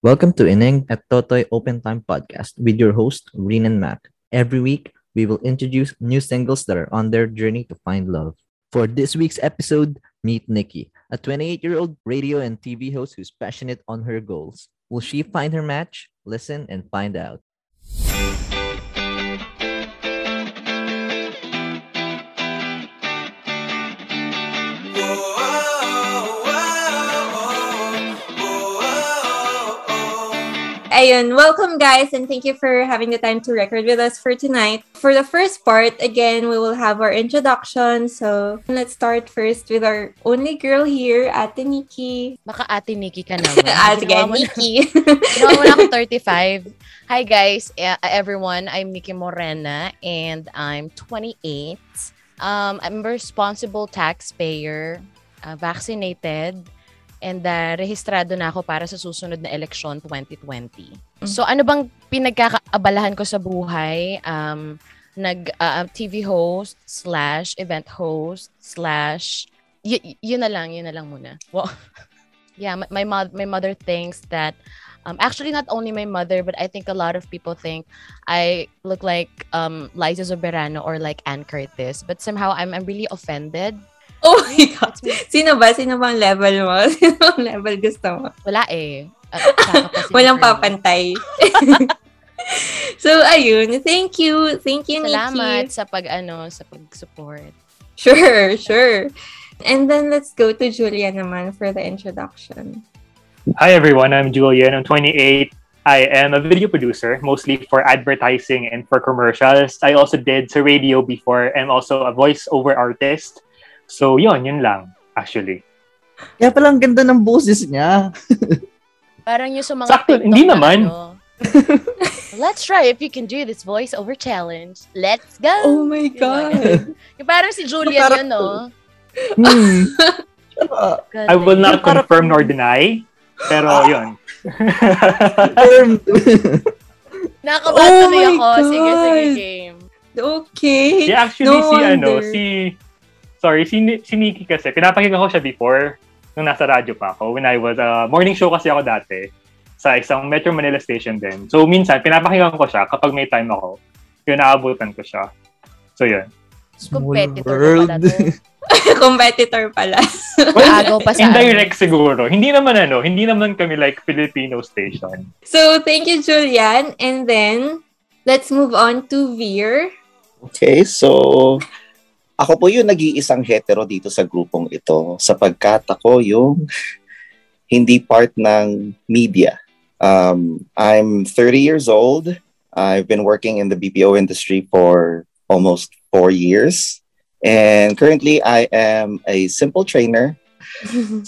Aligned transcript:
Welcome 0.00 0.32
to 0.40 0.48
Ineng 0.48 0.88
at 0.88 1.04
Totoy 1.12 1.44
Open 1.52 1.84
Time 1.84 2.00
Podcast 2.00 2.56
with 2.56 2.80
your 2.80 2.96
host, 2.96 3.28
Rin 3.36 3.68
and 3.68 3.76
Mac. 3.76 4.08
Every 4.32 4.56
week, 4.56 4.96
we 5.12 5.28
will 5.28 5.36
introduce 5.44 5.92
new 6.00 6.24
singles 6.24 6.64
that 6.64 6.80
are 6.80 6.88
on 6.88 7.12
their 7.12 7.28
journey 7.28 7.68
to 7.68 7.76
find 7.84 8.08
love. 8.08 8.32
For 8.72 8.86
this 8.88 9.12
week's 9.12 9.36
episode, 9.44 10.00
meet 10.24 10.48
Nikki, 10.48 10.88
a 11.12 11.18
28 11.20 11.60
year 11.60 11.76
old 11.76 12.00
radio 12.08 12.40
and 12.40 12.56
TV 12.56 12.96
host 12.96 13.12
who's 13.12 13.28
passionate 13.28 13.84
on 13.84 14.08
her 14.08 14.24
goals. 14.24 14.72
Will 14.88 15.04
she 15.04 15.20
find 15.20 15.52
her 15.52 15.60
match? 15.60 16.08
Listen 16.24 16.64
and 16.72 16.88
find 16.88 17.12
out. 17.12 17.44
Ayun, 31.00 31.32
welcome 31.32 31.80
guys 31.80 32.12
and 32.12 32.28
thank 32.28 32.44
you 32.44 32.52
for 32.52 32.84
having 32.84 33.08
the 33.08 33.16
time 33.16 33.40
to 33.40 33.56
record 33.56 33.88
with 33.88 33.96
us 33.96 34.20
for 34.20 34.36
tonight. 34.36 34.84
For 34.92 35.16
the 35.16 35.24
first 35.24 35.64
part, 35.64 35.96
again, 35.96 36.52
we 36.52 36.60
will 36.60 36.76
have 36.76 37.00
our 37.00 37.08
introduction. 37.08 38.04
So, 38.04 38.60
let's 38.68 38.92
start 38.92 39.24
first 39.24 39.72
with 39.72 39.80
our 39.80 40.12
only 40.28 40.60
girl 40.60 40.84
here, 40.84 41.32
Ate 41.32 41.64
Nikki. 41.64 42.36
Baka 42.44 42.68
Ate 42.68 43.00
Nikki 43.00 43.24
ka 43.24 43.36
naman. 43.40 43.64
Sige, 43.64 44.12
Ginawa 44.12 44.28
Nikki. 44.28 44.92
Ginawa 45.40 45.52
mo 45.56 45.62
na 45.64 45.72
ako 45.80 45.84
35. 45.88 46.68
Hi 47.08 47.24
guys, 47.24 47.72
everyone. 48.04 48.68
I'm 48.68 48.92
Nikki 48.92 49.16
Morena 49.16 49.96
and 50.04 50.52
I'm 50.52 50.92
28. 51.00 51.80
Um, 52.44 52.76
I'm 52.84 53.00
a 53.00 53.08
responsible 53.08 53.88
taxpayer, 53.88 55.00
uh, 55.48 55.56
vaccinated, 55.56 56.68
and 57.20 57.44
uh, 57.44 57.76
rehistrado 57.76 58.36
na 58.36 58.48
ako 58.48 58.64
para 58.64 58.88
sa 58.88 58.96
susunod 58.96 59.40
na 59.40 59.52
eleksyon 59.52 60.00
2020. 60.00 60.96
So 61.28 61.44
ano 61.44 61.62
bang 61.62 61.86
pinagkakaabalahan 62.08 63.14
ko 63.14 63.24
sa 63.24 63.36
buhay? 63.36 64.18
Um, 64.24 64.80
nag 65.16 65.52
uh, 65.60 65.84
TV 65.92 66.24
host 66.24 66.80
slash 66.88 67.52
event 67.60 67.86
host 67.88 68.48
slash 68.58 69.44
y- 69.84 70.16
yun 70.24 70.40
na 70.40 70.48
lang, 70.48 70.72
yun 70.72 70.88
na 70.88 70.94
lang 70.96 71.12
muna. 71.12 71.36
Well, 71.52 71.68
yeah, 72.56 72.76
my 72.76 72.88
my, 72.88 73.04
mo- 73.04 73.32
my 73.36 73.44
mother 73.44 73.76
thinks 73.76 74.24
that 74.32 74.56
um, 75.04 75.16
actually 75.20 75.52
not 75.52 75.66
only 75.68 75.92
my 75.92 76.04
mother 76.04 76.42
but 76.42 76.54
I 76.58 76.66
think 76.66 76.88
a 76.88 76.96
lot 76.96 77.16
of 77.16 77.28
people 77.30 77.54
think 77.54 77.86
I 78.28 78.68
look 78.84 79.02
like 79.02 79.46
um, 79.52 79.90
Liza 79.94 80.24
Soberano 80.28 80.84
or 80.84 80.98
like 80.98 81.22
Ann 81.26 81.44
Curtis 81.44 82.04
but 82.04 82.20
somehow 82.20 82.52
I'm 82.56 82.72
I'm 82.72 82.84
really 82.84 83.08
offended. 83.10 83.76
Oh 84.22 84.38
my 84.44 84.64
God. 84.76 84.94
Sino 85.28 85.56
ba? 85.56 85.72
Sino 85.72 85.96
bang 85.96 86.16
level 86.18 86.54
mo? 86.66 86.76
Sino 86.94 87.16
bang 87.16 87.40
level 87.40 87.74
gusto 87.80 88.08
mo? 88.16 88.26
Wala 88.44 88.64
eh. 88.68 89.08
Uh, 89.30 89.86
Walang 90.10 90.42
papantay. 90.42 91.14
so, 93.02 93.22
ayun. 93.30 93.78
Thank 93.82 94.18
you. 94.18 94.58
Thank 94.58 94.90
you, 94.90 95.06
Salamat 95.06 95.70
Nikki. 95.70 95.74
sa 95.74 95.86
pag 95.86 96.04
ano 96.10 96.50
sa 96.50 96.66
pag-support. 96.66 97.54
Sure, 97.94 98.56
sure. 98.66 99.12
And 99.64 99.84
then 99.84 100.08
let's 100.08 100.32
go 100.32 100.52
to 100.56 100.66
Julia 100.72 101.12
naman 101.12 101.52
for 101.52 101.72
the 101.72 101.84
introduction. 101.84 102.82
Hi 103.60 103.72
everyone, 103.76 104.12
I'm 104.12 104.32
Julian. 104.32 104.72
I'm 104.72 104.84
28. 104.84 105.52
I 105.84 106.08
am 106.12 106.32
a 106.32 106.40
video 106.40 106.68
producer, 106.68 107.20
mostly 107.22 107.68
for 107.68 107.84
advertising 107.84 108.68
and 108.68 108.88
for 108.88 109.00
commercials. 109.00 109.80
I 109.82 109.94
also 109.96 110.16
did 110.16 110.50
sa 110.50 110.60
radio 110.60 111.00
before 111.00 111.52
and 111.56 111.68
also 111.68 112.04
a 112.04 112.12
voiceover 112.12 112.76
artist. 112.76 113.44
So 113.90 114.22
yun, 114.22 114.46
yun 114.46 114.62
lang, 114.62 114.94
actually. 115.18 115.66
Kaya 116.38 116.54
pala 116.54 116.70
ang 116.70 116.78
ganda 116.78 117.02
ng 117.02 117.26
boses 117.26 117.66
niya. 117.66 118.14
Parang 119.28 119.50
yung 119.50 119.66
sa 119.66 119.74
mga 119.74 119.90
Sakto, 119.90 120.14
TikTok 120.14 120.26
hindi 120.30 120.42
na 120.46 120.54
naman. 120.54 120.78
ano, 120.86 121.18
Let's 122.42 122.68
try 122.68 122.86
if 122.92 123.00
you 123.00 123.08
can 123.08 123.24
do 123.24 123.48
this 123.48 123.64
voice 123.64 123.96
over 123.96 124.14
challenge. 124.14 124.84
Let's 124.92 125.40
go. 125.40 125.52
Oh 125.64 125.88
my? 125.88 126.12
God. 126.12 126.92
Yung 127.18 127.28
parang 127.28 127.48
si 127.48 127.64
Julian 127.64 128.12
yun, 128.12 128.28
no? 128.28 128.68
Hmm. 129.40 129.88
Ah, 130.68 131.00
I 131.16 131.40
will 131.40 131.56
not 131.56 131.80
confirm 131.80 132.28
nor 132.28 132.44
deny, 132.44 133.00
pero 133.48 133.88
yun. 133.88 134.20
confirmed. 134.44 136.04
Nakakabahan 137.40 138.12
Oh 138.12 138.28
ako. 138.36 138.48
Sige, 138.68 138.90
sige, 138.92 138.92
God. 139.00 139.32
game. 139.40 139.78
Okay. 140.20 141.08
Yeah, 141.08 141.24
actually, 141.24 141.48
No 141.48 141.64
si 141.64 141.76
ano, 141.80 142.08
wonder. 142.20 142.28
si... 142.28 142.42
Sorry, 143.40 143.64
si, 143.64 143.80
si 144.04 144.14
Nikki 144.20 144.44
kasi, 144.44 144.68
pinapakinggan 144.68 145.16
ko 145.16 145.32
siya 145.32 145.40
before 145.40 145.96
nung 146.36 146.44
nasa 146.44 146.68
radyo 146.68 146.92
pa 146.92 147.16
ako. 147.16 147.32
When 147.32 147.48
I 147.48 147.56
was, 147.56 147.80
uh, 147.80 148.04
morning 148.12 148.36
show 148.36 148.52
kasi 148.52 148.68
ako 148.68 148.84
dati 148.84 149.32
sa 149.80 149.96
isang 149.96 150.28
Metro 150.28 150.52
Manila 150.52 150.76
station 150.76 151.16
din. 151.16 151.48
So, 151.48 151.64
minsan, 151.64 152.04
pinapakinggan 152.04 152.52
ko 152.52 152.68
siya 152.68 152.84
kapag 152.84 153.16
may 153.16 153.24
time 153.32 153.48
ako. 153.48 153.80
Yun, 154.28 154.44
naabutan 154.44 154.92
ko 154.92 155.00
siya. 155.00 155.32
So, 155.96 156.04
yun. 156.04 156.28
Competitor 156.76 157.56
world. 157.56 157.88
pala 157.88 157.96
to. 157.96 158.12
Competitor 159.00 159.64
pala. 159.72 159.96
Agaw 160.80 161.00
pa 161.00 161.16
sa 161.16 161.24
Indirect 161.24 161.80
siguro. 161.80 162.28
Hindi 162.28 162.52
naman 162.52 162.76
ano, 162.76 163.00
hindi 163.00 163.24
naman 163.24 163.56
kami 163.56 163.80
like 163.80 164.04
Filipino 164.04 164.60
station. 164.60 165.32
so, 165.48 165.80
thank 165.80 166.04
you, 166.04 166.20
Julian. 166.20 166.92
And 167.00 167.24
then, 167.24 167.80
let's 168.28 168.52
move 168.52 168.76
on 168.76 169.08
to 169.08 169.32
Veer. 169.36 169.96
Okay, 170.40 170.84
so 170.84 171.60
ako 172.40 172.56
po 172.56 172.66
yung 172.72 172.88
nag-iisang 172.88 173.44
hetero 173.44 173.84
dito 173.84 174.08
sa 174.08 174.24
grupong 174.24 174.72
ito 174.72 175.20
sapagkat 175.20 175.84
ako 175.84 176.24
yung 176.24 176.64
hindi 177.68 178.00
part 178.00 178.32
ng 178.32 178.96
media. 179.04 179.60
Um, 180.00 180.64
I'm 180.72 181.28
30 181.28 181.60
years 181.60 181.86
old. 181.86 182.32
I've 182.72 183.04
been 183.04 183.28
working 183.28 183.60
in 183.60 183.68
the 183.68 183.76
BPO 183.76 184.16
industry 184.16 184.64
for 184.72 185.28
almost 185.52 185.92
four 186.08 186.32
years. 186.32 187.04
And 187.44 188.00
currently, 188.00 188.40
I 188.40 188.64
am 188.72 189.20
a 189.28 189.48
simple 189.52 189.84
trainer. 189.84 190.40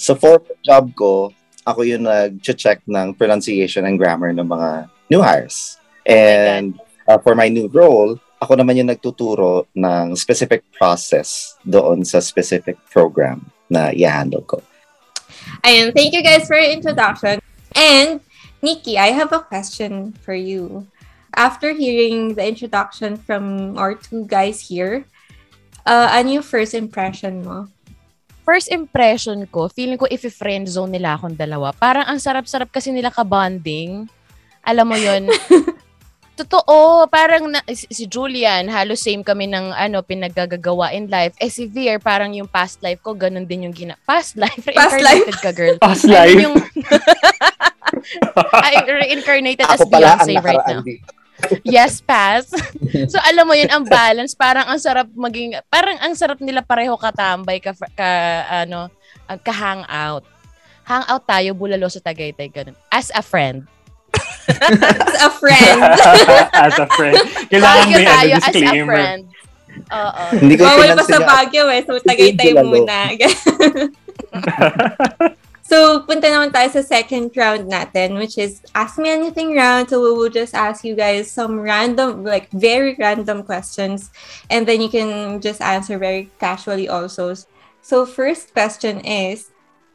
So 0.00 0.16
for 0.16 0.40
job 0.64 0.96
ko, 0.96 1.34
ako 1.68 1.84
yung 1.84 2.08
nag-check 2.08 2.80
ng 2.88 3.12
pronunciation 3.20 3.84
and 3.84 4.00
grammar 4.00 4.32
ng 4.32 4.48
mga 4.48 4.88
new 5.12 5.20
hires. 5.20 5.76
And 6.08 6.78
uh, 7.04 7.20
for 7.20 7.34
my 7.36 7.52
new 7.52 7.68
role, 7.68 8.16
ako 8.42 8.58
naman 8.58 8.75
yung 8.75 8.91
nagtuturo 8.91 9.70
ng 9.70 10.19
specific 10.19 10.66
process 10.75 11.54
doon 11.62 12.03
sa 12.03 12.19
specific 12.19 12.75
program 12.91 13.47
na 13.70 13.94
i-handle 13.94 14.42
ko. 14.42 14.58
Ayun, 15.62 15.94
thank 15.94 16.10
you 16.10 16.26
guys 16.26 16.50
for 16.50 16.58
your 16.58 16.75
introduction. 16.75 17.38
And, 17.78 18.19
Nikki, 18.58 18.98
I 18.98 19.14
have 19.14 19.31
a 19.31 19.47
question 19.47 20.10
for 20.26 20.34
you. 20.34 20.91
After 21.38 21.70
hearing 21.70 22.34
the 22.34 22.42
introduction 22.42 23.14
from 23.16 23.78
our 23.78 23.94
two 23.94 24.26
guys 24.26 24.58
here, 24.58 25.06
uh, 25.86 26.10
ano 26.10 26.42
yung 26.42 26.47
first 26.47 26.75
impression 26.75 27.47
mo? 27.47 27.70
First 28.42 28.75
impression 28.75 29.47
ko, 29.47 29.70
feeling 29.70 29.97
ko 29.97 30.10
if 30.10 30.26
friend 30.34 30.66
zone 30.66 30.91
nila 30.91 31.14
akong 31.14 31.38
dalawa. 31.38 31.70
Parang 31.70 32.10
ang 32.10 32.19
sarap-sarap 32.19 32.75
kasi 32.75 32.91
nila 32.91 33.14
ka-bonding. 33.14 34.10
Alam 34.66 34.86
mo 34.91 34.98
yon 34.98 35.31
Totoo, 36.32 37.04
parang 37.12 37.53
na, 37.53 37.60
si, 37.69 38.09
Julian, 38.09 38.65
halos 38.72 39.04
same 39.04 39.20
kami 39.20 39.53
ng 39.53 39.76
ano, 39.76 40.00
pinaggagawa 40.00 40.97
in 40.97 41.12
life. 41.12 41.37
Eh 41.37 41.53
si 41.53 41.69
Veer, 41.69 42.00
parang 42.00 42.32
yung 42.32 42.48
past 42.48 42.81
life 42.81 43.04
ko, 43.04 43.12
ganun 43.12 43.44
din 43.44 43.69
yung 43.69 43.76
gina... 43.76 44.00
Past 44.09 44.41
life? 44.41 44.65
Past 44.72 44.97
Reincarnated 44.97 45.38
ka, 45.44 45.50
girl. 45.53 45.76
Past 45.76 46.09
life. 46.09 46.41
yung... 46.41 46.56
Ay, 48.65 48.81
reincarnated 48.81 49.69
as 49.69 49.84
Ako 49.84 49.87
ang 49.87 49.93
Beyonce 49.93 50.34
right 50.41 50.65
now. 50.65 50.81
dito. 50.81 51.12
Yes, 51.66 52.00
pass. 52.00 52.49
so 53.12 53.19
alam 53.20 53.44
mo 53.44 53.53
yun, 53.53 53.69
ang 53.69 53.84
balance, 53.84 54.32
parang 54.32 54.69
ang 54.69 54.78
sarap 54.78 55.10
maging, 55.12 55.59
parang 55.66 55.99
ang 55.99 56.14
sarap 56.14 56.38
nila 56.38 56.62
pareho 56.62 56.94
katambay, 56.94 57.59
ka, 57.59 57.75
ka 57.93 58.10
ano, 58.64 58.88
uh, 59.26 59.38
ka-hangout. 59.38 60.25
Hangout 60.82 61.25
tayo, 61.26 61.54
bulalo 61.54 61.87
sa 61.91 62.03
Tagaytay, 62.03 62.49
ganun. 62.50 62.76
As 62.91 63.10
a 63.14 63.22
friend. 63.22 63.66
As 64.48 65.14
a 65.22 65.31
friend. 65.31 65.78
as 66.66 66.75
a 66.78 66.87
friend. 66.94 67.16
Kailangan 67.50 67.84
Baguio 67.87 67.96
may 67.96 68.06
tayo 68.06 68.26
ano, 68.26 68.38
as 68.38 68.44
a 68.44 68.52
disclaimer. 68.52 68.94
friend. 68.96 69.22
Oo. 69.93 70.25
Hindi 70.37 70.55
ko 70.56 70.62
Bawal 70.64 70.88
pa 70.96 71.05
sa 71.05 71.19
na- 71.20 71.28
Baguio 71.28 71.64
eh. 71.69 71.82
So, 71.84 71.93
Tagaytay 72.00 72.50
Hindi, 72.56 72.64
muna. 72.64 72.96
so, 75.70 75.76
punta 76.05 76.26
naman 76.28 76.52
tayo 76.52 76.69
sa 76.72 76.82
second 76.82 77.32
round 77.37 77.69
natin, 77.69 78.16
which 78.16 78.37
is 78.37 78.61
Ask 78.75 78.99
Me 78.99 79.08
Anything 79.12 79.55
round. 79.56 79.88
So, 79.93 80.00
we 80.00 80.12
will 80.16 80.32
just 80.32 80.55
ask 80.55 80.84
you 80.84 80.96
guys 80.96 81.31
some 81.31 81.61
random, 81.61 82.25
like 82.25 82.49
very 82.52 82.96
random 82.99 83.43
questions. 83.44 84.11
And 84.49 84.66
then 84.66 84.81
you 84.81 84.88
can 84.88 85.40
just 85.40 85.61
answer 85.61 85.99
very 85.99 86.28
casually 86.40 86.88
also. 86.88 87.34
So, 87.82 88.06
first 88.06 88.52
question 88.52 89.00
is, 89.05 89.50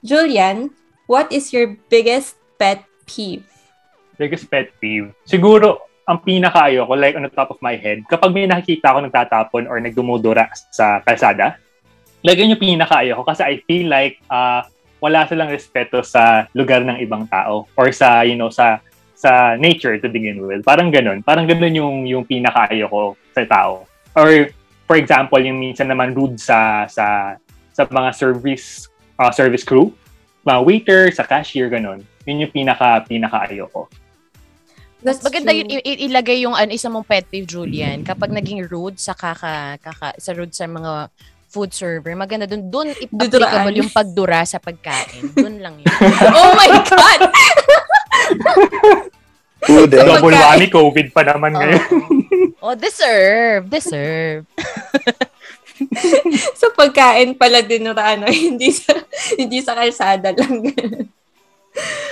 Julian, 0.06 0.72
what 1.08 1.32
is 1.32 1.54
your 1.54 1.78
biggest 1.90 2.36
pet 2.60 2.86
peeve? 3.06 3.46
Biggest 4.18 4.50
pet 4.50 4.74
peeve. 4.82 5.14
Siguro, 5.24 5.88
ang 6.08 6.24
pinakaayo 6.24 6.88
ko, 6.88 6.94
like 6.96 7.14
on 7.14 7.28
the 7.28 7.34
top 7.34 7.52
of 7.52 7.62
my 7.62 7.76
head, 7.76 8.02
kapag 8.08 8.32
may 8.32 8.48
nakikita 8.48 8.96
ako 8.96 9.06
nagtatapon 9.06 9.68
or 9.68 9.78
nagdumudura 9.78 10.50
sa 10.72 11.04
kalsada, 11.04 11.60
like 12.24 12.40
yun 12.40 12.56
yung 12.56 12.64
pinakaayo 12.64 13.14
ko 13.20 13.24
kasi 13.28 13.44
I 13.44 13.60
feel 13.68 13.92
like 13.92 14.18
uh, 14.32 14.64
wala 15.04 15.28
silang 15.28 15.52
respeto 15.52 16.02
sa 16.02 16.48
lugar 16.56 16.82
ng 16.82 16.98
ibang 17.04 17.28
tao 17.30 17.70
or 17.78 17.92
sa, 17.92 18.24
you 18.26 18.40
know, 18.40 18.50
sa 18.50 18.82
sa 19.18 19.58
nature 19.58 19.98
to 19.98 20.08
begin 20.08 20.46
with. 20.46 20.62
Parang 20.62 20.94
ganun. 20.94 21.26
Parang 21.26 21.50
ganun 21.50 21.74
yung, 21.74 21.96
yung 22.06 22.24
pinakaayo 22.24 22.86
ko 22.86 23.02
sa 23.34 23.44
tao. 23.50 23.90
Or, 24.14 24.54
for 24.86 24.96
example, 24.96 25.42
yung 25.42 25.58
minsan 25.58 25.90
naman 25.90 26.14
rude 26.14 26.38
sa 26.38 26.86
sa 26.86 27.36
sa 27.74 27.82
mga 27.90 28.14
service 28.14 28.88
uh, 29.18 29.34
service 29.34 29.66
crew, 29.66 29.90
mga 30.46 30.62
waiter, 30.64 31.02
sa 31.12 31.26
cashier, 31.26 31.68
ganun. 31.68 32.06
Yun 32.30 32.48
yung 32.48 32.54
pinaka 32.54 33.04
pinakaayo 33.10 33.66
ko. 33.74 33.90
That's 34.98 35.22
Maganda 35.22 35.54
true. 35.54 35.62
yun, 35.62 35.82
ilagay 36.10 36.42
yung 36.42 36.58
ano, 36.58 36.74
isa 36.74 36.90
mong 36.90 37.06
pet 37.06 37.30
peeve, 37.30 37.46
Julian. 37.46 38.02
Kapag 38.02 38.34
naging 38.34 38.66
rude 38.66 38.98
sa 38.98 39.14
kaka, 39.14 39.78
kaka 39.78 40.18
sa 40.18 40.32
rude 40.34 40.54
sa 40.54 40.66
mga 40.66 41.14
food 41.48 41.72
server, 41.72 42.12
maganda 42.18 42.50
dun, 42.50 42.68
dun 42.68 42.92
Duduraan. 43.14 43.64
applicable 43.64 43.78
yung 43.78 43.94
pagdura 43.94 44.42
sa 44.44 44.60
pagkain. 44.60 45.32
Dun 45.38 45.64
lang 45.64 45.80
yun. 45.80 45.88
oh 46.36 46.52
my 46.54 46.70
God! 46.84 47.22
Food, 49.68 49.90
eh. 49.90 50.06
Double 50.06 50.38
whammy, 50.38 50.70
COVID 50.70 51.08
pa 51.12 51.26
naman 51.26 51.58
ngayon. 51.58 51.82
oh, 52.64 52.78
deserve. 52.78 53.66
Deserve. 53.66 54.46
sa 56.54 56.68
pagkain 56.78 57.34
pala 57.34 57.66
din 57.66 57.90
ano, 57.90 58.26
hindi 58.30 58.70
sa, 58.70 58.94
hindi 59.34 59.60
sa 59.66 59.74
kalsada 59.74 60.30
lang. 60.36 60.62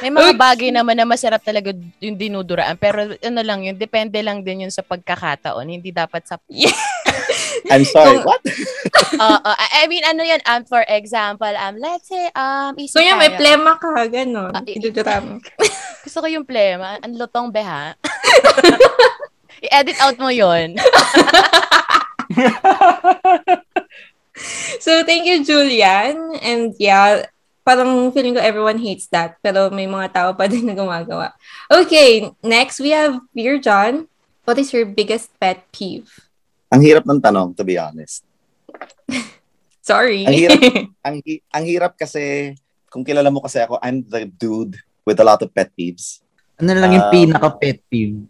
May 0.01 0.11
mga 0.11 0.33
bagay 0.35 0.69
naman 0.69 0.93
na 0.95 1.07
masarap 1.07 1.41
talaga 1.41 1.73
yung 1.99 2.15
dinuduraan. 2.15 2.77
Pero 2.77 3.15
ano 3.15 3.41
lang 3.41 3.65
yun, 3.65 3.75
depende 3.75 4.19
lang 4.21 4.41
din 4.41 4.67
yun 4.67 4.73
sa 4.73 4.85
pagkakataon. 4.85 5.65
Hindi 5.65 5.89
dapat 5.89 6.27
sa... 6.27 6.37
I'm 7.71 7.81
sorry, 7.83 8.21
Kung- 8.21 8.27
what? 8.29 8.41
Uh, 9.15 9.39
uh, 9.39 9.55
I 9.55 9.87
mean, 9.87 10.03
ano 10.03 10.27
yan, 10.27 10.43
um, 10.43 10.67
for 10.67 10.83
example, 10.91 11.47
um, 11.47 11.79
let's 11.79 12.11
say, 12.11 12.27
um, 12.35 12.75
isip 12.75 12.99
Kuya, 12.99 13.15
may 13.15 13.31
tayo. 13.31 13.39
plema 13.39 13.71
ka, 13.79 13.87
gano'n. 14.11 14.51
Ah, 14.51 14.59
i- 14.67 14.75
Idudura 14.75 15.23
mo. 15.23 15.39
Gusto 16.03 16.19
ko 16.19 16.27
yung 16.27 16.43
plema. 16.43 16.99
Ang 16.99 17.15
lutong 17.15 17.47
beha. 17.47 17.95
I-edit 19.63 19.95
out 20.03 20.19
mo 20.19 20.27
yon. 20.27 20.75
So, 24.83 25.03
thank 25.07 25.23
you, 25.23 25.47
Julian. 25.47 26.35
And 26.43 26.75
yeah, 26.75 27.23
parang 27.65 28.13
feeling 28.13 28.37
ko 28.37 28.41
everyone 28.41 28.77
hates 28.77 29.09
that. 29.09 29.41
Pero 29.41 29.73
may 29.73 29.89
mga 29.89 30.13
tao 30.13 30.29
pa 30.31 30.45
din 30.51 30.69
na 30.69 30.77
gumagawa. 30.77 31.33
Okay, 31.67 32.29
next 32.39 32.77
we 32.77 32.93
have 32.93 33.17
Beer 33.33 33.57
John. 33.57 34.05
What 34.45 34.61
is 34.61 34.69
your 34.69 34.85
biggest 34.85 35.33
pet 35.41 35.65
peeve? 35.73 36.05
Ang 36.69 36.85
hirap 36.85 37.09
ng 37.09 37.17
tanong, 37.17 37.57
to 37.57 37.65
be 37.65 37.81
honest. 37.81 38.21
Sorry. 39.81 40.21
Ang 40.21 40.37
hirap. 40.37 40.61
Ang, 41.05 41.21
ang 41.53 41.65
hirap 41.65 41.93
kasi, 41.93 42.53
kung 42.89 43.05
kilala 43.05 43.29
mo 43.29 43.41
kasi 43.41 43.61
ako, 43.61 43.77
I'm 43.77 44.01
the 44.01 44.25
dude 44.25 44.73
with 45.05 45.21
a 45.21 45.25
lot 45.25 45.41
of 45.41 45.53
pet 45.53 45.69
peeves. 45.73 46.21
Ano 46.57 46.73
lang 46.73 46.93
yung 46.93 47.05
Ah. 47.05 47.13
pinaka-pet 47.13 47.85
peeve? 47.85 48.25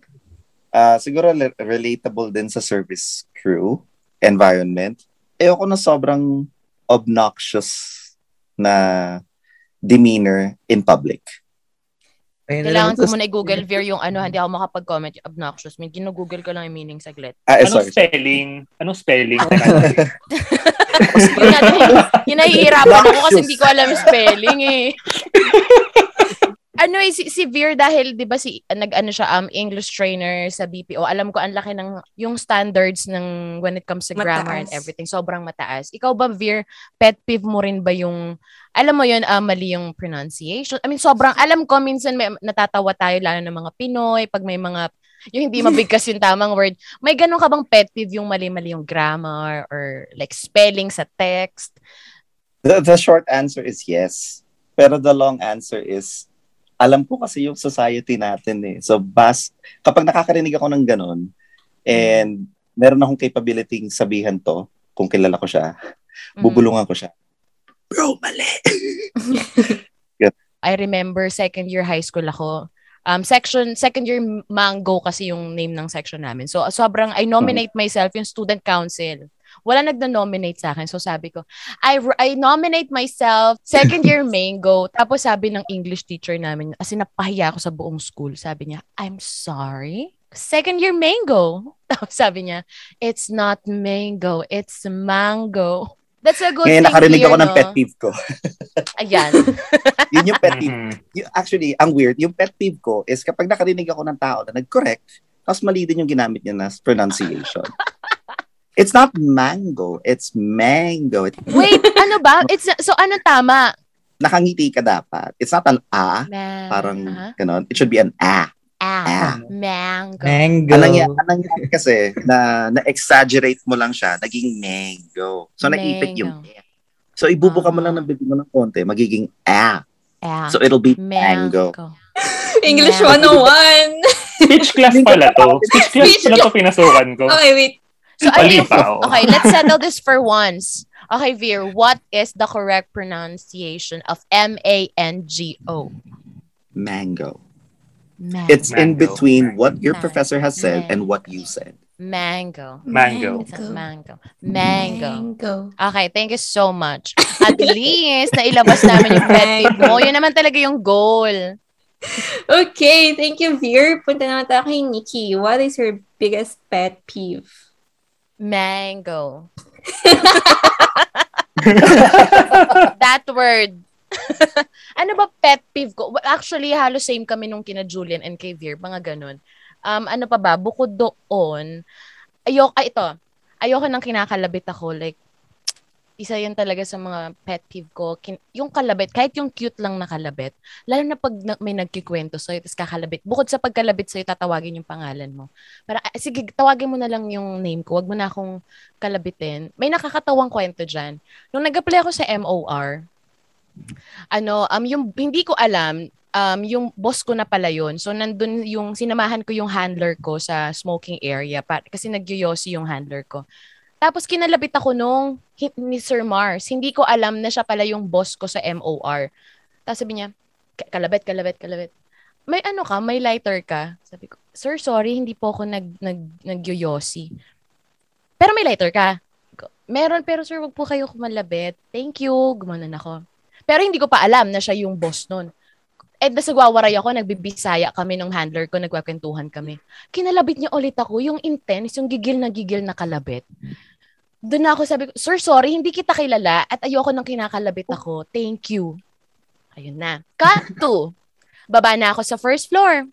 Ah, 0.68 1.00
siguro 1.00 1.32
le- 1.32 1.56
relatable 1.56 2.36
din 2.36 2.52
sa 2.52 2.60
service 2.60 3.24
crew 3.32 3.80
environment. 4.20 5.08
Ayoko 5.40 5.64
na 5.64 5.80
sobrang 5.80 6.44
obnoxious 6.84 8.05
na 8.58 8.74
demeanor 9.80 10.56
in 10.66 10.82
public. 10.82 11.22
Ayun 12.46 12.62
Kailangan 12.70 12.94
lang. 12.94 13.02
ko 13.02 13.10
muna 13.10 13.26
i-google 13.26 13.64
Veer 13.66 13.82
yung 13.90 13.98
ano, 13.98 14.22
hindi 14.22 14.38
ako 14.38 14.50
makapag-comment 14.54 15.18
yung 15.18 15.26
obnoxious. 15.26 15.82
May 15.82 15.90
ginugoogle 15.90 16.46
ko 16.46 16.54
lang 16.54 16.70
yung 16.70 16.78
meaning 16.78 17.02
saglit. 17.02 17.34
Ah, 17.50 17.58
eh, 17.58 17.66
Anong 17.66 17.82
sorry. 17.82 17.90
spelling? 17.90 18.50
Anong 18.78 18.98
spelling? 19.02 19.42
yun 21.42 21.50
natin, 21.50 21.80
yun 22.30 22.38
nahihirapan 22.38 23.02
ako 23.02 23.20
kasi 23.34 23.40
hindi 23.42 23.58
ko 23.58 23.66
alam 23.66 23.86
yung 23.90 24.04
spelling 24.06 24.60
eh. 24.62 24.86
Ano 26.86 27.02
eh, 27.02 27.10
si, 27.10 27.26
si 27.34 27.50
Veer 27.50 27.74
dahil, 27.74 28.14
di 28.14 28.30
ba, 28.30 28.38
si, 28.38 28.62
nag-ano 28.70 29.10
siya, 29.10 29.42
um, 29.42 29.50
English 29.50 29.90
trainer 29.90 30.46
sa 30.54 30.70
BPO. 30.70 31.02
Alam 31.02 31.34
ko, 31.34 31.42
ang 31.42 31.58
laki 31.58 31.74
ng, 31.74 31.98
yung 32.22 32.38
standards 32.38 33.10
ng 33.10 33.58
when 33.60 33.82
it 33.82 33.90
comes 33.90 34.06
to 34.06 34.14
grammar 34.14 34.62
and 34.62 34.70
Mataas. 34.70 34.78
everything. 34.78 35.10
Sobrang 35.10 35.42
mataas. 35.42 35.90
Ikaw 35.90 36.14
ba, 36.14 36.30
Veer, 36.30 36.64
pet 37.02 37.18
peeve 37.26 37.44
mo 37.44 37.58
rin 37.60 37.82
ba 37.82 37.90
yung, 37.90 38.38
alam 38.72 38.94
mo 38.94 39.02
yun, 39.02 39.26
ah, 39.26 39.42
mali 39.42 39.74
yung 39.74 39.98
pronunciation? 39.98 40.78
I 40.86 40.88
mean, 40.88 41.02
sobrang, 41.02 41.34
alam 41.34 41.66
ko, 41.66 41.82
minsan 41.82 42.14
may, 42.14 42.30
natatawa 42.46 42.94
tayo, 42.94 43.18
lalo 43.18 43.42
ng 43.42 43.58
mga 43.66 43.72
Pinoy, 43.74 44.30
pag 44.30 44.46
may 44.46 44.62
mga, 44.62 44.94
yung 45.34 45.50
hindi 45.50 45.66
mabigkas 45.66 46.06
yung 46.06 46.22
tamang 46.22 46.54
word. 46.54 46.78
May 47.02 47.18
ganun 47.18 47.42
ka 47.42 47.50
bang 47.50 47.66
pet 47.66 47.90
peeve 47.90 48.22
yung 48.22 48.30
mali-mali 48.30 48.78
yung 48.78 48.86
grammar 48.86 49.66
or 49.74 50.06
like 50.14 50.38
spelling 50.38 50.94
sa 50.94 51.10
text? 51.18 51.74
The, 52.62 52.78
the 52.78 52.94
short 52.94 53.26
answer 53.26 53.66
is 53.66 53.90
yes. 53.90 54.46
Pero 54.78 55.02
the 55.02 55.18
long 55.18 55.42
answer 55.42 55.82
is, 55.82 56.30
alam 56.76 57.08
ko 57.08 57.20
kasi 57.20 57.48
yung 57.48 57.56
society 57.56 58.20
natin 58.20 58.60
eh. 58.64 58.78
So, 58.84 59.00
bas, 59.00 59.52
kapag 59.80 60.04
nakakarinig 60.04 60.56
ako 60.56 60.68
ng 60.72 60.84
ganun, 60.84 61.32
and 61.88 62.48
meron 62.76 63.00
akong 63.00 63.20
capability 63.20 63.88
sabihan 63.88 64.36
to, 64.40 64.68
kung 64.92 65.08
kilala 65.08 65.40
ko 65.40 65.48
siya, 65.48 65.76
Mm. 66.36 66.44
bubulungan 66.44 66.88
ko 66.88 66.96
siya. 66.96 67.12
Bro, 67.92 68.20
mali! 68.20 68.44
I 70.66 70.74
remember 70.82 71.30
second 71.30 71.70
year 71.70 71.86
high 71.86 72.02
school 72.02 72.26
ako. 72.26 72.74
Um, 73.06 73.22
section, 73.22 73.78
second 73.78 74.10
year 74.10 74.18
mango 74.50 74.98
kasi 74.98 75.30
yung 75.30 75.54
name 75.54 75.78
ng 75.78 75.86
section 75.86 76.26
namin. 76.26 76.50
So, 76.50 76.66
sobrang, 76.74 77.14
I 77.14 77.30
nominate 77.30 77.70
myself 77.78 78.10
yung 78.18 78.26
student 78.26 78.66
council. 78.66 79.30
Wala 79.64 79.86
nagna-nominate 79.86 80.60
sa 80.60 80.74
akin. 80.74 80.90
So, 80.90 80.98
sabi 80.98 81.32
ko, 81.32 81.46
I, 81.80 82.02
I 82.20 82.34
nominate 82.36 82.90
myself 82.90 83.62
second 83.64 84.04
year 84.04 84.26
mango. 84.36 84.90
Tapos 84.92 85.24
sabi 85.24 85.54
ng 85.54 85.64
English 85.70 86.04
teacher 86.10 86.36
namin, 86.36 86.74
kasi 86.76 86.98
napahiya 86.98 87.54
ako 87.54 87.60
sa 87.62 87.72
buong 87.72 88.02
school. 88.02 88.34
Sabi 88.36 88.74
niya, 88.74 88.84
I'm 89.00 89.22
sorry? 89.22 90.18
Second 90.36 90.84
year 90.84 90.92
mango. 90.92 91.78
Tapos 91.92 92.12
sabi 92.12 92.52
niya, 92.52 92.68
it's 93.00 93.32
not 93.32 93.64
mango, 93.70 94.44
it's 94.52 94.84
mango. 94.90 95.96
That's 96.26 96.42
a 96.42 96.50
good 96.50 96.66
Ngayon 96.66 96.82
thing 96.82 96.90
nakarinig 96.90 97.22
here, 97.22 97.30
ako 97.30 97.38
ng 97.38 97.52
no? 97.54 97.56
pet 97.56 97.70
peeve 97.78 97.94
ko. 98.02 98.10
Ayan. 99.06 99.32
Yun 100.10 100.30
yung 100.34 100.42
pet 100.42 100.58
peeve. 100.58 100.74
Mhm. 100.74 100.92
Yung- 101.22 101.32
actually, 101.38 101.70
ang 101.78 101.94
weird, 101.94 102.18
yung 102.18 102.34
pet 102.34 102.50
peeve 102.58 102.82
ko 102.82 103.06
is 103.06 103.22
kapag 103.22 103.46
nakarinig 103.46 103.86
ako 103.86 104.02
ng 104.02 104.18
tao 104.18 104.42
na 104.42 104.58
nag-correct, 104.58 105.22
tapos 105.46 105.62
mali 105.62 105.86
din 105.86 106.02
yung 106.02 106.10
ginamit 106.10 106.42
niya 106.42 106.58
na 106.58 106.74
pronunciation. 106.82 107.62
It's 108.76 108.92
not 108.92 109.16
mango, 109.16 110.04
it's 110.04 110.36
mango. 110.36 111.24
It, 111.26 111.36
Wait, 111.50 111.80
ano 111.96 112.20
ba? 112.20 112.44
It's 112.48 112.68
so 112.80 112.92
ano 112.94 113.16
tama? 113.20 113.72
nakangiti 114.16 114.72
ka 114.72 114.80
dapat. 114.80 115.36
It's 115.36 115.52
not 115.52 115.68
an 115.68 115.84
a, 115.92 116.24
Ma- 116.24 116.72
parang 116.72 117.04
Aha. 117.04 117.28
ganon. 117.36 117.68
It 117.68 117.76
should 117.76 117.92
be 117.92 118.00
an 118.00 118.16
a. 118.16 118.48
ah, 118.78 119.04
Ah. 119.06 119.36
mango. 119.48 120.24
Mango. 120.24 120.72
Anong 120.72 120.84
nangyari, 120.88 121.12
anong 121.12 121.44
kasi 121.68 121.96
na 122.24 122.38
na-exaggerate 122.72 123.60
mo 123.64 123.76
lang 123.76 123.92
siya, 123.92 124.16
naging 124.18 124.56
mango. 124.56 125.52
So 125.56 125.68
naipit 125.68 126.16
yung 126.16 126.40
Mango. 126.40 126.64
So 127.12 127.28
ibubuka 127.28 127.72
mo 127.72 127.80
Ah. 127.80 127.86
lang 127.88 128.00
ng 128.00 128.08
bibig 128.08 128.24
mo 128.24 128.36
ng 128.36 128.48
konti, 128.48 128.84
magiging 128.84 129.28
a. 129.44 129.84
Ah, 130.20 130.48
So 130.48 130.60
it'll 130.60 130.80
be 130.80 130.96
mango. 130.96 131.72
mango. 131.76 131.96
English 132.64 133.00
Mango. 133.00 133.44
101. 133.44 134.48
Speech 134.48 134.70
class 134.74 134.96
pala 135.02 135.28
to. 135.32 135.60
Speech 135.62 135.88
class 135.92 136.08
Speech 136.08 136.24
pala 136.24 136.36
to 136.40 136.50
pinasukan 136.52 137.08
ko. 137.16 137.26
Okay, 137.30 137.52
wait. 137.52 137.74
So, 138.22 138.32
Mali 138.32 138.60
ano, 138.60 138.66
pa, 138.66 138.80
oh. 138.88 139.04
okay, 139.08 139.28
let's 139.28 139.50
settle 139.50 139.78
this 139.78 140.00
for 140.00 140.22
once. 140.22 140.86
Okay, 141.12 141.34
Veer, 141.34 141.68
what 141.68 142.00
is 142.12 142.34
the 142.34 142.48
correct 142.48 142.94
pronunciation 142.94 144.02
of 144.08 144.26
M-A-N-G-O? 144.32 145.92
Mango. 146.74 147.40
Mango. 148.18 148.54
It's 148.54 148.72
in 148.72 148.96
Mango. 148.96 149.00
between 149.08 149.56
what 149.56 149.82
your 149.84 149.94
Mango. 149.94 150.08
professor 150.08 150.40
has 150.40 150.56
said 150.56 150.88
Mango. 150.88 150.94
and 150.94 151.00
what 151.08 151.28
you 151.28 151.46
said. 151.46 151.78
Mango. 151.98 152.82
Mango. 152.84 153.40
It's 153.40 153.54
a 153.54 153.72
mango. 153.72 154.20
Mango. 154.42 155.12
Mango. 155.16 155.72
Okay, 155.80 156.10
thank 156.12 156.32
you 156.32 156.38
so 156.38 156.74
much. 156.74 157.16
At 157.40 157.56
least, 157.60 158.36
nailabas 158.36 158.84
namin 158.84 159.16
yung 159.16 159.28
pet 159.32 159.48
peeve 159.64 159.80
mo. 159.80 159.96
Yun 160.04 160.12
naman 160.12 160.36
talaga 160.36 160.60
yung 160.60 160.84
goal. 160.84 161.56
Okay, 162.46 163.16
thank 163.16 163.40
you, 163.40 163.58
Veer. 163.58 164.04
Punta 164.04 164.28
naman 164.28 164.46
tayo 164.46 164.68
kay 164.68 164.84
Nikki. 164.84 165.34
What 165.40 165.64
is 165.64 165.80
your 165.80 166.04
biggest 166.20 166.60
pet 166.70 167.00
peeve? 167.08 167.48
Mango. 168.40 169.50
That 173.02 173.26
word. 173.32 173.80
ano 175.02 175.12
ba 175.16 175.28
pet 175.42 175.64
peeve 175.72 175.96
ko? 175.96 176.12
Well, 176.12 176.28
Actually, 176.28 176.72
halos 176.76 177.08
same 177.08 177.26
kami 177.28 177.48
nung 177.48 177.64
kina 177.64 177.84
Julian 177.84 178.24
and 178.24 178.40
kay 178.40 178.54
Veer, 178.56 178.78
mga 178.80 179.16
ganun. 179.16 179.40
Um, 179.86 180.10
ano 180.10 180.26
pa 180.26 180.40
ba? 180.40 180.58
Bukod 180.58 180.98
doon, 180.98 181.84
ayok, 182.46 182.72
ay 182.78 182.90
ito, 182.90 183.08
ayoko 183.62 183.86
nang 183.88 184.04
kinakalabit 184.04 184.66
ako. 184.70 184.96
Like, 184.96 185.18
isa 186.16 186.40
yun 186.40 186.56
talaga 186.56 186.84
sa 186.88 186.96
mga 186.96 187.36
pet 187.44 187.64
peeve 187.68 187.92
ko. 187.92 188.16
Kin- 188.20 188.42
yung 188.56 188.72
kalabit, 188.72 189.12
kahit 189.12 189.36
yung 189.36 189.52
cute 189.52 189.76
lang 189.80 190.00
na 190.00 190.08
kalabit, 190.08 190.56
lalo 190.88 191.04
na 191.04 191.18
pag 191.20 191.36
na- 191.44 191.60
may 191.60 191.76
nagkikwento 191.76 192.40
sa'yo, 192.40 192.64
tapos 192.64 192.78
kakalabit. 192.78 193.22
Bukod 193.28 193.48
sa 193.52 193.60
pagkalabit 193.60 194.08
sa'yo, 194.08 194.24
tatawagin 194.24 194.80
yung 194.80 194.88
pangalan 194.88 195.32
mo. 195.32 195.52
Para, 195.84 196.00
ah, 196.00 196.16
sige, 196.16 196.48
tawagin 196.56 196.88
mo 196.92 196.98
na 197.00 197.12
lang 197.12 197.28
yung 197.28 197.60
name 197.60 197.84
ko. 197.84 198.00
Wag 198.00 198.08
mo 198.08 198.16
na 198.16 198.32
akong 198.32 198.64
kalabitin. 199.00 199.76
May 199.76 199.92
nakakatawang 199.92 200.52
kwento 200.52 200.88
dyan. 200.88 201.20
Nung 201.52 201.64
nag-apply 201.68 202.04
ako 202.04 202.12
sa 202.16 202.28
MOR, 202.32 203.04
Ano, 204.32 204.68
um, 204.72 204.84
yung 204.88 205.04
hindi 205.16 205.44
ko 205.44 205.52
alam, 205.58 206.08
um, 206.32 206.60
yung 206.64 206.86
boss 206.96 207.24
ko 207.24 207.36
na 207.36 207.44
pala 207.48 207.68
yun. 207.72 208.00
So, 208.00 208.12
nandun 208.16 208.64
yung, 208.68 208.96
sinamahan 208.96 209.44
ko 209.44 209.52
yung 209.52 209.72
handler 209.72 210.16
ko 210.20 210.40
sa 210.40 210.72
smoking 210.72 211.20
area 211.24 211.60
pa, 211.64 211.84
kasi 211.84 212.08
nagyoyosi 212.12 212.76
yung 212.76 212.88
handler 212.88 213.24
ko. 213.28 213.44
Tapos 214.06 214.30
kinalabit 214.30 214.70
ako 214.78 214.94
nung 214.94 215.42
hit 215.58 215.74
ni 215.82 215.98
Sir 215.98 216.22
Mars. 216.22 216.70
Hindi 216.70 216.94
ko 216.94 217.02
alam 217.02 217.42
na 217.42 217.50
siya 217.50 217.66
pala 217.66 217.82
yung 217.82 218.06
boss 218.06 218.38
ko 218.38 218.46
sa 218.46 218.62
MOR. 218.62 219.34
Tapos 219.82 219.98
sabi 219.98 220.22
niya, 220.22 220.30
"Ka- 220.78 220.94
kalabit, 220.94 221.26
kalabit, 221.26 221.58
kalabit. 221.58 221.90
May 222.46 222.62
ano 222.62 222.86
ka? 222.86 223.02
May 223.02 223.18
lighter 223.18 223.66
ka? 223.66 223.98
Sabi 224.06 224.30
ko, 224.30 224.38
Sir, 224.54 224.78
sorry, 224.78 225.18
hindi 225.18 225.34
po 225.34 225.50
ako 225.50 225.66
nag, 225.66 225.98
nag, 225.98 226.46
nagyoyosi. 226.46 227.34
Pero 228.38 228.54
may 228.54 228.62
lighter 228.62 228.94
ka? 228.94 229.18
Meron, 229.90 230.22
pero 230.22 230.42
sir, 230.46 230.62
wag 230.62 230.74
po 230.74 230.86
kayo 230.86 231.10
kumalabit. 231.10 231.78
Thank 231.90 232.22
you. 232.22 232.34
Gumanon 232.58 232.94
ako. 232.94 233.26
Pero 233.66 233.82
hindi 233.82 233.98
ko 233.98 234.06
pa 234.06 234.22
alam 234.22 234.54
na 234.54 234.62
siya 234.62 234.86
yung 234.86 234.98
boss 234.98 235.26
nun. 235.30 235.50
Eh, 236.18 236.32
nasa 236.32 236.56
Guawaray 236.56 236.96
ako, 236.96 237.12
nagbibisaya 237.12 237.92
kami 237.92 238.16
ng 238.16 238.32
handler 238.32 238.66
ko, 238.72 238.80
nagkakwentuhan 238.80 239.52
kami. 239.52 239.78
Kinalabit 240.10 240.58
niya 240.64 240.72
ulit 240.72 240.96
ako, 240.96 241.20
yung 241.20 241.40
intense, 241.44 242.00
yung 242.00 242.08
gigil 242.08 242.40
na 242.40 242.50
gigil 242.50 242.82
na 242.82 242.96
kalabit. 242.96 243.44
Doon 244.46 244.62
na 244.62 244.78
ako 244.78 244.82
sabi 244.86 245.04
ko, 245.10 245.12
Sir, 245.18 245.42
sorry, 245.42 245.74
hindi 245.74 245.90
kita 245.90 246.14
kilala 246.14 246.70
at 246.70 246.86
ayoko 246.86 247.10
nang 247.10 247.26
kinakalabit 247.26 247.90
ako. 247.90 248.30
Thank 248.30 248.78
you. 248.78 249.02
Ayun 249.74 249.98
na. 249.98 250.22
Cut 250.38 250.70
to. 250.82 251.18
Baba 251.66 251.98
na 251.98 252.14
ako 252.14 252.22
sa 252.22 252.38
first 252.38 252.70
floor. 252.70 253.10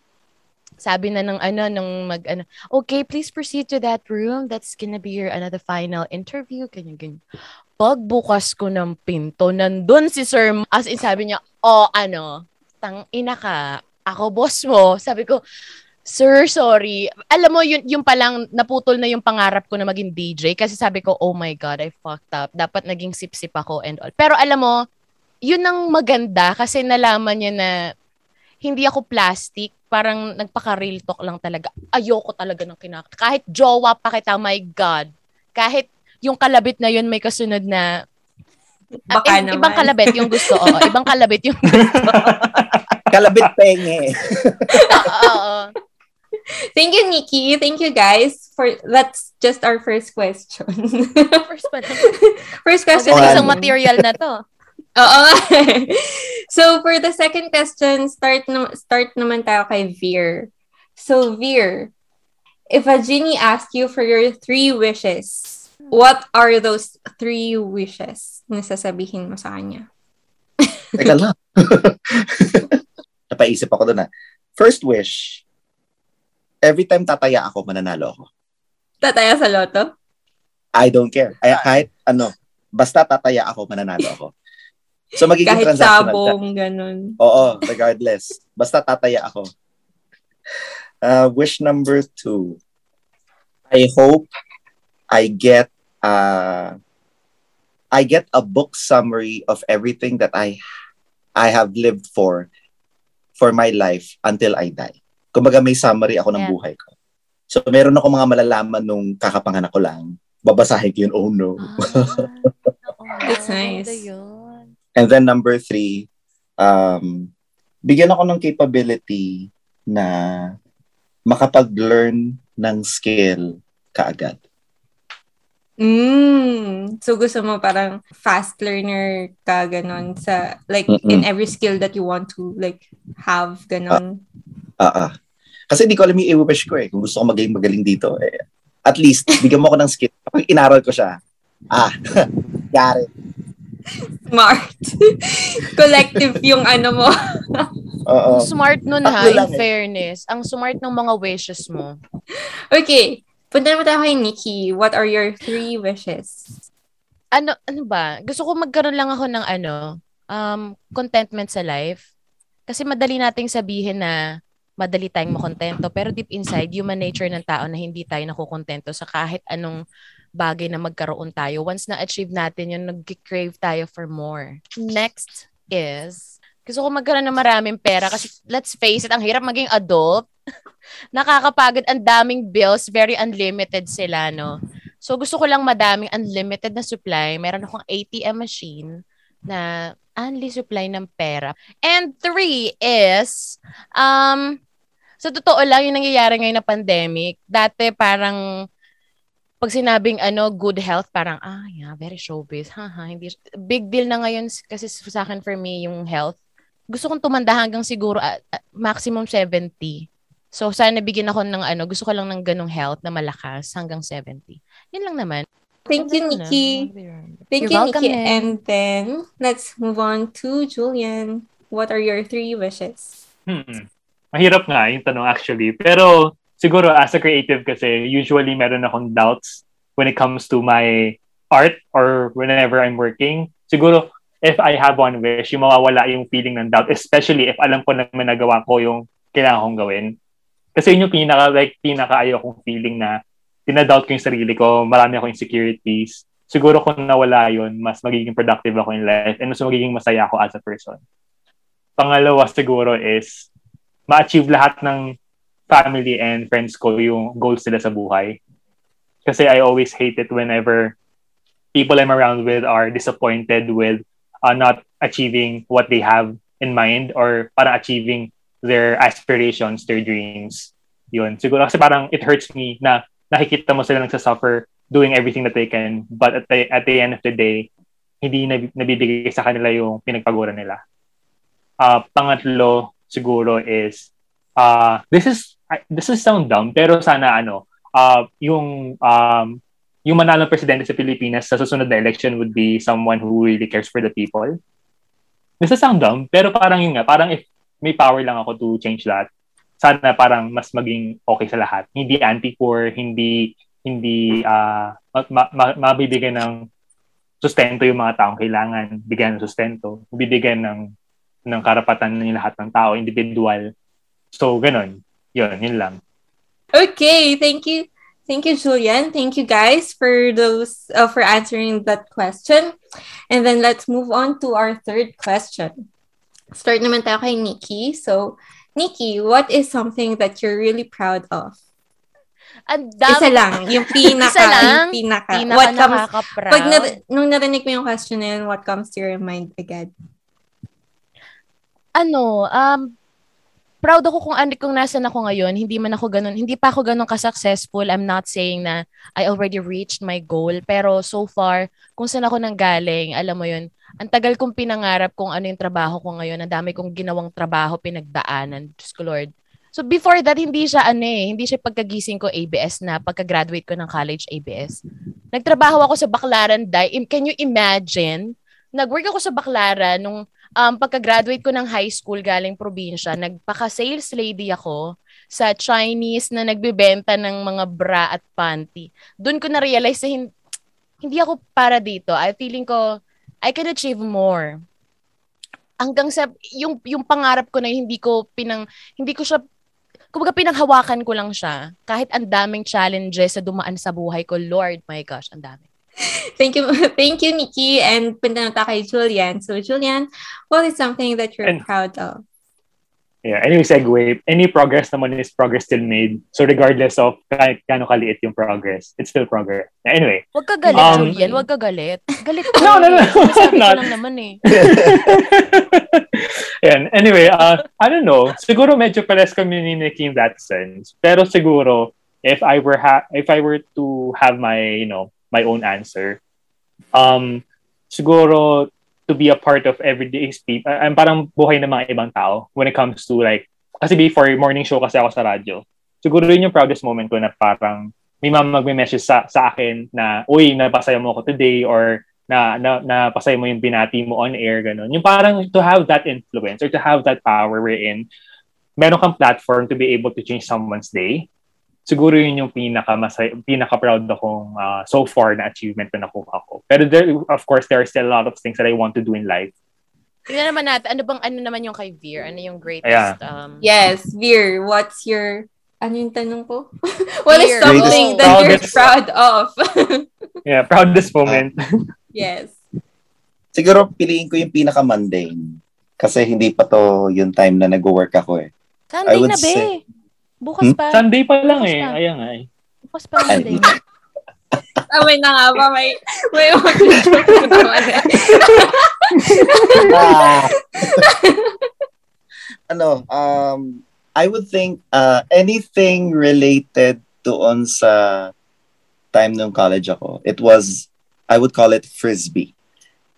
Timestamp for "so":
56.55-56.81, 60.93-61.33, 85.13-85.29, 107.49-107.65, 127.01-127.17, 185.03-185.19, 210.51-210.69, 314.31-314.55, 327.91-328.39, 351.05-351.29, 359.73-359.81, 399.45-399.61, 406.35-406.43, 454.87-455.03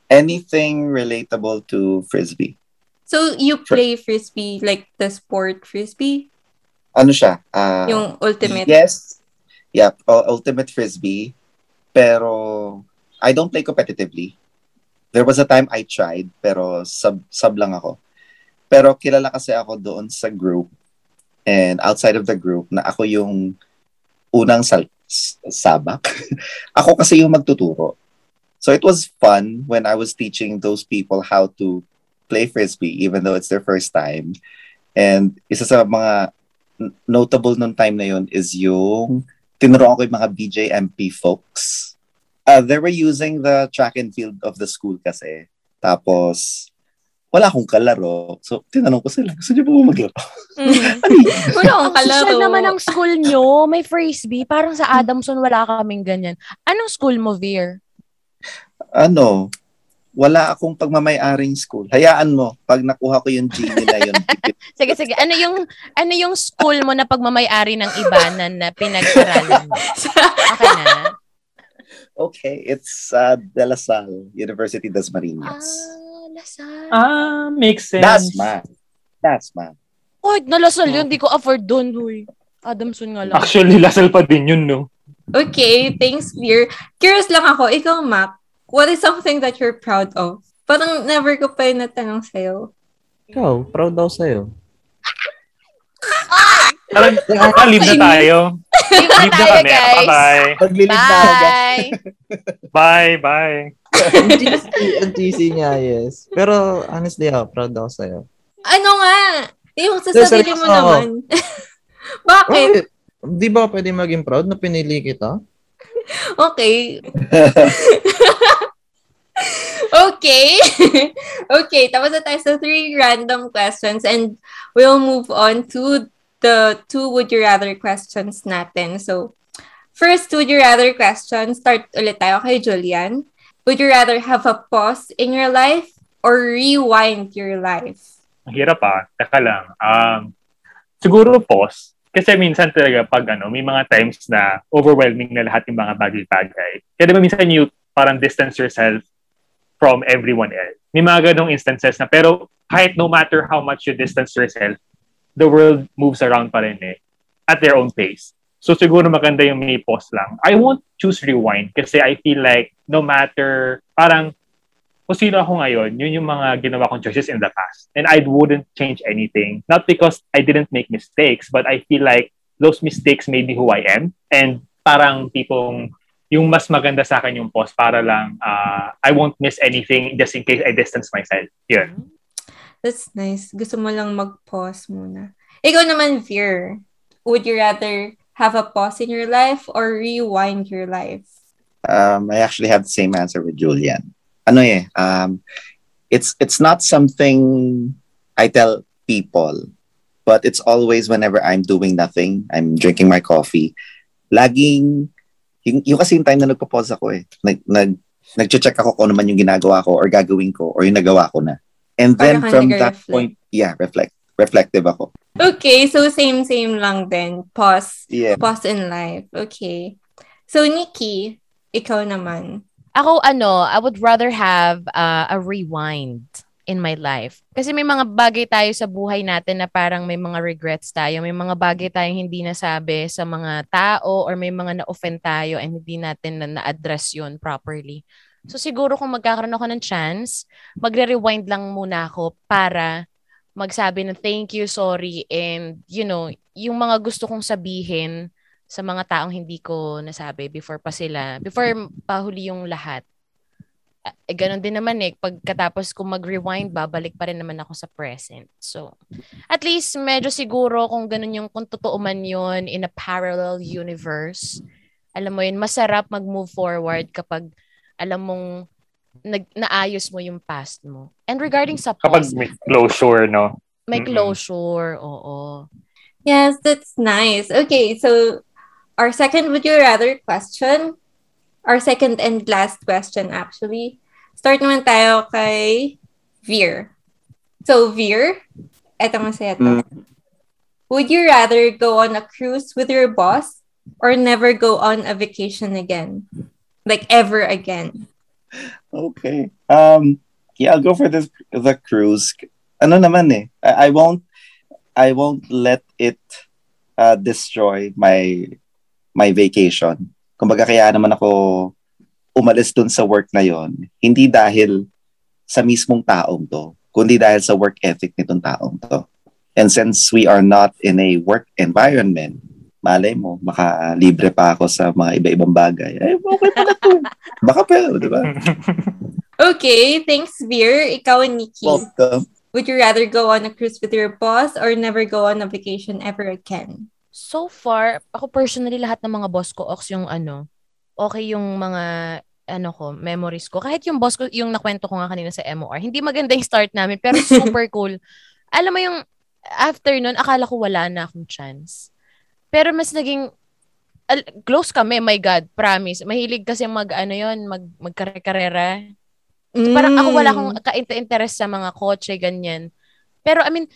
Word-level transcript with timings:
Anything 0.10 0.88
relatable 0.88 1.66
to 1.68 2.04
frisbee. 2.12 2.58
So, 3.06 3.36
you 3.38 3.58
play 3.58 3.96
frisbee, 3.96 4.60
like 4.64 4.88
the 4.98 5.10
sport 5.10 5.66
frisbee? 5.66 6.30
Ano 6.96 7.12
siya? 7.12 7.44
Uh, 7.52 7.88
Yung 7.92 8.06
ultimate? 8.24 8.66
Yes. 8.66 9.20
Yep, 9.76 10.08
ultimate 10.08 10.72
frisbee. 10.72 11.36
Pero 11.92 12.32
I 13.20 13.36
don't 13.36 13.52
play 13.52 13.68
competitively. 13.68 14.40
There 15.12 15.28
was 15.28 15.40
a 15.40 15.48
time 15.48 15.68
I 15.72 15.84
tried, 15.84 16.32
pero 16.40 16.88
sub, 16.88 17.20
sub 17.28 17.60
lang 17.60 17.76
ako. 17.76 18.00
Pero 18.72 18.96
kilala 18.96 19.28
kasi 19.32 19.52
ako 19.52 19.76
doon 19.76 20.08
sa 20.08 20.32
group 20.32 20.72
and 21.44 21.80
outside 21.84 22.16
of 22.16 22.26
the 22.26 22.36
group 22.36 22.68
na 22.72 22.84
ako 22.84 23.04
yung 23.04 23.56
unang 24.32 24.64
sal- 24.64 24.92
sabak. 25.52 26.04
ako 26.80 27.00
kasi 27.00 27.24
yung 27.24 27.32
magtuturo. 27.32 27.96
So 28.60 28.74
it 28.74 28.84
was 28.84 29.12
fun 29.22 29.64
when 29.70 29.86
I 29.86 29.94
was 29.96 30.18
teaching 30.18 30.60
those 30.60 30.84
people 30.84 31.22
how 31.22 31.54
to 31.62 31.86
play 32.28 32.50
frisbee 32.50 33.06
even 33.06 33.24
though 33.24 33.38
it's 33.38 33.48
their 33.48 33.62
first 33.62 33.94
time. 33.94 34.34
And 34.98 35.38
isa 35.48 35.64
sa 35.64 35.86
mga 35.86 36.35
notable 37.08 37.56
nung 37.56 37.74
time 37.74 37.96
na 37.96 38.08
yun 38.08 38.28
is 38.32 38.52
yung 38.56 39.24
tinuruan 39.58 39.96
ko 39.96 40.04
yung 40.04 40.18
mga 40.18 40.32
BJMP 40.36 41.12
folks. 41.12 41.96
Uh, 42.46 42.62
they 42.62 42.78
were 42.78 42.92
using 42.92 43.42
the 43.42 43.66
track 43.74 43.98
and 43.98 44.14
field 44.14 44.38
of 44.46 44.60
the 44.62 44.68
school 44.70 45.00
kasi. 45.02 45.50
Tapos, 45.82 46.70
wala 47.34 47.50
akong 47.50 47.66
kalaro. 47.68 48.38
So, 48.46 48.62
tinanong 48.70 49.02
ko 49.02 49.10
sila, 49.10 49.34
gusto 49.34 49.52
niyo 49.52 49.64
po 49.66 49.72
ba 49.76 49.84
maglaro? 49.92 50.16
Mm. 50.56 50.72
Ano 51.04 51.16
Wala 51.60 51.72
akong 51.74 51.90
Ang 51.92 51.98
kalaro. 52.00 52.22
social 52.24 52.40
naman 52.40 52.64
ng 52.64 52.80
school 52.80 53.12
nyo. 53.20 53.44
May 53.66 53.84
frisbee. 53.84 54.46
Parang 54.48 54.72
sa 54.78 54.88
Adamson, 54.88 55.36
wala 55.42 55.68
kaming 55.68 56.06
ganyan. 56.06 56.36
Anong 56.64 56.92
school 56.92 57.18
mo, 57.18 57.36
Veer? 57.36 57.82
ano, 58.96 59.52
wala 60.16 60.56
akong 60.56 60.80
pagmamay-aring 60.80 61.54
school. 61.60 61.86
Hayaan 61.92 62.32
mo, 62.32 62.56
pag 62.64 62.80
nakuha 62.80 63.20
ko 63.20 63.28
yung 63.28 63.52
genie 63.52 63.84
na 63.84 64.00
yun, 64.00 64.16
Sige, 64.80 64.96
sige. 64.96 65.14
Ano 65.16 65.36
yung, 65.36 65.56
ano 65.94 66.14
yung 66.16 66.36
school 66.36 66.80
mo 66.84 66.96
na 66.96 67.04
pagmamayari 67.04 67.76
ng 67.76 67.92
iba 68.00 68.22
na, 68.34 68.46
na 68.48 68.68
pinag-aralan 68.72 69.68
mo? 69.68 69.76
Okay 70.56 70.74
na? 70.80 70.96
okay, 72.16 72.56
it's 72.64 73.12
uh, 73.12 73.36
De 73.36 73.64
La 73.68 73.76
Salle, 73.76 74.32
University 74.32 74.88
das 74.88 75.12
Marinas. 75.12 75.64
Ah, 75.64 76.28
Lasal. 76.32 76.84
ah, 76.92 77.48
makes 77.52 77.92
sense. 77.92 78.04
That's 78.04 78.32
man. 78.36 78.64
That's 79.20 79.50
man. 79.56 79.76
Oh, 80.26 80.40
nalasal 80.42 80.90
yun. 80.90 81.06
Di 81.06 81.22
ko 81.22 81.30
afford 81.30 81.64
doon, 81.68 81.94
huy. 81.94 82.26
Adamson 82.66 83.14
nga 83.14 83.30
lang. 83.30 83.36
Actually, 83.38 83.78
Lasal 83.78 84.10
pa 84.10 84.26
din 84.26 84.50
yun, 84.50 84.64
no? 84.66 84.90
Okay, 85.30 85.94
thanks, 85.98 86.34
Veer. 86.34 86.66
Curious 86.98 87.30
lang 87.30 87.46
ako, 87.46 87.70
ikaw, 87.70 88.02
Mac, 88.02 88.38
what 88.70 88.90
is 88.90 89.02
something 89.02 89.42
that 89.42 89.60
you're 89.60 89.78
proud 89.78 90.14
of? 90.16 90.42
Parang 90.66 91.06
never 91.06 91.38
ko 91.38 91.54
pa 91.54 91.70
yung 91.70 91.86
natanong 91.86 92.26
sa'yo. 92.26 92.74
Ikaw, 93.30 93.70
proud 93.70 93.94
daw 93.94 94.10
sa'yo. 94.10 94.50
Parang, 96.96 97.18
ah, 97.36 97.68
leave 97.68 97.86
na 97.86 97.98
tayo. 97.98 98.38
Leave 98.88 99.36
na 99.36 99.46
tayo, 99.46 99.52
kami. 99.52 99.70
guys. 99.70 99.96
Bye-bye. 100.00 100.48
Paglilig 100.62 100.96
na 100.96 101.06
ako, 101.06 101.34
guys. 101.34 101.44
Bye. 101.44 101.90
Bye, 102.72 103.16
bye. 103.20 103.60
ang 103.96 104.30
GC, 104.38 104.66
ang 105.02 105.12
GC 105.12 105.40
niya, 105.52 105.72
yes. 105.82 106.28
Pero 106.32 106.86
honestly, 106.88 107.28
ako, 107.30 107.52
proud 107.52 107.74
ako 107.76 107.90
sa'yo. 107.90 108.20
Ano 108.66 108.90
nga? 109.02 109.20
Yung 109.76 110.00
sa 110.00 110.12
sarili 110.24 110.56
mo 110.56 110.66
ako. 110.66 110.72
naman. 110.72 111.08
Bakit? 112.32 112.70
Bakit? 112.72 112.86
Di 113.26 113.50
ba 113.50 113.66
pwede 113.68 113.90
maging 113.90 114.24
proud 114.24 114.46
na 114.46 114.56
pinili 114.56 115.02
kita? 115.02 115.42
Okay. 116.38 117.02
okay. 120.10 120.60
okay, 121.64 121.84
tapos 121.90 122.12
na 122.12 122.22
tayo 122.22 122.40
sa 122.42 122.58
three 122.58 122.96
random 122.96 123.50
questions 123.50 124.04
and 124.04 124.38
we'll 124.74 125.00
move 125.00 125.30
on 125.30 125.66
to 125.70 126.10
the 126.42 126.80
two 126.88 127.10
would 127.10 127.32
you 127.32 127.42
rather 127.42 127.74
questions 127.76 128.44
natin. 128.46 129.02
So, 129.02 129.34
first 129.94 130.30
would 130.34 130.50
you 130.50 130.62
rather 130.62 130.94
question, 130.94 131.56
start 131.56 131.90
ulit 131.98 132.22
tayo 132.22 132.42
kay 132.44 132.62
Julian. 132.62 133.26
Would 133.66 133.82
you 133.82 133.90
rather 133.90 134.22
have 134.22 134.46
a 134.46 134.62
pause 134.70 135.10
in 135.18 135.34
your 135.34 135.50
life 135.50 135.90
or 136.22 136.54
rewind 136.54 137.34
your 137.34 137.58
life? 137.58 138.22
Ang 138.46 138.54
hirap 138.54 138.78
ah. 138.86 139.10
Teka 139.18 139.42
lang. 139.42 139.66
Um, 139.82 140.22
siguro 141.02 141.42
pause. 141.42 141.98
Kasi 142.14 142.38
minsan 142.38 142.70
talaga 142.72 143.10
pag 143.10 143.26
ano, 143.34 143.50
may 143.50 143.66
mga 143.66 143.90
times 143.90 144.30
na 144.30 144.62
overwhelming 144.70 145.34
na 145.34 145.50
lahat 145.50 145.66
yung 145.68 145.82
mga 145.82 145.98
bagay-bagay. 145.98 146.74
Kaya 146.96 147.06
diba 147.10 147.20
minsan 147.20 147.50
you 147.50 147.68
parang 147.92 148.22
distance 148.22 148.56
yourself 148.62 149.02
from 149.86 150.02
everyone 150.10 150.50
else. 150.50 150.82
May 150.98 151.06
mga 151.06 151.38
ganong 151.38 151.54
instances 151.54 152.02
na 152.02 152.10
pero 152.10 152.50
kahit 152.66 152.98
no 152.98 153.06
matter 153.06 153.46
how 153.46 153.62
much 153.62 153.86
you 153.86 153.94
distance 153.94 154.34
yourself, 154.34 154.82
the 155.38 155.46
world 155.46 155.86
moves 155.94 156.26
around 156.26 156.50
pa 156.50 156.66
rin 156.66 156.82
eh. 156.82 156.98
At 157.46 157.62
their 157.62 157.78
own 157.78 157.94
pace. 157.94 158.34
So 158.58 158.74
siguro 158.74 159.06
maganda 159.06 159.46
yung 159.46 159.62
may 159.62 159.78
pause 159.78 160.10
lang. 160.10 160.42
I 160.42 160.58
won't 160.58 160.82
choose 160.98 161.22
rewind 161.22 161.70
kasi 161.78 162.02
I 162.02 162.18
feel 162.18 162.42
like 162.42 162.74
no 162.90 163.06
matter, 163.06 163.86
parang 163.94 164.34
kung 165.06 165.22
sino 165.22 165.38
ako 165.38 165.62
ngayon, 165.62 166.02
yun 166.02 166.18
yung 166.18 166.26
mga 166.26 166.66
ginawa 166.66 166.90
kong 166.90 167.06
choices 167.06 167.30
in 167.30 167.38
the 167.38 167.54
past. 167.54 167.94
And 167.94 168.10
I 168.10 168.26
wouldn't 168.26 168.66
change 168.74 169.06
anything. 169.06 169.62
Not 169.70 169.86
because 169.86 170.26
I 170.34 170.42
didn't 170.42 170.74
make 170.74 170.90
mistakes, 170.90 171.54
but 171.54 171.70
I 171.70 171.86
feel 171.86 172.02
like 172.02 172.34
those 172.58 172.82
mistakes 172.82 173.30
made 173.30 173.46
me 173.46 173.54
who 173.54 173.70
I 173.70 173.86
am. 173.86 174.18
And 174.34 174.66
parang 174.82 175.30
tipong 175.30 175.94
yung 176.36 176.52
mas 176.52 176.68
maganda 176.68 177.02
sa 177.08 177.24
akin 177.24 177.40
yung 177.40 177.50
pause 177.50 177.72
para 177.72 178.04
lang 178.04 178.36
uh, 178.44 178.92
I 179.00 179.16
won't 179.16 179.40
miss 179.40 179.58
anything 179.64 180.20
just 180.20 180.36
in 180.36 180.44
case 180.44 180.62
I 180.62 180.76
distance 180.76 181.10
myself. 181.16 181.48
Yun. 181.72 182.12
That's 182.86 183.10
nice. 183.18 183.50
Gusto 183.50 183.82
mo 183.82 183.90
lang 183.90 184.14
mag-pause 184.14 184.94
muna. 184.94 185.34
Ikaw 185.66 185.90
naman, 185.90 186.22
Veer. 186.22 186.78
Would 187.26 187.50
you 187.50 187.58
rather 187.58 188.14
have 188.38 188.54
a 188.54 188.62
pause 188.62 189.02
in 189.02 189.10
your 189.10 189.26
life 189.26 189.66
or 189.66 189.98
rewind 189.98 190.70
your 190.70 190.86
life? 190.86 191.26
Um, 191.90 192.30
I 192.30 192.46
actually 192.46 192.70
have 192.70 192.86
the 192.86 192.94
same 192.94 193.18
answer 193.18 193.42
with 193.42 193.58
Julian. 193.58 194.14
Ano 194.46 194.62
eh, 194.62 194.86
um, 194.94 195.42
it's 196.14 196.38
it's 196.38 196.62
not 196.62 196.86
something 196.86 197.98
I 198.38 198.54
tell 198.54 198.86
people, 199.10 199.74
but 200.22 200.46
it's 200.46 200.62
always 200.62 201.10
whenever 201.10 201.42
I'm 201.42 201.66
doing 201.66 201.98
nothing, 201.98 202.46
I'm 202.54 202.78
drinking 202.78 203.10
my 203.10 203.18
coffee. 203.18 203.74
Laging, 204.30 205.10
yung, 205.66 205.82
yung 205.84 206.00
kasi 206.00 206.16
yung 206.16 206.24
time 206.24 206.40
na 206.40 206.54
nagpo-pause 206.54 206.94
ako 206.94 207.12
eh. 207.12 207.26
Nag, 207.42 207.58
nag, 207.66 207.98
nag-check 208.38 208.78
ako 208.78 208.96
kung 208.96 209.10
ano 209.10 209.18
man 209.18 209.26
yung 209.26 209.42
ginagawa 209.42 209.82
ko 209.82 209.98
or 209.98 210.06
gagawin 210.06 210.54
ko 210.54 210.72
or 210.78 210.86
yung 210.86 210.96
nagawa 210.96 211.28
ko 211.34 211.42
na. 211.42 211.58
And 211.98 212.14
then 212.16 212.40
Parang 212.40 212.52
from 212.54 212.66
that 212.78 212.94
nag-reflect. 212.94 213.10
point, 213.10 213.32
yeah, 213.50 213.74
reflect. 213.82 214.14
Reflective 214.38 214.86
ako. 214.86 215.16
Okay, 215.36 215.88
so 215.88 216.08
same, 216.12 216.44
same 216.44 216.76
lang 216.78 217.08
din. 217.10 217.44
Pause. 217.56 218.06
Yeah. 218.12 218.36
Pause 218.36 218.72
in 218.72 218.92
life. 218.92 219.26
Okay. 219.32 219.96
So, 220.46 220.68
Nikki, 220.68 221.40
ikaw 221.72 222.04
naman. 222.04 222.68
Ako 222.96 223.20
ano, 223.24 223.64
I 223.64 223.80
would 223.80 224.00
rather 224.00 224.32
have 224.32 224.84
uh, 224.92 225.28
a 225.32 225.40
rewind 225.40 226.28
in 226.66 226.82
my 226.82 226.98
life. 226.98 227.46
Kasi 227.54 227.72
may 227.72 227.86
mga 227.86 228.10
bagay 228.10 228.46
tayo 228.50 228.70
sa 228.74 228.90
buhay 228.90 229.22
natin 229.22 229.62
na 229.62 229.70
parang 229.70 230.04
may 230.04 230.18
mga 230.18 230.42
regrets 230.42 230.90
tayo. 230.90 231.22
May 231.22 231.34
mga 231.34 231.54
bagay 231.54 231.90
tayong 231.94 232.26
hindi 232.26 232.42
nasabi 232.42 233.06
sa 233.06 233.24
mga 233.24 233.70
tao 233.70 234.26
or 234.26 234.34
may 234.34 234.50
mga 234.50 234.82
na-offend 234.82 235.22
tayo 235.22 235.62
and 235.62 235.78
hindi 235.78 236.02
natin 236.02 236.42
na 236.42 236.48
na-address 236.60 237.14
yun 237.14 237.38
properly. 237.38 238.02
So 238.46 238.62
siguro 238.62 238.98
kung 238.98 239.14
magkakaroon 239.14 239.54
ako 239.54 239.66
ng 239.70 239.82
chance, 239.82 240.46
magre-rewind 240.78 241.50
lang 241.50 241.74
muna 241.74 242.10
ako 242.10 242.38
para 242.46 243.10
magsabi 243.56 244.06
ng 244.06 244.20
thank 244.20 244.54
you, 244.54 244.68
sorry, 244.68 245.24
and 245.32 245.82
you 245.88 246.04
know, 246.04 246.30
yung 246.54 246.76
mga 246.76 247.00
gusto 247.02 247.26
kong 247.26 247.42
sabihin 247.42 248.30
sa 248.68 248.82
mga 248.84 249.06
taong 249.08 249.32
hindi 249.34 249.62
ko 249.62 250.02
nasabi 250.04 250.52
before 250.52 250.82
pa 250.82 250.92
sila, 250.92 251.40
before 251.40 251.88
pahuli 252.04 252.52
yung 252.52 252.68
lahat. 252.68 253.06
Eh, 254.06 254.38
ganun 254.38 254.62
din 254.62 254.78
naman 254.78 255.02
eh. 255.02 255.18
Pagkatapos 255.18 255.90
ko 255.90 256.06
mag-rewind, 256.06 256.70
babalik 256.70 257.18
pa 257.18 257.26
rin 257.26 257.42
naman 257.42 257.58
ako 257.58 257.74
sa 257.74 257.90
present. 257.90 258.46
So, 258.62 258.94
at 259.50 259.66
least 259.66 259.98
medyo 259.98 260.30
siguro 260.30 260.86
kung 260.86 261.10
ganun 261.10 261.34
yung, 261.34 261.50
kung 261.50 261.66
totoo 261.66 261.98
man 261.98 262.22
yun 262.22 262.70
in 262.70 262.86
a 262.86 262.92
parallel 262.94 263.58
universe, 263.66 264.62
alam 265.18 265.34
mo 265.34 265.42
yun, 265.42 265.58
masarap 265.58 266.06
mag-move 266.14 266.54
forward 266.54 267.10
kapag 267.10 267.50
alam 267.98 268.22
mong 268.22 268.48
nag, 269.26 269.50
naayos 269.58 270.14
mo 270.14 270.22
yung 270.22 270.38
past 270.38 270.86
mo. 270.86 271.10
And 271.26 271.42
regarding 271.42 271.82
sa 271.82 271.98
Kapag 271.98 272.30
past, 272.30 272.38
may 272.38 272.52
closure, 272.70 273.26
no? 273.26 273.58
may 273.90 274.02
Mm-mm. 274.02 274.14
closure, 274.14 275.02
oo. 275.02 275.66
Yes, 276.26 276.58
that's 276.62 276.98
nice. 276.98 277.50
Okay, 277.50 277.98
so 277.98 278.42
our 278.98 279.14
second 279.14 279.50
would 279.50 279.66
you 279.66 279.78
rather 279.78 280.18
question, 280.26 280.98
our 281.66 281.80
second 281.82 282.22
and 282.22 282.48
last 282.48 282.86
question 282.86 283.30
actually. 283.34 284.00
Start 284.38 284.62
naman 284.62 284.86
tayo 284.86 285.26
kay 285.34 285.98
Veer. 286.46 286.94
So, 287.66 287.90
Veer, 287.90 288.46
eto 289.02 289.18
masaya 289.18 289.58
to. 289.58 289.82
Mm. 289.82 290.06
Would 290.90 291.10
you 291.10 291.26
rather 291.26 291.74
go 291.74 291.98
on 292.00 292.16
a 292.16 292.22
cruise 292.22 292.78
with 292.78 292.94
your 292.94 293.10
boss 293.10 293.66
or 294.00 294.16
never 294.16 294.54
go 294.54 294.78
on 294.78 295.02
a 295.06 295.18
vacation 295.18 295.76
again? 295.76 296.30
Like 296.86 297.10
ever 297.10 297.42
again? 297.42 298.08
Okay. 298.94 299.50
Um, 299.68 300.22
yeah, 300.58 300.74
I'll 300.74 300.86
go 300.86 300.94
for 300.94 301.10
this 301.10 301.28
the 301.52 301.76
cruise. 301.76 302.32
Ano 302.80 303.02
naman 303.02 303.34
eh, 303.34 303.46
I, 303.60 303.88
I 303.88 303.90
won't 303.90 304.24
I 304.96 305.12
won't 305.12 305.50
let 305.52 305.84
it 306.00 306.22
uh, 306.98 307.18
destroy 307.20 307.92
my 307.98 308.48
my 309.12 309.36
vacation. 309.36 310.15
Kumbaga 310.36 310.68
kaya 310.68 310.92
naman 310.92 311.12
ako 311.16 311.30
umalis 312.36 312.76
dun 312.76 312.92
sa 312.92 313.08
work 313.08 313.32
na 313.32 313.40
yon. 313.40 313.88
Hindi 314.04 314.28
dahil 314.28 314.84
sa 315.48 315.64
mismong 315.64 316.04
taong 316.04 316.44
to, 316.50 316.76
kundi 316.92 317.16
dahil 317.16 317.40
sa 317.40 317.56
work 317.56 317.80
ethic 317.80 318.12
nitong 318.20 318.44
taong 318.44 318.76
to. 318.84 319.08
And 319.56 319.72
since 319.72 320.12
we 320.12 320.28
are 320.28 320.44
not 320.44 320.76
in 320.84 321.00
a 321.00 321.16
work 321.24 321.48
environment, 321.56 322.44
malay 322.84 323.16
mo, 323.16 323.40
makalibre 323.40 324.30
pa 324.30 324.54
ako 324.54 324.68
sa 324.68 324.92
mga 324.92 325.24
iba-ibang 325.24 325.56
bagay. 325.56 325.96
Eh, 325.98 326.20
okay 326.20 326.52
pala 326.52 326.74
to. 326.78 327.00
Baka 327.48 327.62
pero, 327.66 327.98
di 327.98 328.12
ba? 328.12 328.22
Okay, 329.36 330.06
thanks, 330.06 330.38
Veer. 330.44 330.86
Ikaw 331.02 331.26
and 331.26 331.42
Nikki. 331.42 331.66
Welcome. 331.66 332.30
Would 332.56 332.72
you 332.72 332.80
rather 332.80 333.04
go 333.04 333.36
on 333.36 333.44
a 333.44 333.52
cruise 333.52 333.84
with 333.84 333.92
your 333.92 334.16
boss 334.16 334.56
or 334.56 334.76
never 334.80 335.04
go 335.04 335.28
on 335.28 335.44
a 335.44 335.48
vacation 335.50 336.00
ever 336.00 336.30
again? 336.32 336.88
So 337.16 337.48
far, 337.48 338.04
ako 338.12 338.28
personally, 338.28 338.76
lahat 338.76 339.00
ng 339.00 339.24
mga 339.24 339.32
boss 339.32 339.56
ko, 339.56 339.64
Ox, 339.72 339.88
yung 339.88 340.04
ano, 340.04 340.52
okay 341.00 341.32
yung 341.32 341.56
mga 341.56 341.84
ano 342.52 342.70
ko, 342.76 342.92
memories 342.92 343.48
ko. 343.48 343.64
Kahit 343.64 343.88
yung 343.88 344.04
boss 344.04 344.20
ko, 344.20 344.28
yung 344.36 344.52
nakwento 344.52 344.92
ko 344.92 345.00
nga 345.00 345.08
kanina 345.08 345.32
sa 345.32 345.48
MOR, 345.48 345.80
hindi 345.80 346.04
maganda 346.04 346.36
yung 346.36 346.44
start 346.44 346.76
namin, 346.76 347.00
pero 347.00 347.16
super 347.24 347.72
cool. 347.72 347.96
Alam 348.52 348.72
mo 348.76 348.80
yung, 348.84 348.98
after 349.48 349.96
nun, 349.96 350.20
akala 350.20 350.44
ko 350.44 350.60
wala 350.60 350.92
na 350.92 351.08
akong 351.08 351.24
chance. 351.24 351.88
Pero 352.52 352.76
mas 352.76 352.92
naging, 352.92 353.32
al- 354.12 354.28
close 354.44 354.76
kami, 354.76 355.00
my 355.00 355.16
God, 355.16 355.48
promise. 355.56 356.04
Mahilig 356.04 356.44
kasi 356.44 356.68
mag, 356.68 356.92
ano 356.92 357.16
yun, 357.16 357.48
mag, 357.48 357.64
magkare-karera. 357.80 358.92
Parang 359.56 359.96
ako 359.96 360.10
wala 360.12 360.30
akong 360.36 360.52
Mm. 360.52 360.84
ka-interest 360.84 361.40
sa 361.40 361.48
mga 361.48 361.72
kotse, 361.80 362.20
ganyan. 362.20 362.76
Pero 363.24 363.40
I 363.40 363.50
mean, 363.56 363.72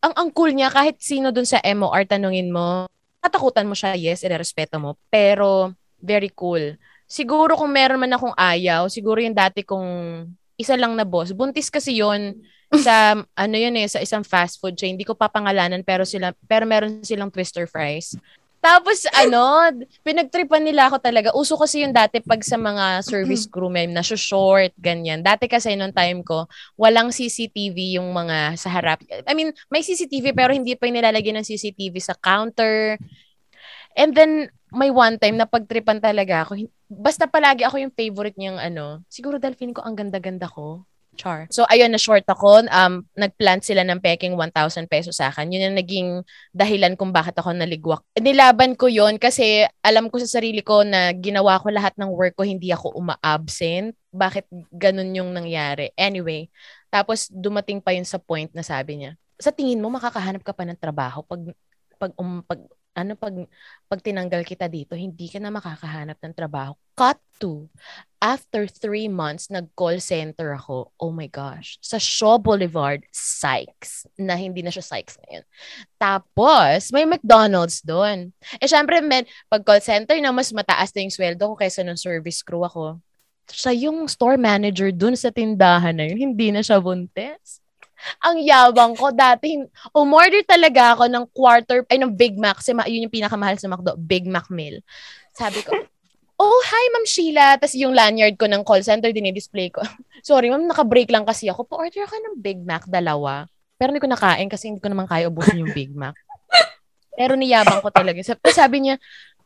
ang 0.00 0.14
ang 0.14 0.28
cool 0.32 0.52
niya, 0.52 0.68
kahit 0.72 1.00
sino 1.00 1.32
dun 1.32 1.48
sa 1.48 1.60
MOR, 1.62 2.06
tanungin 2.06 2.52
mo, 2.52 2.86
katakutan 3.22 3.66
mo 3.66 3.74
siya, 3.74 3.98
yes, 3.98 4.22
irerespeto 4.22 4.78
mo. 4.78 4.94
Pero, 5.10 5.74
very 5.98 6.30
cool. 6.30 6.76
Siguro 7.06 7.54
kung 7.54 7.70
meron 7.70 8.02
man 8.02 8.14
akong 8.14 8.34
ayaw, 8.34 8.90
siguro 8.90 9.22
yung 9.22 9.34
dati 9.34 9.62
kong 9.62 10.22
isa 10.58 10.74
lang 10.74 10.94
na 10.94 11.06
boss. 11.06 11.30
Buntis 11.30 11.70
kasi 11.70 11.98
yon 11.98 12.34
sa, 12.70 13.14
ano 13.42 13.54
yun 13.54 13.74
eh, 13.78 13.86
sa 13.86 14.02
isang 14.02 14.26
fast 14.26 14.58
food 14.58 14.74
chain. 14.74 14.94
Hindi 14.98 15.06
ko 15.06 15.14
papangalanan, 15.14 15.86
pero 15.86 16.02
sila, 16.02 16.34
pero 16.46 16.66
meron 16.66 17.02
silang 17.06 17.30
twister 17.30 17.66
fries. 17.70 18.18
Tapos 18.66 19.06
ano, 19.14 19.70
pinagtripan 20.02 20.66
nila 20.66 20.90
ako 20.90 20.98
talaga. 20.98 21.30
Uso 21.38 21.54
kasi 21.54 21.86
yung 21.86 21.94
dati 21.94 22.18
pag 22.18 22.42
sa 22.42 22.58
mga 22.58 23.06
service 23.06 23.46
crew 23.46 23.70
may 23.70 23.86
na 23.86 24.02
short, 24.02 24.74
ganyan. 24.74 25.22
Dati 25.22 25.46
kasi 25.46 25.78
nung 25.78 25.94
time 25.94 26.26
ko, 26.26 26.50
walang 26.74 27.14
CCTV 27.14 28.02
yung 28.02 28.10
mga 28.10 28.58
sa 28.58 28.74
harap. 28.74 29.06
I 29.06 29.38
mean, 29.38 29.54
may 29.70 29.86
CCTV 29.86 30.34
pero 30.34 30.50
hindi 30.50 30.74
pa 30.74 30.90
yung 30.90 30.98
nilalagyan 30.98 31.38
ng 31.38 31.46
CCTV 31.46 31.94
sa 32.02 32.18
counter. 32.18 32.98
And 33.94 34.10
then, 34.10 34.50
may 34.74 34.90
one 34.90 35.22
time 35.22 35.38
na 35.38 35.46
pagtripan 35.46 36.02
talaga 36.02 36.42
ako. 36.42 36.66
Basta 36.90 37.30
palagi 37.30 37.62
ako 37.62 37.78
yung 37.78 37.94
favorite 37.94 38.34
niyang 38.34 38.58
ano. 38.58 39.06
Siguro 39.06 39.38
dahil 39.38 39.54
feeling 39.54 39.78
ko 39.78 39.86
ang 39.86 39.94
ganda-ganda 39.94 40.50
ko. 40.50 40.82
Char. 41.16 41.48
So, 41.48 41.64
ayun, 41.66 41.90
na-short 41.90 42.28
ako. 42.28 42.68
Um, 42.68 43.08
nag-plant 43.16 43.64
sila 43.64 43.82
ng 43.82 43.98
peking 43.98 44.36
1,000 44.36 44.86
pesos 44.86 45.16
sa 45.16 45.32
akin. 45.32 45.48
Yun 45.48 45.72
yung 45.72 45.78
naging 45.80 46.08
dahilan 46.52 46.94
kung 46.94 47.10
bakit 47.10 47.34
ako 47.40 47.56
naligwak. 47.56 48.04
Nilaban 48.20 48.76
ko 48.76 48.86
yon 48.86 49.16
kasi 49.16 49.64
alam 49.80 50.12
ko 50.12 50.20
sa 50.20 50.38
sarili 50.38 50.60
ko 50.60 50.84
na 50.84 51.16
ginawa 51.16 51.56
ko 51.58 51.72
lahat 51.72 51.96
ng 51.96 52.12
work 52.12 52.36
ko, 52.36 52.44
hindi 52.44 52.70
ako 52.70 52.94
uma-absent. 52.94 53.96
Bakit 54.12 54.46
ganun 54.70 55.16
yung 55.16 55.32
nangyari? 55.32 55.90
Anyway, 55.96 56.52
tapos 56.92 57.32
dumating 57.32 57.80
pa 57.80 57.96
yun 57.96 58.06
sa 58.06 58.20
point 58.20 58.48
na 58.52 58.62
sabi 58.62 59.00
niya, 59.00 59.16
sa 59.36 59.52
tingin 59.52 59.80
mo 59.80 59.92
makakahanap 59.92 60.40
ka 60.40 60.56
pa 60.56 60.64
ng 60.64 60.80
trabaho 60.80 61.20
pag 61.20 61.42
pag 61.96 62.12
um, 62.20 62.44
pag 62.44 62.60
ano 62.96 63.12
pag 63.12 63.36
pag 63.86 64.00
tinanggal 64.00 64.40
kita 64.48 64.66
dito 64.72 64.96
hindi 64.96 65.28
ka 65.28 65.36
na 65.36 65.52
makakahanap 65.52 66.16
ng 66.16 66.32
trabaho. 66.32 66.72
Cut 66.96 67.20
to. 67.36 67.68
After 68.24 68.64
three 68.64 69.06
months 69.06 69.52
nag-call 69.52 70.00
center 70.00 70.56
ako. 70.56 70.96
Oh 70.96 71.12
my 71.12 71.28
gosh. 71.28 71.76
Sa 71.84 72.00
Shaw 72.00 72.40
Boulevard 72.40 73.04
Sykes. 73.12 74.08
Na 74.16 74.32
hindi 74.40 74.64
na 74.64 74.72
siya 74.72 74.80
Sykes 74.80 75.20
ngayon. 75.20 75.44
Tapos 76.00 76.88
may 76.88 77.04
McDonald's 77.04 77.84
doon. 77.84 78.32
Eh 78.56 78.66
syempre 78.66 79.04
men 79.04 79.28
pag 79.52 79.60
call 79.60 79.84
center 79.84 80.16
na 80.16 80.32
mas 80.32 80.48
mataas 80.56 80.90
na 80.96 81.04
yung 81.04 81.12
sweldo 81.12 81.52
ko 81.52 81.54
kaysa 81.60 81.84
ng 81.84 82.00
service 82.00 82.40
crew 82.40 82.64
ako. 82.64 82.96
Siya 83.52 83.76
yung 83.76 84.08
store 84.08 84.40
manager 84.40 84.88
dun 84.90 85.14
sa 85.14 85.28
tindahan 85.28 85.94
na 85.94 86.08
yun. 86.08 86.32
Hindi 86.32 86.48
na 86.50 86.64
siya 86.64 86.80
buntis 86.80 87.60
ang 88.20 88.36
yabang 88.40 88.94
ko 88.94 89.10
dati, 89.12 89.60
umorder 89.92 90.44
talaga 90.44 90.96
ako 90.96 91.04
ng 91.08 91.24
quarter, 91.32 91.82
ay 91.88 91.98
ng 92.00 92.12
Big 92.12 92.36
Mac, 92.36 92.60
kasi 92.60 92.76
yun 92.88 93.08
yung 93.08 93.14
pinakamahal 93.14 93.56
sa 93.56 93.68
McDo, 93.68 93.96
Big 93.96 94.28
Mac 94.28 94.48
meal. 94.52 94.80
Sabi 95.32 95.60
ko, 95.64 95.72
oh, 96.40 96.60
hi 96.68 96.84
Ma'am 96.92 97.06
Sheila. 97.08 97.56
Tapos 97.56 97.76
yung 97.76 97.96
lanyard 97.96 98.36
ko 98.36 98.46
ng 98.46 98.62
call 98.62 98.84
center, 98.84 99.10
dinidisplay 99.12 99.72
ko. 99.72 99.80
Sorry 100.28 100.52
ma'am, 100.52 100.68
naka-break 100.68 101.08
lang 101.08 101.24
kasi 101.24 101.48
ako. 101.48 101.64
Pa-order 101.64 102.04
ako 102.04 102.16
ng 102.16 102.34
Big 102.40 102.60
Mac, 102.62 102.84
dalawa. 102.88 103.48
Pero 103.76 103.92
hindi 103.92 104.00
ko 104.00 104.08
nakain 104.08 104.48
kasi 104.48 104.72
hindi 104.72 104.80
ko 104.80 104.88
naman 104.88 105.04
kaya 105.04 105.28
ubusin 105.28 105.60
yung 105.60 105.72
Big 105.72 105.92
Mac. 105.92 106.16
Pero 107.16 107.32
niyabang 107.32 107.80
ko 107.80 107.88
talaga. 107.88 108.20
Sabi, 108.20 108.40
sabi 108.52 108.76
niya, 108.84 108.94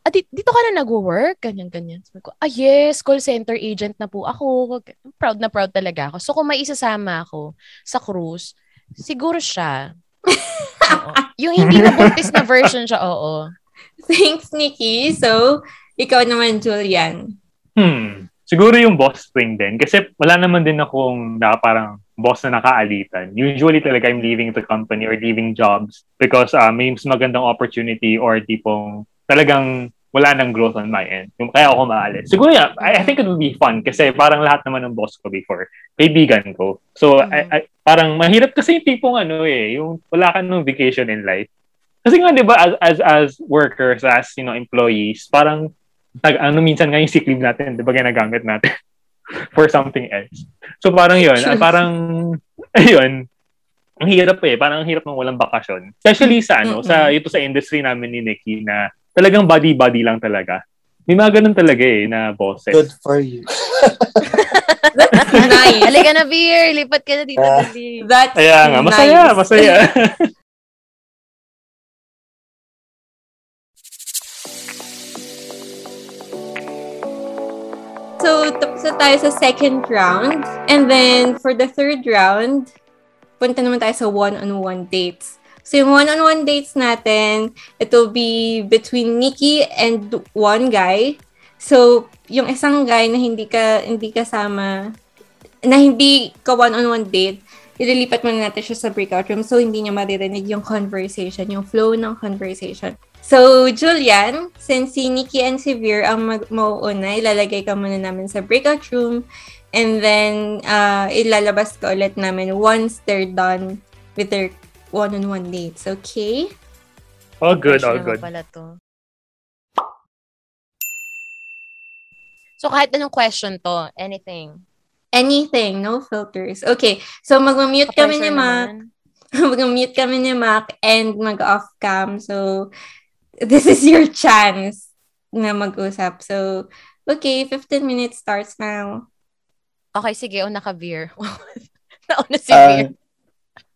ah, 0.01 0.11
di- 0.11 0.29
dito 0.29 0.49
ka 0.49 0.59
na 0.69 0.81
nag-work? 0.81 1.41
Ganyan, 1.41 1.69
ganyan. 1.69 2.01
Sabi 2.05 2.21
ko, 2.25 2.33
ah 2.37 2.49
yes, 2.49 3.05
call 3.05 3.21
center 3.21 3.53
agent 3.53 3.97
na 4.01 4.09
po 4.09 4.25
ako. 4.25 4.79
Proud 5.21 5.37
na 5.37 5.49
proud 5.49 5.69
talaga 5.69 6.09
ako. 6.09 6.17
So 6.17 6.33
kung 6.33 6.49
may 6.49 6.61
isasama 6.61 7.21
ako 7.25 7.53
sa 7.85 8.01
cruise, 8.01 8.57
siguro 8.97 9.37
siya. 9.37 9.93
Yung 11.41 11.57
hindi 11.57 11.81
na 11.81 11.93
buntis 11.93 12.29
na 12.29 12.45
version 12.45 12.85
siya, 12.85 13.01
oo. 13.01 13.49
Thanks, 14.05 14.53
Nikki. 14.53 15.13
So, 15.13 15.61
ikaw 15.97 16.25
naman, 16.25 16.61
Julian. 16.61 17.37
Hmm. 17.73 18.29
Siguro 18.51 18.75
yung 18.75 18.99
boss 18.99 19.31
thing 19.31 19.55
din. 19.55 19.79
Kasi 19.79 20.11
wala 20.19 20.35
naman 20.35 20.67
din 20.67 20.75
akong 20.83 21.39
na 21.39 21.55
parang 21.55 22.03
boss 22.19 22.43
na 22.43 22.59
nakaalitan. 22.59 23.31
Usually 23.31 23.79
talaga 23.79 24.11
I'm 24.11 24.19
leaving 24.19 24.51
the 24.51 24.59
company 24.59 25.07
or 25.07 25.15
leaving 25.15 25.55
jobs 25.55 26.03
because 26.19 26.51
uh, 26.51 26.67
may 26.67 26.91
mas 26.91 27.07
magandang 27.07 27.47
opportunity 27.47 28.19
or 28.19 28.43
tipong 28.43 29.07
talagang 29.31 29.87
wala 30.11 30.35
nang 30.35 30.51
growth 30.51 30.75
on 30.75 30.91
my 30.91 31.07
end. 31.07 31.31
Yung 31.39 31.55
kaya 31.55 31.71
ako 31.71 31.87
maalis. 31.87 32.27
Siguro 32.27 32.51
yeah, 32.51 32.75
I, 32.75 32.99
I 32.99 33.03
think 33.07 33.23
it 33.23 33.27
would 33.27 33.39
be 33.39 33.55
fun 33.55 33.79
kasi 33.79 34.11
parang 34.11 34.43
lahat 34.43 34.59
naman 34.67 34.83
ng 34.83 34.95
boss 34.95 35.15
ko 35.15 35.31
before, 35.31 35.71
kaibigan 35.95 36.51
ko. 36.51 36.83
So, 36.99 37.23
I, 37.23 37.47
I, 37.47 37.57
parang 37.79 38.19
mahirap 38.19 38.51
kasi 38.51 38.75
yung 38.75 38.85
tipong 38.85 39.15
ano 39.15 39.47
eh, 39.47 39.79
yung 39.79 40.03
wala 40.11 40.35
ka 40.35 40.43
nung 40.43 40.67
vacation 40.67 41.07
in 41.07 41.23
life. 41.23 41.47
Kasi 42.03 42.19
nga, 42.19 42.35
di 42.35 42.43
ba, 42.43 42.57
as, 42.59 42.73
as, 42.81 42.97
as 42.99 43.27
workers, 43.39 44.03
as, 44.03 44.33
you 44.35 44.43
know, 44.43 44.57
employees, 44.57 45.29
parang, 45.31 45.71
tag, 46.19 46.35
ano, 46.41 46.59
minsan 46.59 46.89
nga 46.89 46.99
yung 46.99 47.07
sick 47.07 47.29
leave 47.29 47.39
natin, 47.39 47.77
di 47.77 47.85
ba, 47.85 47.93
ginagamit 47.93 48.41
natin 48.41 48.73
for 49.55 49.69
something 49.69 50.09
else. 50.09 50.49
So, 50.81 50.91
parang 50.91 51.21
yun, 51.21 51.39
ah, 51.45 51.55
parang, 51.69 51.91
ayun, 52.73 53.29
ang 54.01 54.09
hirap 54.09 54.41
eh, 54.41 54.57
parang 54.57 54.81
ang 54.81 54.89
hirap 54.89 55.05
ng 55.05 55.13
walang 55.13 55.37
bakasyon. 55.37 55.93
Especially 56.01 56.41
sa, 56.41 56.65
ano, 56.65 56.81
sa, 56.81 57.13
ito 57.13 57.29
sa 57.29 57.37
industry 57.37 57.85
namin 57.85 58.17
ni 58.17 58.19
Nikki 58.25 58.65
na 58.65 58.89
talagang 59.11 59.47
body-body 59.47 60.01
lang 60.03 60.17
talaga. 60.19 60.63
May 61.07 61.17
mga 61.17 61.41
ganun 61.41 61.55
talaga 61.57 61.83
eh, 61.83 62.05
na 62.05 62.31
bosses. 62.31 62.71
Good 62.71 62.91
for 63.01 63.17
you. 63.19 63.41
nice. 65.49 65.81
Halika 65.81 66.11
na, 66.13 66.25
Beer. 66.29 66.71
Lipat 66.77 67.01
ka 67.01 67.13
na 67.19 67.25
dito. 67.25 67.41
Ah. 67.41 67.65
dali. 67.65 68.05
That's 68.05 68.37
Kaya 68.37 68.59
nga, 68.69 68.79
masaya, 68.85 69.21
nice. 69.33 69.37
masaya. 69.37 69.75
So, 78.21 78.53
tapos 78.53 78.85
na 78.85 78.93
tayo 79.01 79.17
sa 79.17 79.31
second 79.33 79.81
round. 79.89 80.45
And 80.69 80.85
then, 80.85 81.41
for 81.41 81.57
the 81.57 81.65
third 81.65 82.05
round, 82.05 82.69
punta 83.41 83.65
naman 83.65 83.81
tayo 83.81 83.97
sa 83.97 84.05
one-on-one 84.05 84.85
dates. 84.93 85.40
So, 85.71 85.79
yung 85.79 85.95
one-on-one 85.95 86.43
dates 86.43 86.75
natin, 86.75 87.55
it 87.79 87.87
will 87.95 88.11
be 88.11 88.59
between 88.59 89.23
Nikki 89.23 89.63
and 89.63 90.19
one 90.35 90.67
guy. 90.67 91.15
So, 91.55 92.11
yung 92.27 92.51
isang 92.51 92.83
guy 92.83 93.07
na 93.07 93.15
hindi 93.15 93.47
ka 93.47 93.79
hindi 93.79 94.11
kasama, 94.11 94.91
na 95.63 95.77
hindi 95.79 96.35
ka 96.43 96.59
one-on-one 96.59 97.07
date, 97.07 97.39
ililipat 97.79 98.19
muna 98.19 98.51
natin 98.51 98.67
siya 98.67 98.83
sa 98.83 98.91
breakout 98.91 99.31
room 99.31 99.47
so 99.47 99.63
hindi 99.63 99.79
niya 99.79 99.95
maririnig 99.95 100.43
yung 100.51 100.59
conversation, 100.59 101.47
yung 101.47 101.63
flow 101.63 101.95
ng 101.95 102.19
conversation. 102.19 102.99
So, 103.23 103.71
Julian, 103.71 104.51
since 104.59 104.99
si 104.99 105.07
Nikki 105.07 105.39
and 105.39 105.55
si 105.55 105.79
Veer 105.79 106.03
ang 106.03 106.27
mag- 106.27 106.51
mauuna, 106.51 107.15
ilalagay 107.15 107.63
ka 107.63 107.79
muna 107.79 107.95
namin 107.95 108.27
sa 108.27 108.43
breakout 108.43 108.83
room 108.91 109.23
and 109.71 110.03
then 110.03 110.59
uh, 110.67 111.07
ilalabas 111.07 111.79
ka 111.79 111.95
ulit 111.95 112.19
namin 112.19 112.59
once 112.59 112.99
they're 113.07 113.23
done 113.23 113.79
with 114.19 114.27
their 114.27 114.51
one-on-one 114.91 115.49
dates. 115.51 115.87
Okay? 115.87 116.51
all 117.41 117.55
good, 117.55 117.83
all 117.83 117.97
good. 117.99 118.21
Pala 118.21 118.45
to. 118.53 118.77
So, 122.61 122.69
kahit 122.69 122.93
anong 122.93 123.09
question 123.09 123.57
to, 123.65 123.89
anything. 123.97 124.61
Anything, 125.09 125.81
no 125.81 125.99
filters. 126.05 126.61
Okay, 126.61 127.01
so 127.25 127.41
mag-mute 127.41 127.89
kami 127.89 128.21
ni 128.21 128.29
Pa-pressure 128.29 128.37
Mac. 128.37 128.69
mag-mute 129.57 129.95
kami 129.97 130.21
ni 130.21 130.33
Mac 130.37 130.77
and 130.85 131.17
mag-off 131.17 131.65
cam. 131.81 132.21
So, 132.21 132.69
this 133.33 133.65
is 133.65 133.81
your 133.81 134.05
chance 134.13 134.93
na 135.33 135.57
mag-usap. 135.57 136.21
So, 136.21 136.69
okay, 137.09 137.49
15 137.49 137.81
minutes 137.81 138.21
starts 138.21 138.61
now. 138.61 139.09
Okay, 139.97 140.13
sige. 140.13 140.45
Una 140.45 140.61
ka, 140.61 140.71
Veer. 140.71 141.09
Nauna 142.07 142.37
si 142.37 142.53
Ah, 142.53 142.67
Veer. 142.77 142.93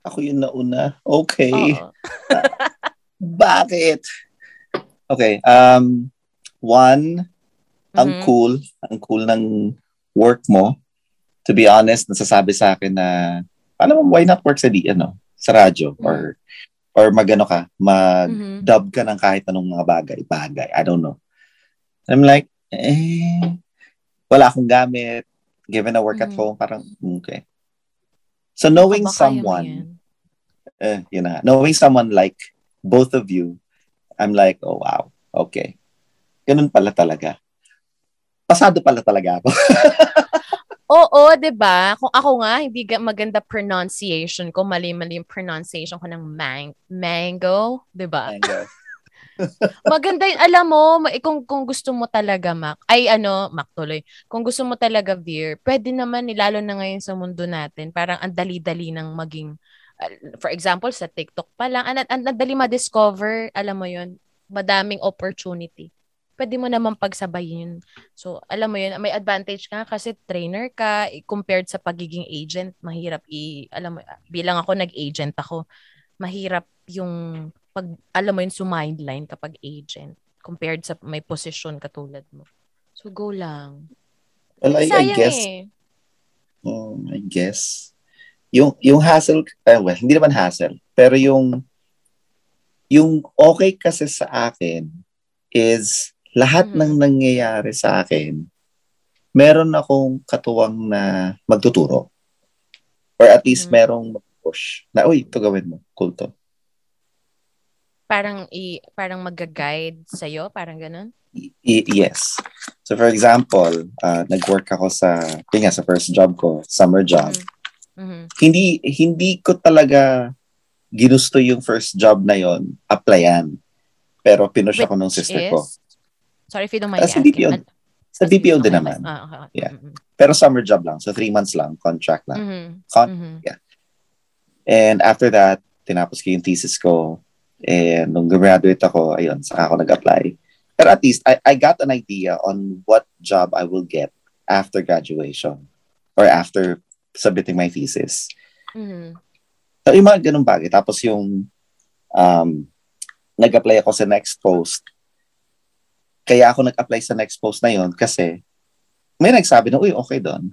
Ako 0.06 0.22
yung 0.22 0.40
nauna. 0.46 1.02
Okay. 1.02 1.74
Oo. 1.74 1.90
Bakit? 3.46 4.02
Okay. 5.10 5.42
Um, 5.42 6.14
one, 6.62 7.26
ang 7.98 8.12
Mhm. 8.14 8.22
cool. 8.22 8.54
Ang 8.86 8.98
cool 9.02 9.24
ng 9.26 9.74
work 10.14 10.46
mo. 10.46 10.78
To 11.46 11.54
be 11.54 11.66
honest, 11.66 12.10
nasasabi 12.10 12.54
sa 12.54 12.74
akin 12.74 12.94
na, 12.94 13.08
ano, 13.78 14.02
why 14.06 14.26
not 14.26 14.42
work 14.42 14.58
sa 14.58 14.70
di, 14.70 14.86
ano, 14.90 15.18
sa 15.38 15.54
radyo? 15.54 15.94
Or, 16.02 16.38
or 16.96 17.12
magano 17.14 17.46
ka, 17.46 17.68
Mhm. 17.68 17.82
mag-dub 17.82 18.90
ka 18.90 19.02
ng 19.06 19.20
kahit 19.20 19.44
anong 19.46 19.68
mga 19.68 19.86
bagay. 19.86 20.20
Bagay. 20.26 20.70
I 20.74 20.82
don't 20.82 21.02
know. 21.02 21.18
I'm 22.10 22.22
like, 22.22 22.46
eh, 22.70 23.58
wala 24.26 24.50
akong 24.50 24.66
gamit, 24.70 25.26
given 25.66 25.98
a 25.98 26.02
work 26.02 26.22
at 26.22 26.34
Mhm. 26.34 26.38
home, 26.38 26.56
parang, 26.58 26.82
okay. 27.22 27.46
So 28.56 28.70
knowing 28.72 29.04
Baka 29.06 29.18
someone. 29.28 29.95
Eh, 30.82 31.04
yun 31.12 31.26
na, 31.26 31.40
knowing 31.44 31.76
someone 31.76 32.12
like 32.12 32.36
both 32.84 33.14
of 33.16 33.28
you, 33.32 33.58
I'm 34.20 34.32
like, 34.32 34.60
oh 34.64 34.80
wow, 34.80 35.12
okay. 35.34 35.76
Ganun 36.46 36.70
pala 36.72 36.94
talaga. 36.94 37.42
Pasado 38.46 38.80
pala 38.80 39.02
talaga 39.02 39.42
ako. 39.42 39.50
Oo, 40.86 41.34
'di 41.34 41.50
ba? 41.50 41.98
Kung 41.98 42.14
ako 42.14 42.46
nga 42.46 42.62
hindi 42.62 42.86
ga- 42.86 43.02
maganda 43.02 43.42
pronunciation 43.42 44.54
ko, 44.54 44.62
mali-mali 44.62 45.18
yung 45.18 45.26
pronunciation 45.26 45.98
ko 45.98 46.06
ng 46.06 46.22
mang 46.22 46.78
mango, 46.86 47.82
'di 47.90 48.06
ba? 48.06 48.30
Uh, 48.38 48.70
Maganda 49.92 50.26
yun. 50.30 50.40
Alam 50.40 50.66
mo, 50.72 50.82
eh, 51.12 51.20
kung, 51.20 51.44
kung 51.44 51.68
gusto 51.68 51.92
mo 51.92 52.08
talaga, 52.08 52.56
Mac, 52.56 52.80
ay 52.88 53.10
ano, 53.12 53.52
Mac 53.52 53.68
tuloy, 53.76 54.02
kung 54.30 54.42
gusto 54.46 54.64
mo 54.64 54.80
talaga, 54.80 55.14
Veer, 55.18 55.60
pwede 55.66 55.92
naman, 55.92 56.30
eh, 56.32 56.38
lalo 56.38 56.62
na 56.64 56.80
ngayon 56.80 57.02
sa 57.04 57.14
mundo 57.18 57.44
natin, 57.46 57.92
parang 57.92 58.18
ang 58.22 58.34
dali-dali 58.34 58.90
ng 58.96 59.14
maging, 59.14 59.58
for 60.40 60.52
example, 60.52 60.92
sa 60.92 61.08
TikTok 61.08 61.48
pa 61.56 61.72
lang, 61.72 61.84
ang, 61.88 62.04
ang, 62.08 62.22
ang 62.28 62.38
dali 62.38 62.54
ma-discover, 62.54 63.52
alam 63.56 63.76
mo 63.80 63.88
yun, 63.88 64.20
madaming 64.52 65.02
opportunity. 65.02 65.90
Pwede 66.36 66.60
mo 66.60 66.68
naman 66.68 67.00
pagsabayin. 67.00 67.80
So, 68.12 68.44
alam 68.52 68.68
mo 68.68 68.78
yun, 68.78 69.00
may 69.00 69.16
advantage 69.16 69.72
ka 69.72 69.88
kasi 69.88 70.20
trainer 70.28 70.68
ka, 70.68 71.08
eh, 71.08 71.24
compared 71.24 71.72
sa 71.72 71.80
pagiging 71.80 72.28
agent, 72.28 72.76
mahirap 72.84 73.24
i, 73.32 73.72
alam 73.72 73.96
mo, 73.96 74.00
bilang 74.28 74.60
ako 74.60 74.76
nag-agent 74.76 75.34
ako, 75.40 75.64
mahirap 76.20 76.68
yung 76.92 77.50
pag 77.76 77.92
alam 78.16 78.32
mo 78.32 78.40
yun 78.40 78.54
sumideline 78.54 79.28
kapag 79.28 79.60
agent 79.60 80.16
compared 80.40 80.86
sa 80.88 80.96
may 81.04 81.20
position 81.20 81.76
katulad 81.76 82.24
mo. 82.32 82.48
So 82.96 83.12
go 83.12 83.34
lang. 83.34 83.92
well, 84.62 84.78
I, 84.78 84.88
I 84.88 84.90
Sayang 84.90 85.18
guess, 85.18 85.40
eh. 85.44 85.62
um, 86.64 87.10
I 87.12 87.20
guess, 87.26 87.92
yung, 88.56 88.72
yung 88.80 89.04
hassle, 89.04 89.44
eh, 89.68 89.76
well, 89.76 90.00
hindi 90.00 90.16
naman 90.16 90.32
hassle, 90.32 90.80
pero 90.96 91.20
yung, 91.20 91.60
yung 92.88 93.20
okay 93.36 93.76
kasi 93.76 94.08
sa 94.08 94.48
akin 94.48 94.88
is 95.52 96.16
lahat 96.32 96.72
Mhm. 96.72 96.78
ng 96.80 96.92
nangyayari 96.96 97.76
sa 97.76 98.00
akin, 98.00 98.48
meron 99.36 99.76
akong 99.76 100.24
katuwang 100.24 100.88
na 100.88 101.36
magtuturo. 101.44 102.08
Or 103.20 103.28
at 103.28 103.44
least 103.44 103.68
Mhm. 103.68 103.74
merong 103.76 104.08
push 104.40 104.88
na, 104.96 105.04
uy, 105.04 105.28
ito 105.28 105.36
gawin 105.44 105.76
mo. 105.76 105.78
Cool 105.92 106.16
to. 106.16 106.32
Parang 108.08 108.46
i 108.54 108.80
parang 108.94 109.20
mag-guide 109.20 110.06
sa 110.08 110.30
parang 110.54 110.78
ganun. 110.80 111.10
Y- 111.36 111.84
yes. 111.92 112.40
So 112.88 112.96
for 112.96 113.12
example, 113.12 113.92
uh, 114.00 114.24
nag-work 114.32 114.72
ako 114.72 114.88
sa, 114.88 115.20
yun 115.52 115.68
nga, 115.68 115.74
sa 115.74 115.84
first 115.84 116.14
job 116.16 116.38
ko, 116.40 116.64
summer 116.70 117.04
job. 117.04 117.36
Mhm. 117.96 118.28
Hindi, 118.38 118.64
hindi 118.84 119.30
ko 119.40 119.56
talaga 119.56 120.32
ginusto 120.92 121.40
yung 121.40 121.60
first 121.60 121.96
job 121.96 122.24
na 122.24 122.36
yon 122.36 122.76
applyan. 122.86 123.56
Pero 124.20 124.48
pinush 124.48 124.80
ako 124.80 124.96
ng 124.96 125.08
Which 125.08 125.20
sister 125.24 125.50
ko. 125.50 125.64
is- 125.64 125.80
Sorry 126.48 126.66
if 126.66 126.74
you 126.74 126.80
don't 126.80 126.92
mind 126.92 127.04
sa. 127.08 127.20
BPO. 127.20 127.52
Sa 128.12 128.24
BPO 128.26 128.62
din 128.62 128.72
naman. 128.72 129.02
Ah, 129.04 129.26
okay, 129.26 129.38
okay. 129.38 129.60
Yeah. 129.60 129.72
Mhm. 129.76 129.92
Pero 130.16 130.32
summer 130.32 130.62
job 130.62 130.86
lang. 130.86 131.02
So 131.02 131.12
three 131.12 131.28
months 131.30 131.52
lang, 131.52 131.76
contract 131.76 132.24
lang. 132.28 132.40
Mhm. 132.40 132.66
Con- 132.88 133.12
Mhm. 133.12 133.34
And 134.66 134.98
after 135.02 135.30
that, 135.30 135.60
tinapos 135.86 136.24
ko 136.24 136.32
yung 136.32 136.42
thesis 136.42 136.78
ko. 136.78 137.20
And 137.62 138.12
nung 138.12 138.28
graduate 138.28 138.82
ako, 138.82 139.16
ayun, 139.16 139.42
saka 139.42 139.68
ako 139.70 139.76
nag-apply. 139.78 140.38
Pero 140.76 140.90
at 140.92 141.02
least, 141.02 141.24
I, 141.24 141.40
I 141.44 141.54
got 141.56 141.80
an 141.80 141.92
idea 141.92 142.36
on 142.42 142.84
what 142.84 143.06
job 143.20 143.54
I 143.54 143.64
will 143.64 143.86
get 143.86 144.12
after 144.46 144.82
graduation 144.82 145.66
or 146.16 146.26
after 146.26 146.80
submitting 147.16 147.56
my 147.56 147.72
thesis. 147.72 148.28
Mhm. 148.76 149.16
So, 149.88 149.94
yung 149.96 150.06
mga 150.06 150.30
ganun 150.30 150.46
bagay. 150.46 150.68
Tapos 150.68 151.00
yung 151.06 151.48
um, 152.12 152.50
nag-apply 153.40 153.80
ako 153.84 153.92
sa 153.96 154.06
next 154.08 154.40
post. 154.44 154.84
Kaya 156.26 156.50
ako 156.50 156.68
nag-apply 156.68 157.02
sa 157.06 157.14
next 157.14 157.38
post 157.38 157.62
na 157.62 157.70
yon 157.70 157.94
kasi 157.94 158.42
may 159.22 159.32
nagsabi 159.32 159.70
na, 159.70 159.80
uy, 159.80 159.94
okay 159.94 160.20
doon. 160.20 160.52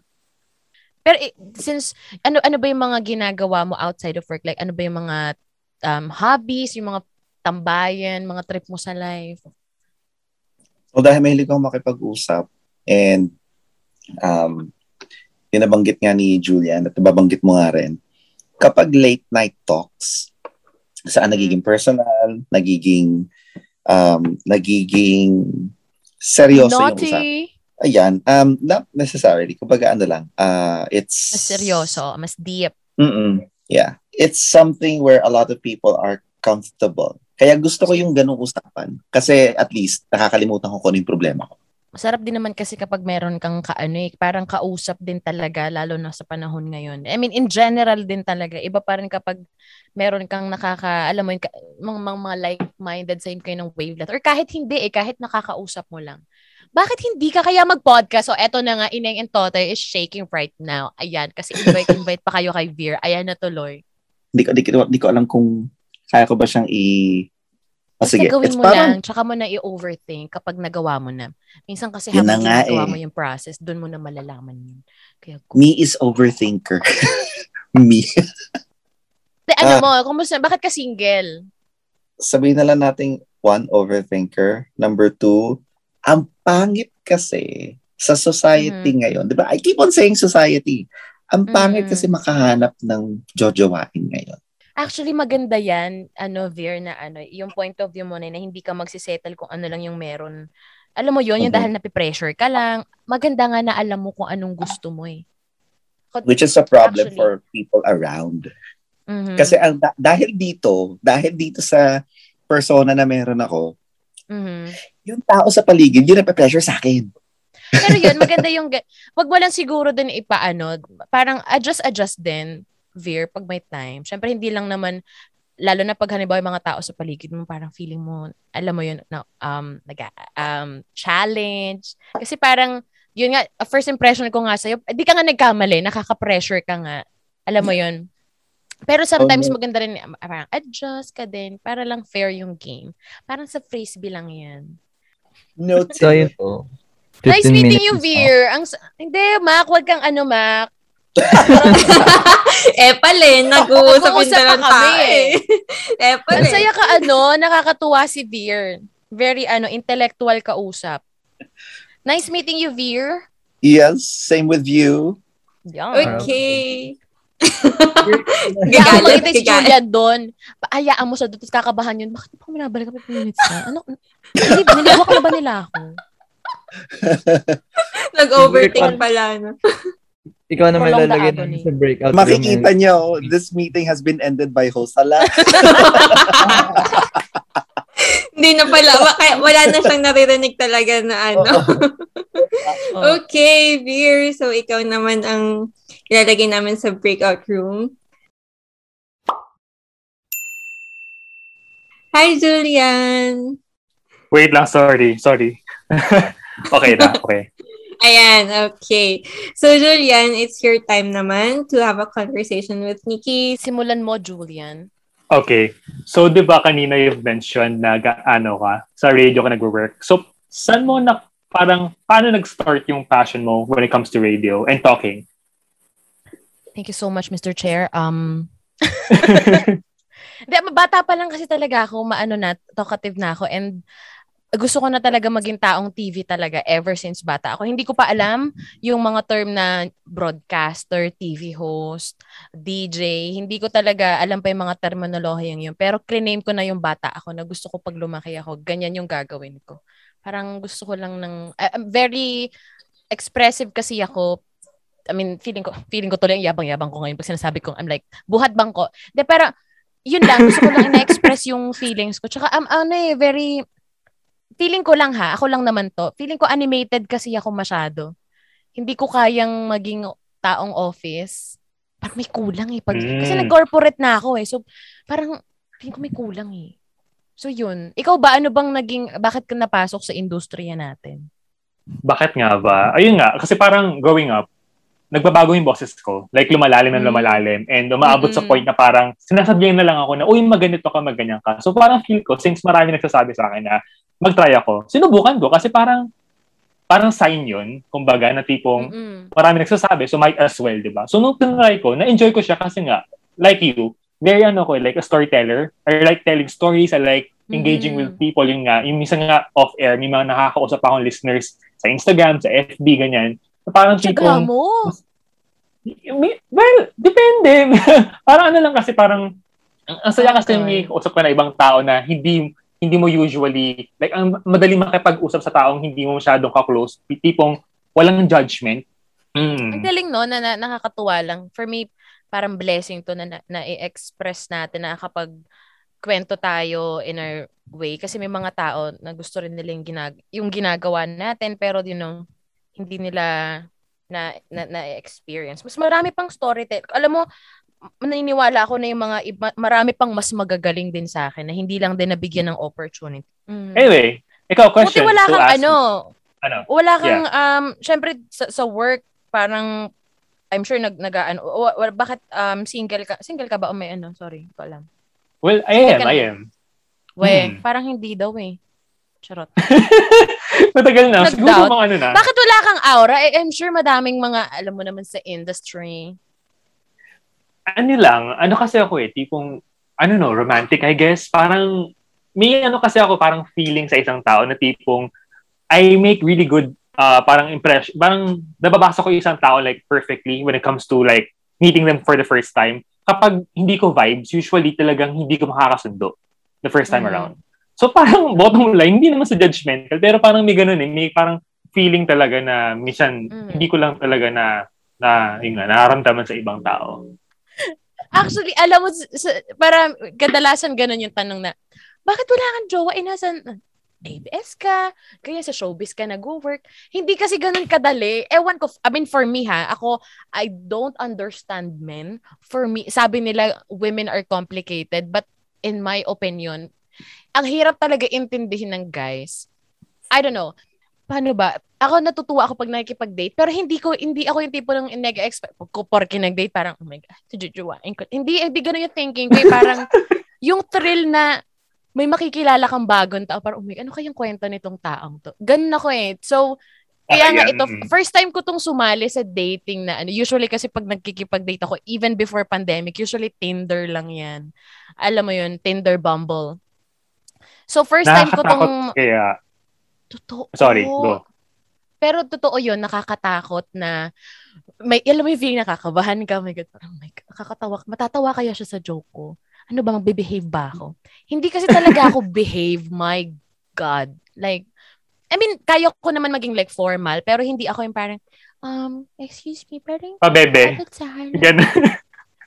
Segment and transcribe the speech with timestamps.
[1.03, 1.19] Pero
[1.59, 4.47] since ano ano ba yung mga ginagawa mo outside of work?
[4.47, 5.19] Like ano ba yung mga
[5.83, 7.03] um, hobbies, yung mga
[7.43, 9.43] tambayan, mga trip mo sa life?
[10.95, 12.47] So dahil mahilig akong makipag-usap
[12.87, 13.35] and
[14.23, 14.71] um,
[15.53, 18.01] yung nabanggit nga ni Julian at nababanggit mo nga rin,
[18.57, 20.33] kapag late night talks,
[21.05, 21.35] saan Mm.
[21.37, 23.29] nagiging personal, nagiging
[23.85, 25.45] um, nagiging
[26.17, 26.97] seryoso yung usapan.
[26.97, 27.51] Naughty.
[27.83, 29.59] Ayan, um, not necessarily.
[29.59, 31.35] Kumbaga ano lang, uh, it's...
[31.35, 32.71] Mas seryoso, mas deep.
[32.95, 33.43] Mm-mm.
[33.67, 33.99] Yeah.
[34.15, 37.19] It's something where a lot of people are comfortable.
[37.35, 39.03] Kaya gusto ko yung ganong usapan.
[39.11, 41.59] Kasi at least nakakalimutan ko kung ano yung problema ko.
[41.93, 46.09] Masarap din naman kasi kapag meron kang kaano eh, parang kausap din talaga lalo na
[46.09, 47.05] sa panahon ngayon.
[47.05, 48.57] I mean, in general din talaga.
[48.57, 49.45] Iba pa rin kapag
[49.93, 51.45] meron kang nakaka, alam mo yun,
[51.85, 54.09] mga, mga, mga like-minded sa kayo ng wavelength.
[54.09, 56.25] Or kahit hindi eh, kahit nakakausap mo lang.
[56.73, 58.33] Bakit hindi ka kaya mag-podcast?
[58.33, 60.97] So, eto na nga, Ineng and Totoy is shaking right now.
[60.97, 62.97] Ayan, kasi invite-invite pa kayo kay Veer.
[63.05, 63.85] Ayan na tuloy.
[64.33, 65.69] Hindi ko, di, ko, di ko alam kung
[66.09, 67.29] kaya ko ba siyang i...
[68.03, 68.27] Oh, Basta sige.
[68.27, 71.31] gawin mo parang, lang, tsaka mo na i-overthink kapag nagawa mo na.
[71.71, 72.91] Minsan kasi Yun na habang ginagawa eh.
[72.91, 74.81] mo yung process, doon mo na malalaman yun.
[75.23, 76.83] Kaya, me is overthinker.
[77.79, 78.03] me.
[79.47, 80.03] De, ano Ah.
[80.03, 81.47] mo, kumusta, bakit ka single?
[82.19, 84.67] Sabihin na lang natin, one, overthinker.
[84.75, 85.63] Number two,
[86.03, 88.99] ang pangit kasi sa society Mhm.
[88.99, 89.25] ngayon.
[89.31, 89.47] Di ba?
[89.47, 90.91] I keep on saying society.
[91.31, 91.91] Ang pangit Mhm.
[91.95, 94.41] kasi makahanap ng jojowain ngayon.
[94.73, 98.65] Actually, maganda yan, ano, Veer, na ano, yung point of view mo na, na hindi
[98.65, 100.49] ka magsisettle kung ano lang yung meron.
[100.97, 101.59] Alam mo yun, yung Mhm.
[101.61, 105.25] dahil napipressure ka lang, maganda nga na alam mo kung anong gusto mo eh.
[106.09, 107.17] Kot- Which is a problem Actually.
[107.21, 108.49] for people around.
[109.05, 109.37] Mhm.
[109.37, 112.05] Kasi ang da- dahil dito, dahil dito sa
[112.49, 113.77] persona na meron ako,
[114.29, 114.73] Mhm.
[115.05, 117.13] yung tao sa paligid, yun ang pressure sa akin.
[117.73, 118.69] Pero yun, maganda yung,
[119.13, 124.05] wag mo lang siguro din ipaano, parang adjust-adjust din, Veer, pag may time.
[124.05, 125.01] Siyempre, hindi lang naman,
[125.61, 128.83] lalo na pag halimbawa yung mga tao sa paligid mo, parang feeling mo, alam mo
[128.85, 129.99] yun, na, um, nag,
[130.37, 131.97] um, challenge.
[132.17, 132.81] Kasi parang,
[133.13, 136.97] yun nga, a first impression ko nga sa'yo, di ka nga nagkamali, nakaka-pressure ka nga.
[137.45, 138.09] Alam mo yun.
[138.83, 139.55] Pero sometimes no.
[139.55, 142.91] maganda rin, um, parang adjust ka din, para lang fair yung game.
[143.29, 144.63] Parang sa frisbee lang yan.
[145.57, 145.95] Note.
[145.95, 146.67] So, yun po.
[147.23, 148.51] Nice 15 meeting you, Veer.
[148.51, 148.67] Ang,
[148.99, 150.75] hindi, Mac, wag kang ano, Mac.
[152.83, 155.29] eh pala, nag-uusap yung Nag-uusap pa dalawang kami tao eh.
[156.09, 156.41] eh pala.
[156.41, 158.81] Ang saya ka, ano, nakakatuwa si Veer.
[159.13, 161.05] Very, ano, intellectual kausap.
[162.01, 163.29] Nice meeting you, Veer.
[163.61, 165.21] Yes, same with you.
[165.69, 166.19] Yan.
[166.19, 166.97] Okay.
[168.73, 169.45] Kaya mo si.
[169.45, 170.35] Julia doon.
[170.59, 172.11] Paayaan mo sa doon, tapos kakabahan yun.
[172.11, 173.71] Bakit pa minabalik kami minutes na?
[173.71, 173.85] Ano?
[174.35, 175.83] Hindi, nilawak na ba nila ako?
[178.19, 179.51] Nag-overthink pala, no?
[180.53, 181.33] Ikaw na may agony.
[181.33, 182.79] namin sa breakout Makikita room.
[182.79, 182.97] nyo,
[183.33, 185.25] this meeting has been ended by Hosala.
[188.37, 188.93] Hindi na pala.
[189.41, 191.53] wala na siyang naririnig talaga na ano.
[192.93, 194.33] Okay, Veer.
[194.37, 195.73] So, ikaw naman ang
[196.13, 197.97] ilalagay namin sa breakout room.
[202.13, 203.57] Hi, Julian.
[204.29, 205.17] Wait lang, sorry.
[205.17, 205.65] Sorry.
[206.77, 207.49] okay na, okay.
[208.03, 209.23] Ayan, okay.
[209.55, 213.55] So, Julian, it's your time naman to have a conversation with Nikki.
[213.55, 214.91] Simulan mo, Julian.
[215.31, 215.71] Okay.
[216.05, 220.03] So, di ba kanina you've mentioned na ano ka, sa radio ka nag-work.
[220.03, 224.67] So, saan mo na, parang, paano nag-start yung passion mo when it comes to radio
[224.67, 225.31] and talking?
[226.75, 227.55] Thank you so much, Mr.
[227.55, 227.87] Chair.
[227.95, 228.51] Um,
[230.43, 233.47] Hindi, bata pa lang kasi talaga ako, maano na, talkative na ako.
[233.47, 233.87] And
[234.53, 237.65] gusto ko na talaga maging taong TV talaga ever since bata ako.
[237.65, 238.53] Hindi ko pa alam
[238.85, 242.21] yung mga term na broadcaster, TV host,
[242.53, 243.33] DJ.
[243.33, 245.73] Hindi ko talaga alam pa yung mga terminology yun.
[245.73, 249.09] Pero cliname ko na yung bata ako na gusto ko pag lumaki ako, ganyan yung
[249.09, 249.81] gagawin ko.
[250.21, 251.57] Parang gusto ko lang ng...
[251.57, 252.53] I'm very
[253.09, 254.45] expressive kasi ako.
[255.09, 257.89] I mean, feeling ko, feeling ko tuloy ang yabang-yabang ko ngayon pag sinasabi kong I'm
[257.89, 258.93] like, buhat bangko.
[259.17, 259.49] De, pero,
[260.05, 262.29] yun lang, gusto ko lang ina-express yung feelings ko.
[262.29, 263.65] Tsaka, um, ano eh, very,
[264.57, 268.13] feeling ko lang ha, ako lang naman to, feeling ko animated kasi ako masyado.
[268.73, 270.09] Hindi ko kayang maging
[270.41, 271.61] taong office.
[272.01, 272.81] Parang may kulang eh.
[272.83, 273.21] Pag, Mm.
[273.23, 274.47] Kasi nag-corporate na ako eh.
[274.49, 274.67] So,
[275.07, 275.39] parang,
[275.79, 276.75] feeling ko may kulang eh.
[277.37, 277.95] So, yun.
[277.95, 281.31] Ikaw ba, ano bang naging, bakit ka napasok sa industriya natin?
[281.87, 282.97] Bakit nga ba?
[282.99, 284.51] Ayun nga, kasi parang growing up,
[285.13, 286.27] nagbabago yung boses ko.
[286.33, 287.11] Like, lumalalim ng Mm.
[287.13, 287.61] lumalalim.
[287.69, 288.49] And umaabot sa Mm-mm.
[288.49, 291.61] point na parang, sinasabihan na lang ako na, uy, maganito ka, maganyan ka.
[291.61, 293.79] So parang feel ko, since marami nagsasabi sa akin na,
[294.23, 296.07] mag-try ako, sinubukan ko kasi parang,
[296.87, 299.19] parang sign yun, kumbaga, na tipong, Mm-mm.
[299.35, 301.11] marami nagsasabi, so might as well, di ba?
[301.11, 303.03] So nung tinry ko, na-enjoy ko siya kasi nga,
[303.35, 305.75] like you, very ano ko, like a storyteller.
[305.83, 307.99] I like telling stories, I like engaging Mhm.
[307.99, 312.39] with people, yun nga, yung minsan nga off-air, may mga nakakausap akong listeners sa Instagram,
[312.39, 313.43] sa FB, ganyan.
[313.67, 314.63] So, parang Tsaga tipong, mo.
[316.49, 317.75] well, depende.
[318.29, 319.35] parang ano lang kasi parang,
[319.83, 320.63] ang ang saya kasi Okay.
[320.63, 325.39] may usap ka na ibang tao na hindi hindi mo usually, like, ang madali makipag-usap
[325.39, 327.63] sa taong hindi mo masyadong ka-close, tipong
[327.95, 328.83] walang judgment.
[329.39, 329.79] Mm.
[329.79, 331.41] Ang galing no, na, na nakakatuwa lang.
[331.55, 331.87] For me,
[332.27, 335.31] parang blessing to na, na, na i-express natin na kapag
[336.03, 337.95] kwento tayo in our way.
[338.03, 341.95] Kasi may mga tao na gusto rin nila yung, ginag- yung ginagawa natin pero you
[341.95, 342.27] know,
[342.75, 343.63] hindi nila
[344.11, 345.63] na, na, na-experience.
[345.63, 346.91] Mas marami pang storytelling.
[346.91, 347.23] Alam mo,
[347.99, 351.79] naniniwala ako na yung mga iba, marami pang mas magagaling din sa akin na hindi
[351.79, 353.27] lang din nabigyan ng opportunity.
[353.47, 353.73] Mm.
[353.75, 354.07] Anyway,
[354.47, 355.05] ikaw, Buti question.
[355.05, 355.73] wala to kang ano.
[356.43, 356.57] Ano?
[356.67, 359.95] wala kang, um, syempre, sa, sa work, parang,
[360.51, 363.75] I'm sure nag, nag ano, wa- wa- bakit um, single ka, single ka ba o
[363.75, 364.83] may ano, sorry, ko alam.
[365.39, 366.39] Well, I am, Teka I am.
[367.15, 367.61] We, Hmm.
[367.61, 368.59] parang hindi daw eh.
[369.23, 369.47] Charot.
[370.77, 371.31] Matagal na.
[371.31, 371.71] Siguro Nag-doubt.
[371.71, 372.09] mga ano na.
[372.11, 373.17] Bakit wala kang aura?
[373.23, 376.19] Eh, I'm sure madaming mga, alam mo naman sa industry.
[377.63, 379.63] Ano lang, ano kasi ako eh, tipong,
[379.95, 381.31] ano no, romantic, I guess.
[381.31, 381.95] Parang,
[382.35, 385.07] may ano kasi ako, parang feeling sa isang tao na tipong,
[385.71, 390.43] I make really good, uh, parang impression, parang nababasa ko yung isang tao like perfectly
[390.43, 391.31] when it comes to like
[391.63, 392.83] meeting them for the first time.
[393.07, 396.19] Kapag hindi ko vibes, usually talagang hindi ko makakasundo
[396.61, 397.11] the first time Mhm.
[397.15, 397.33] around.
[397.79, 401.39] So parang bottom line, hindi naman sa judgmental, pero parang may ganun eh, may parang
[401.71, 403.49] feeling talaga na minsan Mhm.
[403.55, 404.45] hindi ko lang talaga na
[404.99, 405.11] na
[405.41, 407.07] yun nga, nararamdaman sa ibang tao.
[408.13, 411.53] Actually, alam mo, s- s- para kadalasan ganun yung tanong na,
[412.05, 412.93] bakit wala kang jowa?
[412.93, 413.41] Eh, nasan,
[414.03, 414.91] ABS ka,
[415.23, 416.67] kaya sa showbiz ka nag-work.
[416.91, 418.27] Hindi kasi ganun kadali.
[418.27, 420.03] Ewan ko, I mean, for me ha, ako,
[420.35, 422.19] I don't understand men.
[422.43, 425.15] For me, sabi nila, women are complicated.
[425.15, 425.31] But
[425.63, 426.75] in my opinion,
[427.33, 429.47] ang hirap talaga intindihin ng guys.
[430.11, 430.53] I don't know.
[431.07, 431.59] Paano ba?
[431.83, 435.83] Ako natutuwa ako pag nakikipag-date, pero hindi ko hindi ako yung tipo ng nag-expect ko
[435.83, 438.07] porke nag-date parang oh my god, sujujuwain ko.
[438.07, 439.91] Hindi hindi ganoon yung thinking ko, parang
[440.49, 441.43] yung thrill na
[441.93, 445.37] may makikilala kang bagong tao, parang, oh my, ano kayang kwento nitong taong to?
[445.37, 446.17] Ganun ako eh.
[446.25, 446.57] So,
[447.05, 447.85] kaya nga ito, mm.
[447.93, 452.17] first time ko tong sumali sa dating na ano, usually kasi pag nagkikipag-date ako, even
[452.17, 454.57] before pandemic, usually Tinder lang yan.
[454.97, 456.57] Alam mo yun, Tinder, Bumble.
[457.69, 459.37] So, first time ko tong, kaya,
[460.13, 460.53] totoo.
[460.53, 461.25] sorry, go.
[462.03, 464.11] Pero totoo yun, nakakatakot na
[464.83, 467.77] may, alam mo yung feeling nakakabahan ka, oh my God, parang, oh my God, nakakatawa,
[467.87, 469.39] matatawa kaya siya sa joke ko.
[469.71, 470.99] Ano ba, magbe-behave ba ako?
[471.31, 473.31] Hindi kasi talaga ako behave, my
[473.79, 474.11] God.
[474.35, 474.67] Like,
[475.31, 478.21] I mean, kaya ko naman maging like formal, pero hindi ako yung parang,
[478.61, 480.77] um, excuse me, parang, Pabebe.
[480.77, 481.39] bakit sa harap?
[481.39, 482.02] Ganun.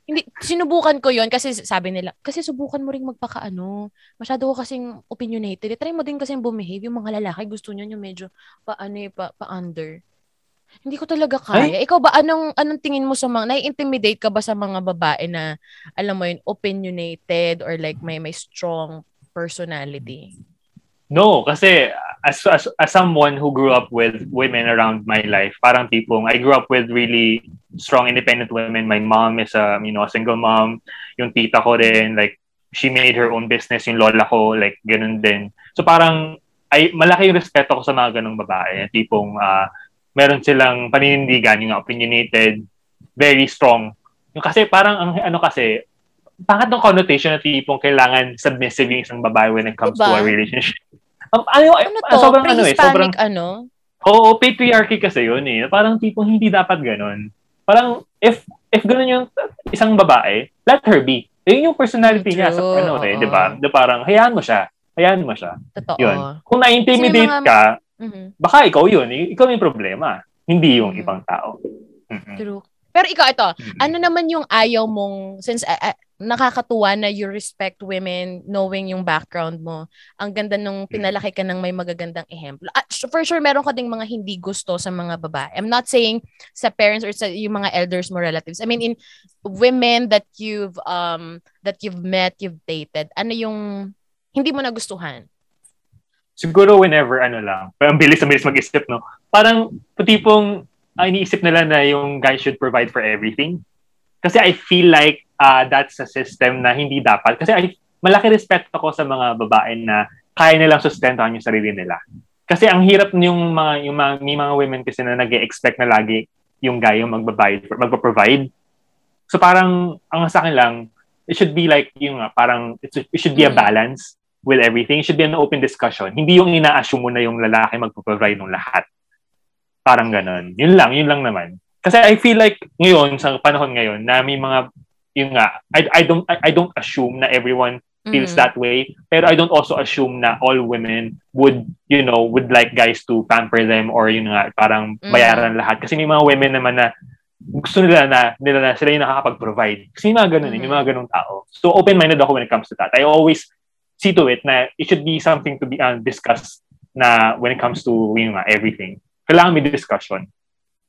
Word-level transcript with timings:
Hindi, 0.05 0.21
sinubukan 0.37 1.01
ko 1.01 1.09
yon 1.09 1.33
kasi 1.33 1.57
sabi 1.57 1.89
nila, 1.89 2.13
kasi 2.21 2.45
subukan 2.45 2.77
mo 2.77 2.93
ring 2.93 3.09
magpakaano. 3.09 3.89
Masyado 4.21 4.45
ko 4.45 4.53
kasing 4.53 5.01
opinionated. 5.09 5.73
Try 5.81 5.97
mo 5.97 6.05
din 6.05 6.21
kasing 6.21 6.45
bumehave. 6.45 6.85
Yung 6.85 7.01
mga 7.01 7.17
lalaki, 7.17 7.49
gusto 7.49 7.73
niya 7.73 7.89
yung 7.89 8.05
medyo 8.05 8.29
paano 8.61 8.95
eh, 9.01 9.09
pa, 9.09 9.33
pa-under. 9.33 10.05
Hindi 10.85 10.95
ko 11.01 11.09
talaga 11.09 11.41
kaya. 11.41 11.81
Ikaw 11.81 11.97
ba, 11.97 12.13
anong, 12.21 12.53
anong 12.53 12.79
tingin 12.85 13.07
mo 13.09 13.17
sa 13.17 13.25
mga, 13.25 13.49
nai-intimidate 13.49 14.21
ka 14.21 14.29
ba 14.29 14.45
sa 14.45 14.53
mga 14.53 14.85
babae 14.93 15.25
na, 15.25 15.57
alam 15.97 16.21
mo 16.21 16.29
yun, 16.29 16.37
opinionated 16.45 17.65
or 17.65 17.73
like 17.81 17.97
may, 18.05 18.21
may 18.21 18.35
strong 18.35 19.01
personality? 19.33 20.37
No, 21.09 21.41
kasi 21.41 21.89
as, 22.25 22.41
as 22.49 22.65
as 22.81 22.89
someone 22.89 23.37
who 23.37 23.53
grew 23.53 23.69
up 23.69 23.93
with 23.93 24.25
women 24.33 24.65
around 24.65 25.05
my 25.05 25.21
life, 25.29 25.53
parang 25.61 25.85
tipong 25.85 26.25
I 26.25 26.41
grew 26.41 26.57
up 26.57 26.65
with 26.73 26.89
really 26.89 27.45
strong 27.77 28.09
independent 28.09 28.49
women. 28.49 28.89
My 28.89 28.97
mom 28.97 29.37
is 29.37 29.53
a, 29.53 29.77
you 29.85 29.93
know, 29.93 30.03
a 30.03 30.09
single 30.09 30.35
mom. 30.35 30.81
Yung 31.21 31.29
tita 31.29 31.61
ko 31.61 31.77
din, 31.77 32.17
like 32.17 32.41
she 32.73 32.89
made 32.89 33.13
her 33.13 33.29
own 33.29 33.45
business, 33.45 33.85
yung 33.85 34.01
lola 34.01 34.25
ko, 34.25 34.57
like 34.57 34.81
ganun 34.81 35.21
din. 35.21 35.53
So 35.77 35.85
parang 35.85 36.41
ay 36.73 36.89
malaki 36.97 37.29
yung 37.29 37.37
respeto 37.37 37.77
ko 37.77 37.85
sa 37.85 37.93
mga 37.93 38.19
ganung 38.19 38.41
babae. 38.41 38.89
Tipong 38.89 39.37
uh, 39.37 39.69
meron 40.17 40.41
silang 40.41 40.89
paninindigan, 40.89 41.61
yung 41.61 41.77
opinionated, 41.77 42.65
very 43.13 43.45
strong. 43.45 43.93
Yung 44.33 44.41
kasi 44.41 44.65
parang 44.65 44.97
ang 44.97 45.11
ano 45.21 45.37
kasi 45.37 45.85
bakit 46.35 46.67
ng 46.67 46.83
connotation 46.83 47.31
na 47.31 47.39
tipong 47.39 47.79
kailangan 47.79 48.35
submissive 48.35 48.91
yung 48.91 49.03
isang 49.07 49.23
babae 49.23 49.55
when 49.55 49.71
it 49.71 49.79
comes 49.79 49.95
Diba? 49.95 50.11
to 50.11 50.19
a 50.19 50.23
relationship? 50.23 50.75
Um, 51.35 51.43
ano, 51.43 51.75
Ano 51.75 51.97
ah, 51.99 52.11
to? 52.15 52.17
sobrang 52.17 52.45
ano 52.47 52.61
eh, 52.63 52.71
sobrang, 52.73 53.11
ano? 53.11 53.67
oo, 54.05 54.27
patriarchy 54.39 54.95
kasi 54.97 55.27
yun 55.27 55.43
eh. 55.43 55.67
Parang 55.67 55.99
tipong 55.99 56.29
hindi 56.29 56.47
dapat 56.47 56.79
ganun. 56.79 57.27
Parang, 57.61 58.07
if, 58.17 58.39
if 58.71 58.81
ganun 58.81 59.09
yung 59.09 59.25
isang 59.67 59.99
babae, 59.99 60.47
let 60.63 60.79
her 60.85 61.03
be. 61.03 61.27
Yun 61.43 61.69
yung 61.69 61.77
personality 61.77 62.31
niya 62.31 62.49
sa 62.49 62.61
True, 62.61 62.79
ano 62.79 63.03
eh, 63.03 63.19
di 63.19 63.27
ba? 63.27 63.51
Na 63.51 63.67
parang, 63.67 64.01
hayaan 64.01 64.31
mo 64.31 64.39
siya. 64.39 64.71
Hayaan 64.95 65.21
mo 65.21 65.35
siya. 65.35 65.59
Totoo. 65.75 65.97
Yun. 65.99 66.17
Kung 66.41 66.59
na-intimidate 66.63 67.27
mga- 67.27 67.43
ka, 67.43 67.61
Mhm. 67.99 68.39
baka 68.39 68.63
ikaw 68.63 68.87
yun. 68.87 69.11
Ikaw 69.11 69.45
yung 69.49 69.59
problema. 69.61 70.23
Hindi 70.47 70.79
yung 70.79 70.95
Mhm. 70.95 71.01
ibang 71.03 71.21
tao. 71.21 71.59
Mhm. 72.07 72.35
True. 72.37 72.61
Pero 72.95 73.11
ikaw, 73.11 73.27
ito, 73.27 73.47
Mhm. 73.59 73.79
ano 73.83 73.95
naman 73.99 74.25
yung 74.31 74.47
ayaw 74.47 74.87
mong, 74.87 75.43
since 75.43 75.67
ah, 75.67 75.91
ah, 75.91 75.97
nakakatuwa 76.15 76.95
na 76.95 77.11
you 77.11 77.27
respect 77.27 77.83
women 77.83 78.39
knowing 78.47 78.87
yung 78.87 79.03
background 79.03 79.59
mo. 79.59 79.91
Ang 80.15 80.31
ganda 80.31 80.55
nung 80.55 80.87
pinalaki 80.87 81.35
ka 81.35 81.43
ng 81.43 81.59
may 81.59 81.75
magagandang 81.75 82.23
ehemplo. 82.31 82.71
Ah, 82.71 82.87
s- 82.87 83.03
for 83.11 83.19
sure, 83.27 83.43
meron 83.43 83.67
ka 83.67 83.75
ding 83.75 83.91
mga 83.91 84.07
hindi 84.07 84.39
gusto 84.39 84.79
sa 84.79 84.87
mga 84.95 85.19
babae. 85.19 85.51
I'm 85.59 85.67
not 85.67 85.91
saying 85.91 86.23
sa 86.55 86.71
parents 86.71 87.03
or 87.03 87.11
sa 87.11 87.27
yung 87.27 87.59
mga 87.59 87.75
elders 87.75 88.07
mo 88.07 88.23
relatives. 88.23 88.63
I 88.63 88.65
mean, 88.65 88.79
in 88.79 88.93
women 89.43 90.07
that 90.07 90.23
you've, 90.39 90.79
um, 90.87 91.43
that 91.67 91.83
you've 91.83 91.99
met, 91.99 92.39
you've 92.39 92.63
dated, 92.63 93.11
ano 93.11 93.35
yung 93.35 93.57
hindi 94.31 94.55
mo 94.55 94.63
nagustuhan? 94.63 95.27
siguro 96.35 96.75
whenever 96.75 97.23
ano 97.23 97.39
lang, 97.39 97.71
parang 97.79 97.95
bilis 97.95 98.19
na 98.19 98.27
bilis 98.27 98.43
mag-isip, 98.43 98.83
no? 98.91 98.99
Parang 99.31 99.71
tipong 99.95 100.67
ah, 100.95 101.07
iniisip 101.07 101.43
nila 101.43 101.67
na 101.67 101.83
yung 101.83 102.23
guy 102.23 102.39
should 102.39 102.59
provide 102.59 102.89
for 102.89 103.03
everything. 103.03 103.63
Kasi 104.23 104.39
I 104.39 104.55
feel 104.55 104.89
like 104.89 105.27
uh, 105.37 105.67
that's 105.67 105.99
a 105.99 106.07
system 106.07 106.63
na 106.63 106.73
hindi 106.73 107.03
dapat. 107.03 107.37
Kasi 107.37 107.51
I, 107.51 107.75
malaki 107.99 108.31
respect 108.31 108.71
ako 108.71 108.95
sa 108.95 109.03
mga 109.03 109.35
babae 109.37 109.75
na 109.83 110.07
kaya 110.35 110.55
nilang 110.59 110.81
sustentuhan 110.81 111.35
yung 111.35 111.45
sarili 111.45 111.71
nila. 111.75 111.99
Kasi 112.45 112.69
ang 112.69 112.85
hirap 112.85 113.11
yung 113.13 113.53
mga, 113.53 113.73
yung 113.89 113.97
mga, 113.97 114.11
may 114.21 114.37
mga 114.37 114.53
women 114.53 114.81
kasi 114.85 115.01
na 115.01 115.17
nag 115.17 115.33
expect 115.33 115.81
na 115.81 115.89
lagi 115.89 116.29
yung 116.61 116.77
guy 116.79 117.01
yung 117.01 117.11
magbabayad, 117.13 117.69
magpa-provide. 117.69 118.49
So 119.29 119.41
parang, 119.41 119.97
ang 120.09 120.29
sa 120.29 120.41
akin 120.45 120.55
lang, 120.55 120.73
it 121.25 121.33
should 121.33 121.57
be 121.57 121.65
like, 121.65 121.89
yung 121.97 122.21
nga, 122.21 122.29
parang, 122.33 122.77
it 122.81 122.93
should, 122.93 123.07
it 123.09 123.19
should 123.19 123.37
be 123.37 123.45
a 123.45 123.53
Mm. 123.53 123.57
balance 123.57 124.17
with 124.45 124.61
everything. 124.61 125.01
It 125.01 125.05
should 125.09 125.17
be 125.17 125.25
an 125.25 125.33
open 125.33 125.57
discussion. 125.57 126.13
Hindi 126.13 126.37
yung 126.37 126.53
ina-assume 126.53 127.01
mo 127.01 127.09
na 127.09 127.25
yung 127.25 127.41
lalaki 127.41 127.81
magpo-provide 127.81 128.37
ng 128.37 128.53
lahat. 128.53 128.85
Parang 129.85 130.09
ganun. 130.09 130.57
Yun 130.57 130.73
lang, 130.73 130.97
yun 130.97 131.05
lang 131.05 131.21
naman. 131.21 131.61
Kasi 131.77 132.01
I 132.01 132.17
feel 132.17 132.41
like 132.41 132.57
ngayon, 132.81 133.21
sa 133.21 133.37
panahon 133.37 133.77
ngayon, 133.77 134.01
na 134.01 134.25
may 134.25 134.33
mga, 134.33 134.73
yun 135.13 135.37
nga, 135.37 135.61
I, 135.69 135.85
I, 135.93 136.01
don't, 136.01 136.25
I, 136.25 136.49
I 136.49 136.51
don't 136.51 136.73
assume 136.73 137.21
na 137.21 137.29
everyone 137.29 137.85
feels 138.09 138.33
Mhm. 138.33 138.39
that 138.41 138.53
way. 138.57 138.89
Pero 139.05 139.29
I 139.29 139.37
don't 139.37 139.53
also 139.53 139.77
assume 139.77 140.17
na 140.17 140.41
all 140.41 140.57
women 140.65 141.21
would, 141.37 141.69
you 141.85 142.01
know, 142.01 142.25
would 142.25 142.49
like 142.49 142.73
guys 142.73 143.05
to 143.05 143.29
pamper 143.29 143.61
them 143.61 143.93
or 143.93 144.09
yun 144.09 144.25
nga, 144.25 144.49
parang 144.57 144.97
Mm. 144.97 145.13
bayaran 145.13 145.53
lahat. 145.53 145.77
Kasi 145.77 145.93
may 145.93 146.09
mga 146.09 146.25
women 146.25 146.57
naman 146.57 146.81
na 146.81 146.89
gusto 147.37 147.85
nila 147.85 148.09
na, 148.09 148.33
nila 148.41 148.65
na 148.65 148.73
sila 148.73 148.89
yung 148.89 149.05
nakakapag-provide. 149.05 149.93
Kasi 149.93 150.09
may 150.09 150.25
mga 150.25 150.41
ganun, 150.41 150.53
eh, 150.53 150.57
may 150.57 150.65
Mhm. 150.65 150.75
mga 150.81 150.87
ganung 150.89 151.09
tao. 151.13 151.45
So 151.53 151.69
open-minded 151.69 152.17
ako 152.17 152.33
when 152.33 152.45
it 152.45 152.49
comes 152.49 152.65
to 152.73 152.75
that. 152.81 152.89
I 152.97 153.05
always 153.05 153.45
see 154.01 154.09
to 154.17 154.25
it 154.25 154.41
na 154.41 154.65
it 154.73 154.89
should 154.89 155.05
be 155.05 155.21
something 155.21 155.61
to 155.61 155.69
be 155.69 155.77
uh, 155.77 156.01
discussed 156.01 156.65
na 156.97 157.37
when 157.37 157.53
it 157.53 157.61
comes 157.61 157.85
to 157.85 157.93
yun 158.17 158.33
nga, 158.33 158.41
everything. 158.49 158.97
Kailangan 159.25 159.51
may 159.53 159.65
discussion. 159.65 160.21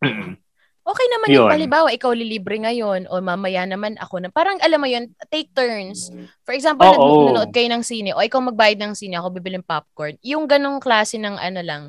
Okay 0.87 1.07
naman 1.11 1.34
yung 1.34 1.51
Yun. 1.51 1.55
halimbawa, 1.59 1.89
ikaw 1.91 2.14
lilibre 2.14 2.62
ngayon 2.62 3.11
o 3.11 3.18
mamaya 3.18 3.66
naman 3.66 3.99
ako 3.99 4.22
na 4.22 4.30
parang 4.30 4.55
alam 4.62 4.78
mo 4.78 4.87
yun, 4.87 5.11
take 5.34 5.51
turns. 5.51 6.14
For 6.47 6.55
example, 6.55 6.87
nag- 6.87 7.03
nanonood 7.03 7.51
kayo 7.51 7.66
ng 7.74 7.82
sine 7.82 8.14
o 8.14 8.22
ikaw 8.22 8.39
magbayad 8.39 8.78
ng 8.78 8.95
sine, 8.95 9.18
ako 9.18 9.34
bibili 9.34 9.59
ng 9.59 9.66
popcorn. 9.66 10.14
Yung 10.22 10.47
ganong 10.47 10.78
klase 10.78 11.18
ng 11.18 11.34
ano 11.34 11.61
lang, 11.66 11.84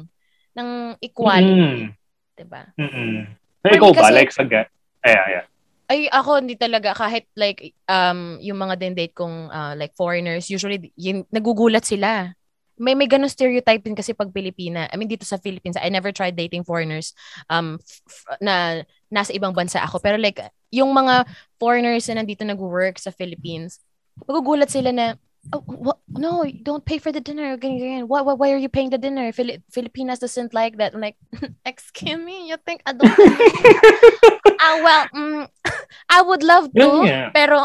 ng 0.57 0.97
equality. 0.97 1.45
Mm. 1.45 1.93
Diba? 2.33 2.61
Mm-mm. 2.73 3.29
Ikaw 3.69 3.89
ba? 3.93 3.97
kasi- 4.01 4.17
Like 4.17 4.33
sa 4.33 4.43
ga- 4.49 4.69
Ay, 5.05 5.13
ay, 5.13 5.33
ay. 5.37 5.45
Ay, 5.87 5.99
ako 6.11 6.43
hindi 6.43 6.59
talaga 6.59 6.91
kahit 6.91 7.31
like 7.39 7.71
um 7.87 8.35
yung 8.43 8.59
mga 8.59 8.75
din 8.75 8.91
date 8.97 9.15
kong 9.15 9.47
uh, 9.47 9.71
like 9.77 9.95
foreigners, 9.95 10.49
usually 10.51 10.91
yun, 10.99 11.23
nagugulat 11.31 11.85
sila. 11.87 12.33
May 12.77 12.93
may 12.93 13.09
ganong 13.09 13.33
stereotype 13.33 13.81
din 13.81 13.97
kasi 13.97 14.13
pag 14.13 14.29
Pilipina. 14.29 14.85
I 14.89 14.95
mean 14.95 15.09
dito 15.09 15.25
sa 15.25 15.41
Philippines, 15.41 15.77
I 15.77 15.89
never 15.89 16.13
tried 16.13 16.37
dating 16.37 16.61
foreigners 16.63 17.13
um 17.49 17.81
f- 17.81 18.01
f- 18.05 18.37
na 18.39 18.85
nasa 19.09 19.33
ibang 19.33 19.51
bansa 19.57 19.81
ako. 19.81 19.97
Pero 19.97 20.21
like 20.21 20.37
yung 20.69 20.93
mga 20.93 21.25
foreigners 21.57 22.05
na 22.07 22.21
nandito 22.21 22.45
nag-work 22.45 23.01
sa 23.01 23.09
Philippines, 23.09 23.81
magugulat 24.29 24.69
sila 24.69 24.93
na 24.93 25.17
oh, 25.55 25.63
wha- 25.65 26.01
no, 26.11 26.43
don't 26.61 26.83
pay 26.83 26.99
for 26.99 27.09
the 27.15 27.23
dinner. 27.23 27.55
Why, 28.03 28.21
why, 28.21 28.35
why 28.35 28.49
are 28.51 28.59
you 28.59 28.67
paying 28.67 28.91
the 28.91 28.99
dinner? 28.99 29.31
Fili- 29.31 29.63
Filipinas 29.71 30.19
doesn't 30.19 30.53
like 30.53 30.75
that. 30.77 30.91
I'm 30.93 30.99
like, 31.01 31.15
excuse 31.65 32.19
me, 32.19 32.51
you 32.51 32.57
think 32.61 32.83
I 32.85 32.91
don't 32.93 33.07
Ah, 34.59 34.75
well, 34.83 35.03
mm, 35.15 35.43
I 36.11 36.19
would 36.21 36.43
love 36.43 36.67
to, 36.73 36.81
Yun 36.81 37.05
nga. 37.07 37.31
pero 37.31 37.63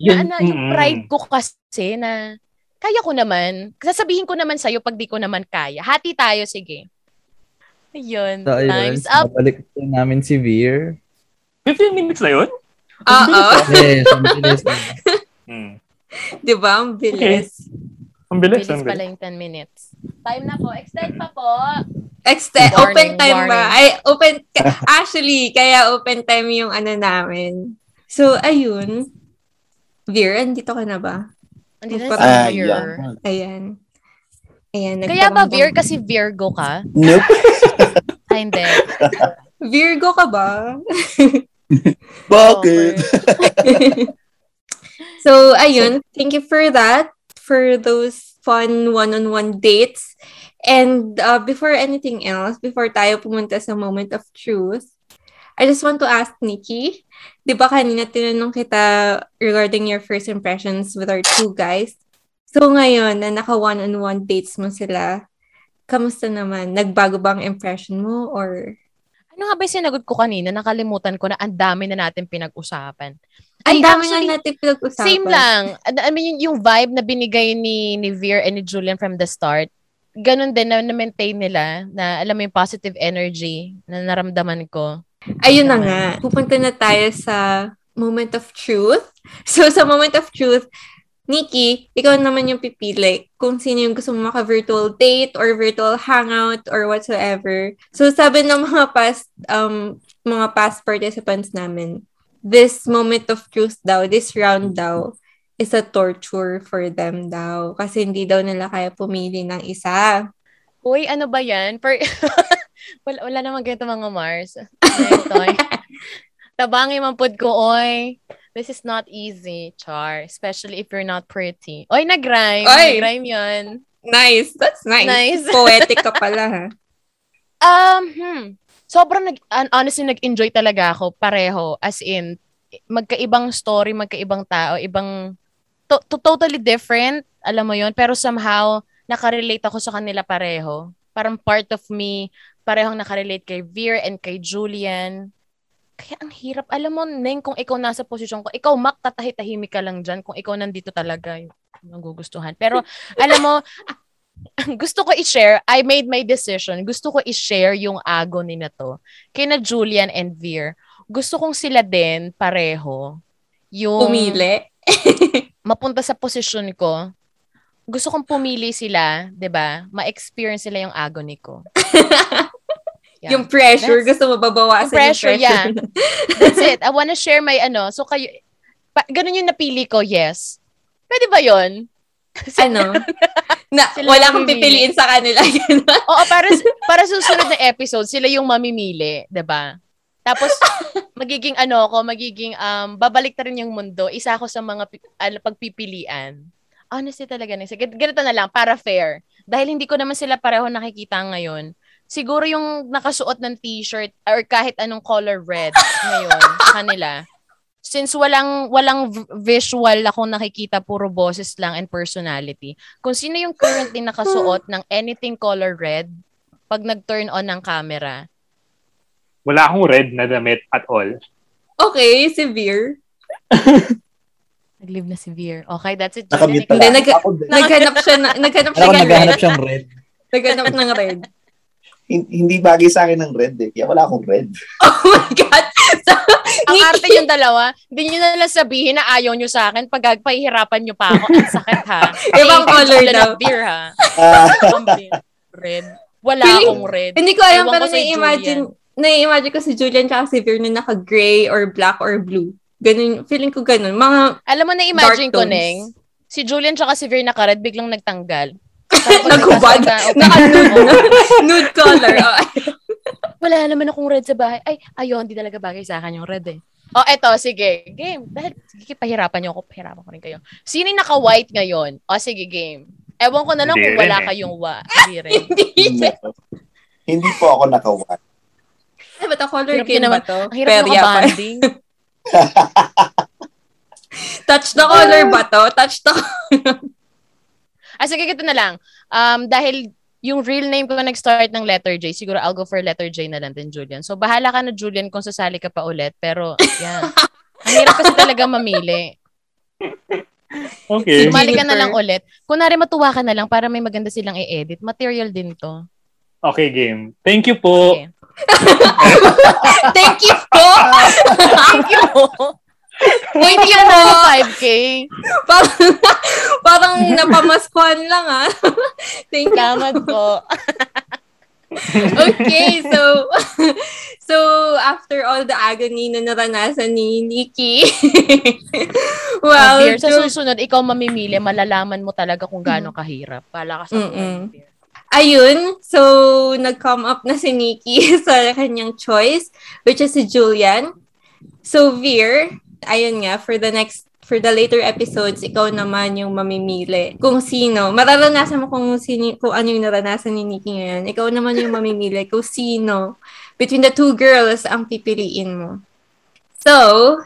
Yun- 0.00 0.24
na, 0.30 0.40
na, 0.40 0.46
yung 0.46 0.60
pride 0.72 1.02
ko 1.10 1.18
kasi 1.20 2.00
na 2.00 2.38
kaya 2.82 2.98
ko 2.98 3.14
naman. 3.14 3.70
Sasabihin 3.78 4.26
ko 4.26 4.34
naman 4.34 4.58
sa'yo 4.58 4.82
pag 4.82 4.98
di 4.98 5.06
ko 5.06 5.14
naman 5.14 5.46
kaya. 5.46 5.86
Hati 5.86 6.18
tayo, 6.18 6.42
sige. 6.50 6.90
Ayun. 7.94 8.42
So, 8.42 8.58
ayun, 8.58 8.72
Time's 8.72 9.06
up. 9.06 9.30
Nabalik 9.30 9.62
po 9.70 9.86
namin 9.86 10.18
si 10.18 10.34
Veer. 10.34 10.98
15 11.62 11.94
minutes 11.94 12.18
na 12.18 12.34
yun? 12.34 12.50
Oo. 13.06 13.38
Yes, 13.70 14.06
ang 14.10 14.24
bilis. 14.26 14.62
Mm. 15.42 15.74
Di 16.38 16.54
ba? 16.54 16.80
Ang 16.80 16.96
bilis. 16.96 17.66
Ang 18.30 18.38
bilis, 18.40 18.62
Bilis 18.64 18.86
pala 18.86 19.02
yung 19.04 19.18
10 19.18 19.36
minutes. 19.36 19.90
Time 20.22 20.46
na 20.46 20.54
po. 20.54 20.70
Extend 20.70 21.18
pa 21.18 21.28
po. 21.28 21.50
Extend, 22.22 22.72
Warning, 22.72 22.94
open 22.94 23.08
time 23.18 23.40
ba? 23.42 23.50
warning. 23.50 23.74
Ay, 23.74 23.86
open, 24.06 24.32
actually, 24.86 25.50
kaya 25.50 25.90
open 25.92 26.22
time 26.22 26.48
yung 26.54 26.70
ano 26.70 26.94
namin. 26.94 27.74
So, 28.06 28.38
ayun. 28.38 29.10
Veer, 30.06 30.38
andito 30.38 30.72
ka 30.72 30.86
na 30.86 30.96
ba? 30.96 31.26
Parang- 31.82 32.22
na 32.22 32.46
Ah, 32.46 32.48
Veer. 32.48 32.66
yeah. 32.66 32.84
Ayan. 33.26 33.62
Ayan. 34.72 34.96
Kaya 35.04 35.26
ba, 35.28 35.44
Veer, 35.50 35.70
kasi 35.74 35.98
Virgo 35.98 36.54
ka? 36.54 36.82
Nope. 36.94 37.22
Ah, 38.32 38.40
hindi. 38.40 38.64
Virgo 39.60 40.16
ka 40.16 40.24
ba? 40.24 40.80
Bakit? 42.32 42.96
so, 45.24 45.52
ayun. 45.52 46.00
Thank 46.16 46.32
you 46.32 46.40
for 46.40 46.72
that. 46.72 47.12
For 47.36 47.76
those 47.76 48.40
fun 48.40 48.96
one-on-one 48.96 49.60
dates. 49.60 50.16
And 50.64 51.18
uh, 51.20 51.40
before 51.44 51.76
anything 51.76 52.24
else, 52.24 52.56
before 52.56 52.88
tayo 52.88 53.18
pumunta 53.20 53.60
sa 53.60 53.74
moment 53.74 54.14
of 54.16 54.24
truth, 54.32 54.88
I 55.58 55.68
just 55.68 55.84
want 55.84 56.00
to 56.00 56.08
ask 56.08 56.32
Nikki, 56.40 57.04
di 57.44 57.52
ba 57.52 57.68
kanina 57.68 58.08
tinanong 58.08 58.52
kita 58.56 58.82
regarding 59.36 59.84
your 59.84 60.00
first 60.00 60.26
impressions 60.26 60.96
with 60.96 61.12
our 61.12 61.20
two 61.36 61.52
guys? 61.52 61.94
So 62.48 62.68
ngayon, 62.68 63.20
na 63.20 63.32
naka 63.32 63.56
one-on-one 63.56 64.24
dates 64.28 64.56
mo 64.60 64.68
sila, 64.72 65.28
kamusta 65.88 66.28
naman? 66.28 66.72
Nagbago 66.72 67.20
ba 67.20 67.36
ang 67.36 67.44
impression 67.44 68.00
mo 68.00 68.32
or 68.32 68.76
Ano 69.32 69.48
nga 69.48 69.56
ba 69.56 69.64
yung 69.64 69.76
sinagot 69.80 70.04
ko 70.04 70.12
kanina? 70.12 70.52
Nakalimutan 70.52 71.16
ko 71.16 71.32
na 71.32 71.40
ang 71.40 71.56
dami 71.56 71.88
na 71.88 71.96
natin 71.96 72.28
pinag-usapan. 72.28 73.16
Ang 73.64 73.80
dami 73.80 74.04
actually, 74.04 74.28
natin 74.28 74.52
pinag-usapan. 74.60 75.08
Same 75.08 75.24
lang. 75.24 75.62
I 75.88 76.12
mean, 76.12 76.36
yung, 76.36 76.40
yung 76.44 76.56
vibe 76.60 76.92
na 76.92 77.00
binigay 77.00 77.56
ni, 77.56 77.96
ni 77.96 78.12
Veer 78.12 78.44
and 78.44 78.60
ni 78.60 78.62
Julian 78.62 79.00
from 79.00 79.16
the 79.16 79.24
start, 79.24 79.72
ganun 80.12 80.52
din 80.52 80.68
na 80.68 80.84
na-maintain 80.84 81.32
nila 81.32 81.88
na 81.88 82.20
alam 82.20 82.36
mo 82.36 82.44
yung 82.44 82.52
positive 82.52 82.92
energy 83.00 83.72
na 83.88 84.04
naramdaman 84.04 84.68
ko. 84.68 85.00
Ayun 85.42 85.68
na 85.70 85.78
nga. 85.78 86.02
Pupunta 86.18 86.58
na 86.58 86.74
tayo 86.74 87.10
sa 87.14 87.68
moment 87.94 88.32
of 88.34 88.50
truth. 88.54 89.04
So, 89.46 89.62
sa 89.70 89.86
moment 89.86 90.18
of 90.18 90.34
truth, 90.34 90.66
Nikki, 91.30 91.88
ikaw 91.94 92.18
naman 92.18 92.50
yung 92.50 92.58
pipili 92.58 93.30
kung 93.38 93.62
sino 93.62 93.78
yung 93.78 93.94
gusto 93.94 94.10
mo 94.10 94.26
maka-virtual 94.26 94.98
date 94.98 95.38
or 95.38 95.54
virtual 95.54 95.94
hangout 95.94 96.66
or 96.66 96.90
whatsoever. 96.90 97.70
So, 97.94 98.10
sabi 98.10 98.42
ng 98.42 98.66
mga 98.66 98.90
past, 98.90 99.30
um, 99.46 100.02
mga 100.26 100.58
past 100.58 100.82
participants 100.82 101.54
namin, 101.54 102.02
this 102.42 102.82
moment 102.90 103.30
of 103.30 103.46
truth 103.54 103.78
daw, 103.86 104.10
this 104.10 104.34
round 104.34 104.74
daw, 104.74 105.14
is 105.54 105.70
a 105.70 105.86
torture 105.86 106.58
for 106.58 106.90
them 106.90 107.30
daw. 107.30 107.78
Kasi 107.78 108.02
hindi 108.02 108.26
daw 108.26 108.42
nila 108.42 108.66
kaya 108.66 108.90
pumili 108.90 109.46
ng 109.46 109.62
isa. 109.62 110.26
Uy, 110.82 111.06
ano 111.06 111.30
ba 111.30 111.38
yan? 111.38 111.78
Per... 111.78 112.02
wala, 113.06 113.18
wala 113.26 113.38
naman 113.42 113.62
ganito 113.66 113.86
mga 113.88 114.10
Mars. 114.12 114.56
Eh. 114.56 114.68
Tabangi 116.58 117.00
man 117.00 117.16
pod 117.16 117.34
ko, 117.40 117.74
oy. 117.74 118.20
This 118.52 118.68
is 118.68 118.84
not 118.84 119.08
easy, 119.08 119.72
Char. 119.80 120.28
Especially 120.28 120.84
if 120.84 120.92
you're 120.92 121.08
not 121.08 121.24
pretty. 121.24 121.88
Oy, 121.88 122.04
nag-rhyme. 122.04 122.68
Oy! 122.68 123.00
Nag-rhyme 123.00 123.24
yun. 123.24 123.64
Nice. 124.04 124.52
That's 124.58 124.84
nice. 124.84 125.08
Nice. 125.08 125.48
Poetic 125.48 126.04
ka 126.04 126.12
pala, 126.12 126.44
ha? 126.48 126.64
Um, 127.62 128.10
hmm. 128.10 128.44
Sobrang 128.90 129.22
nag, 129.22 129.38
honestly, 129.70 130.02
nag-enjoy 130.02 130.50
talaga 130.50 130.90
ako 130.90 131.14
pareho. 131.14 131.78
As 131.78 132.02
in, 132.02 132.34
magkaibang 132.90 133.54
story, 133.54 133.94
magkaibang 133.94 134.42
tao, 134.50 134.74
ibang, 134.82 135.38
to- 135.86 136.02
to- 136.10 136.18
totally 136.18 136.58
different, 136.58 137.22
alam 137.38 137.62
mo 137.62 137.78
yon 137.78 137.94
Pero 137.94 138.18
somehow, 138.18 138.82
nakarelate 139.06 139.62
ako 139.62 139.78
sa 139.78 139.94
kanila 139.94 140.26
pareho. 140.26 140.90
Parang 141.14 141.38
part 141.38 141.70
of 141.70 141.82
me, 141.86 142.34
parehong 142.62 142.98
nakarelate 142.98 143.44
kay 143.44 143.60
Veer 143.62 144.00
and 144.02 144.18
kay 144.18 144.38
Julian. 144.38 145.30
Kaya 145.98 146.16
ang 146.18 146.32
hirap. 146.32 146.66
Alam 146.72 146.92
mo, 146.94 147.02
Neng, 147.06 147.44
kung 147.44 147.54
ikaw 147.54 147.78
nasa 147.78 148.02
posisyon 148.02 148.42
ko, 148.42 148.48
ikaw, 148.50 148.74
Mac, 148.74 148.98
tatahi-tahimik 149.04 149.70
ka 149.70 149.84
lang 149.84 150.02
dyan 150.02 150.24
kung 150.24 150.34
ikaw 150.34 150.56
nandito 150.56 150.90
talaga 150.90 151.38
yung 151.38 151.54
nagugustuhan. 151.84 152.56
Pero, 152.58 152.82
alam 153.22 153.40
mo, 153.42 153.54
gusto 154.80 155.06
ko 155.06 155.14
i-share, 155.14 155.62
I 155.68 155.86
made 155.86 156.10
my 156.10 156.26
decision. 156.26 156.82
Gusto 156.82 157.14
ko 157.14 157.18
i-share 157.22 157.78
yung 157.78 158.02
agony 158.02 158.58
na 158.58 158.72
to. 158.72 158.98
Kina 159.30 159.60
Julian 159.60 160.10
and 160.10 160.34
Veer. 160.34 160.74
Gusto 161.06 161.38
kong 161.38 161.54
sila 161.54 161.84
din, 161.84 162.32
pareho, 162.34 163.20
yung 163.70 164.08
Pumili. 164.08 164.66
mapunta 165.62 166.02
sa 166.02 166.12
posisyon 166.12 166.74
ko. 166.74 167.10
Gusto 167.86 168.14
kong 168.14 168.26
pumili 168.26 168.70
sila, 168.70 169.30
'di 169.34 169.48
ba? 169.50 169.86
Ma-experience 169.90 170.66
sila 170.66 170.86
yung 170.86 170.94
agony 170.94 171.38
ko. 171.38 171.66
Yeah. 173.22 173.38
Yung 173.38 173.46
pressure, 173.46 174.02
That's- 174.02 174.18
gusto 174.18 174.34
mo 174.34 174.36
babawasan 174.42 174.90
Yung 174.90 174.98
pressure, 174.98 175.36
yung 175.38 175.46
pressure. 175.46 175.72
That's 176.42 176.58
it. 176.58 176.82
I 176.82 176.90
wanna 176.90 177.14
share 177.22 177.38
my 177.38 177.54
ano. 177.62 177.94
So 177.94 178.02
kayo, 178.02 178.26
pa, 178.90 179.06
ganun 179.06 179.38
yung 179.38 179.46
napili 179.46 179.86
ko, 179.86 180.02
yes. 180.02 180.58
Pwede 181.06 181.30
ba 181.30 181.38
yon? 181.38 181.86
ano? 182.66 182.98
Na, 183.70 183.88
wala 184.04 184.26
akong 184.32 184.48
pipiliin 184.48 184.90
sa 184.90 185.06
kanila. 185.06 185.38
Oo, 186.10 186.22
para 186.26 186.48
para 186.84 187.06
susunod 187.06 187.46
na 187.46 187.62
episode, 187.62 188.10
sila 188.10 188.26
yung 188.26 188.44
mamimili, 188.44 189.24
ba? 189.46 189.78
Tapos 190.26 190.50
magiging 191.18 191.54
ano 191.58 191.86
ako, 191.86 192.02
magiging 192.02 192.54
um 192.58 192.98
babalik 192.98 193.38
ta 193.38 193.46
rin 193.46 193.62
yung 193.62 193.70
mundo. 193.70 194.10
Isa 194.10 194.34
ako 194.34 194.50
sa 194.50 194.62
mga 194.62 194.90
ano, 195.18 195.36
pagpipilian. 195.42 196.42
Honestly 196.92 197.24
talaga 197.24 197.56
nisa. 197.56 197.78
Ganito 197.78 198.20
na 198.20 198.34
lang 198.34 198.48
para 198.52 198.76
fair. 198.76 199.24
Dahil 199.48 199.72
hindi 199.72 199.88
ko 199.88 199.96
naman 199.96 200.14
sila 200.14 200.36
pareho 200.36 200.68
nakikita 200.68 201.22
ngayon. 201.22 201.72
Siguro 202.12 202.44
yung 202.44 202.92
nakasuot 202.92 203.40
ng 203.40 203.56
t-shirt 203.56 204.12
or 204.28 204.44
kahit 204.44 204.76
anong 204.76 205.00
color 205.00 205.40
red 205.40 205.72
ngayon 206.12 206.40
sa 206.60 206.72
kanila. 206.84 207.10
Since 207.80 208.12
walang 208.12 208.68
walang 208.68 209.08
visual 209.40 210.04
akong 210.04 210.28
nakikita, 210.28 210.84
puro 210.84 211.08
boses 211.08 211.56
lang 211.56 211.72
and 211.80 211.88
personality. 211.88 212.76
Kung 213.00 213.16
sino 213.16 213.40
yung 213.40 213.56
currently 213.56 214.04
nakasuot 214.04 214.68
ng 214.68 214.84
anything 214.92 215.40
color 215.40 215.72
red, 215.72 216.12
pag 216.68 216.84
nag-turn 216.84 217.32
on 217.32 217.48
ng 217.48 217.64
camera, 217.64 218.28
Wala 219.42 219.66
akong 219.66 219.90
red 219.90 220.14
na 220.14 220.30
damit 220.30 220.62
at 220.70 220.86
all. 220.86 221.18
Okay, 221.74 222.30
severe. 222.30 223.02
nag-live 224.78 225.08
na 225.10 225.18
si 225.18 225.34
Veer. 225.34 225.66
Okay, 225.66 225.98
that's 225.98 226.14
it. 226.14 226.30
Nakamute 226.30 226.62
Julian. 226.62 226.62
Hindi, 226.62 226.70
pala. 226.70 226.94
nag- 226.94 227.16
Ako. 227.18 227.28
Naghanap 227.50 227.94
siya, 227.98 228.16
na, 228.22 228.28
naghanap 228.38 228.72
siya 228.72 228.86
Ako 228.86 228.92
ng 228.94 229.08
red. 229.66 229.84
Naghanap 230.30 230.66
ng 230.70 230.90
red. 230.94 231.18
Hin- 232.04 232.28
Hindi 232.28 232.58
bagay 232.58 232.88
sa 232.88 233.04
akin 233.04 233.18
ng 233.20 233.32
red 233.32 233.54
eh. 233.58 233.70
Kaya 233.70 233.86
wala 233.86 234.04
akong 234.04 234.24
red. 234.24 234.48
Oh 234.84 234.98
my 235.06 235.30
God! 235.32 235.66
So, 235.92 236.14
Ang 236.72 236.78
arte 236.80 237.04
yung 237.10 237.28
dalawa, 237.28 237.68
hindi 237.86 238.08
nyo 238.08 238.18
na 238.18 238.38
lang 238.38 238.48
sabihin 238.48 238.96
na 238.96 239.04
ayaw 239.12 239.36
nyo 239.36 239.44
sa 239.44 239.68
akin 239.68 239.86
pag 239.86 240.20
pahihirapan 240.20 240.80
nyo 240.82 240.94
pa 240.96 241.12
ako. 241.12 241.24
Ang 241.28 241.52
sakit 241.52 241.82
ha. 241.84 242.02
Ibang 242.40 242.64
Ay, 242.64 242.70
color 242.70 243.02
ng 243.04 243.32
beer 243.36 243.60
ha. 243.60 243.80
Ah, 244.16 244.48
Ibang 244.56 244.84
beer. 244.88 245.12
Red. 245.52 245.84
Wala 246.22 246.42
Feeling- 246.42 246.64
akong 246.64 246.84
red. 246.86 247.12
Hindi 247.12 247.32
ko 247.34 247.42
alam, 247.44 247.66
pero 247.68 247.84
nai-imagine, 247.86 248.60
nai-imagine 248.94 249.52
ko 249.52 249.60
si 249.60 249.72
Julian 249.74 250.06
tsaka 250.06 250.24
si 250.28 250.38
Veer 250.40 250.62
na 250.62 250.70
naka-gray 250.72 251.50
or 251.50 251.68
black 251.68 251.98
or 251.98 252.22
blue. 252.22 252.54
Ganun, 252.78 253.26
feeling 253.26 253.52
ko 253.52 253.60
ganun. 253.60 253.92
Mga 253.92 254.20
Alam 254.42 254.64
mo, 254.64 254.72
na-imagine 254.72 255.28
ko. 255.28 255.42
Neng, 255.44 255.92
si 256.24 256.40
Julian 256.42 256.72
tsaka 256.72 256.94
si 256.94 257.04
Veer 257.04 257.20
naka-red, 257.22 257.60
biglang 257.60 257.90
nagtanggal. 257.90 258.54
Nagubad. 259.06 259.78
naka-nude 260.14 260.78
na. 260.82 260.92
nude 261.48 261.70
color. 261.74 262.14
Oh. 262.18 262.38
Wala 263.42 263.66
naman 263.66 263.90
akong 263.90 264.06
red 264.06 264.22
sa 264.22 264.38
bahay. 264.38 264.62
Ay, 264.62 264.78
ayun, 264.96 265.26
hindi 265.26 265.34
talaga 265.34 265.58
bagay 265.58 265.82
sa 265.82 265.98
akin 265.98 266.22
yung 266.22 266.28
red 266.28 266.46
eh. 266.46 266.58
Oh, 266.92 267.04
eto, 267.08 267.32
sige. 267.40 267.88
Game. 267.96 268.28
Dahil, 268.28 268.52
sige, 268.68 268.92
pahirapan 268.94 269.40
niyo 269.40 269.56
ako. 269.56 269.60
Pahirapan 269.64 270.02
ko 270.04 270.10
rin 270.12 270.22
kayo. 270.22 270.38
Sino 270.62 270.92
yung 270.92 271.00
naka-white 271.00 271.50
ngayon? 271.50 271.98
O, 272.04 272.20
sige, 272.20 272.44
game. 272.46 272.86
Ewan 273.16 273.42
ko 273.42 273.52
na 273.56 273.64
lang 273.64 273.76
Hindi 273.78 273.86
kung 273.88 273.98
wala 274.02 274.16
eh. 274.20 274.24
kayong 274.28 274.56
wa. 274.60 274.74
Hindi 275.06 275.16
rin. 275.22 275.42
Hindi. 275.48 275.64
hindi. 275.72 276.08
Hindi 277.02 277.30
po 277.40 277.46
ako 277.56 277.64
nakawan. 277.70 278.20
Ay, 279.22 279.26
ba't 279.30 279.42
color 279.46 279.72
Hirap 279.72 279.86
game 279.86 279.98
din 279.98 280.02
ba 280.02 280.18
naman. 280.18 280.22
to? 280.26 280.36
Ang 280.36 280.54
hirap 280.58 280.70
Perya 280.70 280.82
yung 280.82 280.98
pa. 280.98 281.12
banding. 281.16 281.58
Touch 284.46 284.68
the 284.76 284.84
color 284.84 285.22
ba 285.30 285.40
to? 285.48 285.62
Touch 285.72 285.96
the 286.02 286.12
Ah, 288.02 288.10
sige, 288.10 288.26
ganito 288.26 288.42
na 288.42 288.56
lang. 288.58 288.72
Um, 289.14 289.46
dahil 289.46 289.94
yung 290.18 290.42
real 290.42 290.66
name 290.66 290.90
ko 290.90 290.98
nag-start 290.98 291.54
ng 291.54 291.62
letter 291.62 291.94
J, 292.02 292.10
siguro 292.10 292.42
I'll 292.42 292.54
go 292.54 292.66
for 292.66 292.82
letter 292.82 293.06
J 293.06 293.30
na 293.30 293.38
lang 293.38 293.54
din, 293.54 293.70
Julian. 293.70 294.02
So, 294.02 294.18
bahala 294.18 294.50
ka 294.50 294.58
na, 294.58 294.74
Julian, 294.74 295.06
kung 295.06 295.22
sasali 295.22 295.62
ka 295.62 295.70
pa 295.70 295.86
ulit. 295.86 296.18
Pero, 296.18 296.58
yan. 296.58 297.14
Ang 297.62 297.74
hirap 297.78 297.94
kasi 297.94 298.10
talaga 298.18 298.42
mamili. 298.50 299.14
Okay. 300.90 301.30
Sumali 301.30 301.54
ka 301.54 301.62
na 301.62 301.78
lang 301.78 301.94
ulit. 301.94 302.26
Kunwari 302.42 302.74
matuwa 302.74 303.14
ka 303.14 303.22
na 303.22 303.38
lang 303.38 303.46
para 303.46 303.70
may 303.70 303.78
maganda 303.78 304.10
silang 304.10 304.34
i-edit. 304.34 304.82
Material 304.82 305.30
din 305.30 305.54
to. 305.54 305.86
Okay, 306.42 306.74
game. 306.74 307.14
Thank 307.22 307.46
you 307.46 307.54
po. 307.54 307.94
Okay. 307.94 308.10
Thank 309.96 310.26
you 310.26 310.34
po! 310.50 310.64
Thank 311.70 311.86
you. 311.86 312.58
Thank 313.32 313.64
you 313.66 313.80
po. 313.88 314.00
5K. 314.28 314.64
parang, 315.48 315.78
parang 316.66 316.94
napamaskuhan 317.16 318.00
lang 318.06 318.26
ah. 318.28 318.50
Thank 319.32 319.52
you. 319.52 319.56
Salamat 319.56 319.94
po. 320.04 320.40
Okay, 322.28 322.84
so 322.84 323.32
so 324.20 324.36
after 324.76 325.24
all 325.24 325.40
the 325.48 325.56
agony 325.56 326.12
na 326.12 326.20
naranasan 326.20 326.92
ni 326.92 327.24
Nikki, 327.24 327.88
well, 329.40 329.80
Dear, 329.80 329.96
sa 329.96 330.12
susunod, 330.12 330.60
ikaw 330.60 330.84
mamimili, 330.84 331.40
malalaman 331.40 332.04
mo 332.04 332.12
talaga 332.12 332.44
kung 332.44 332.60
gaano 332.60 332.92
kahirap. 332.92 333.40
Pala 333.48 333.80
ka 333.80 333.84
sa 333.88 334.04
ayun, 335.12 335.76
so 335.84 336.00
nag-come 336.56 337.04
up 337.04 337.22
na 337.22 337.36
si 337.36 337.52
Nikki 337.52 338.16
sa 338.24 338.52
kanyang 338.56 338.96
choice, 338.96 339.52
which 339.84 340.00
is 340.00 340.16
si 340.16 340.24
Julian. 340.24 340.96
So 341.62 342.00
Veer, 342.00 342.58
ayun 342.86 343.24
nga, 343.24 343.38
for 343.38 343.56
the 343.58 343.70
next 343.70 344.06
for 344.22 344.38
the 344.38 344.54
later 344.54 344.78
episodes, 344.78 345.42
ikaw 345.42 345.66
naman 345.68 346.14
yung 346.14 346.30
mamimili 346.32 347.18
kung 347.18 347.42
sino. 347.42 347.90
Mararanasan 347.90 348.62
mo 348.62 348.70
kung, 348.70 348.96
sino, 348.96 349.34
kung 349.36 349.50
ano 349.50 349.68
yung 349.68 349.82
naranasan 349.82 350.38
ni 350.38 350.46
Nikki 350.46 350.78
ngayon. 350.78 351.10
Ikaw 351.10 351.26
naman 351.34 351.58
yung 351.58 351.74
mamimili 351.74 352.30
kung 352.30 352.46
sino 352.46 353.18
between 353.58 353.82
the 353.82 353.90
two 353.90 354.14
girls 354.14 354.62
ang 354.64 354.86
pipiliin 354.86 355.58
mo. 355.58 355.70
So, 356.62 357.18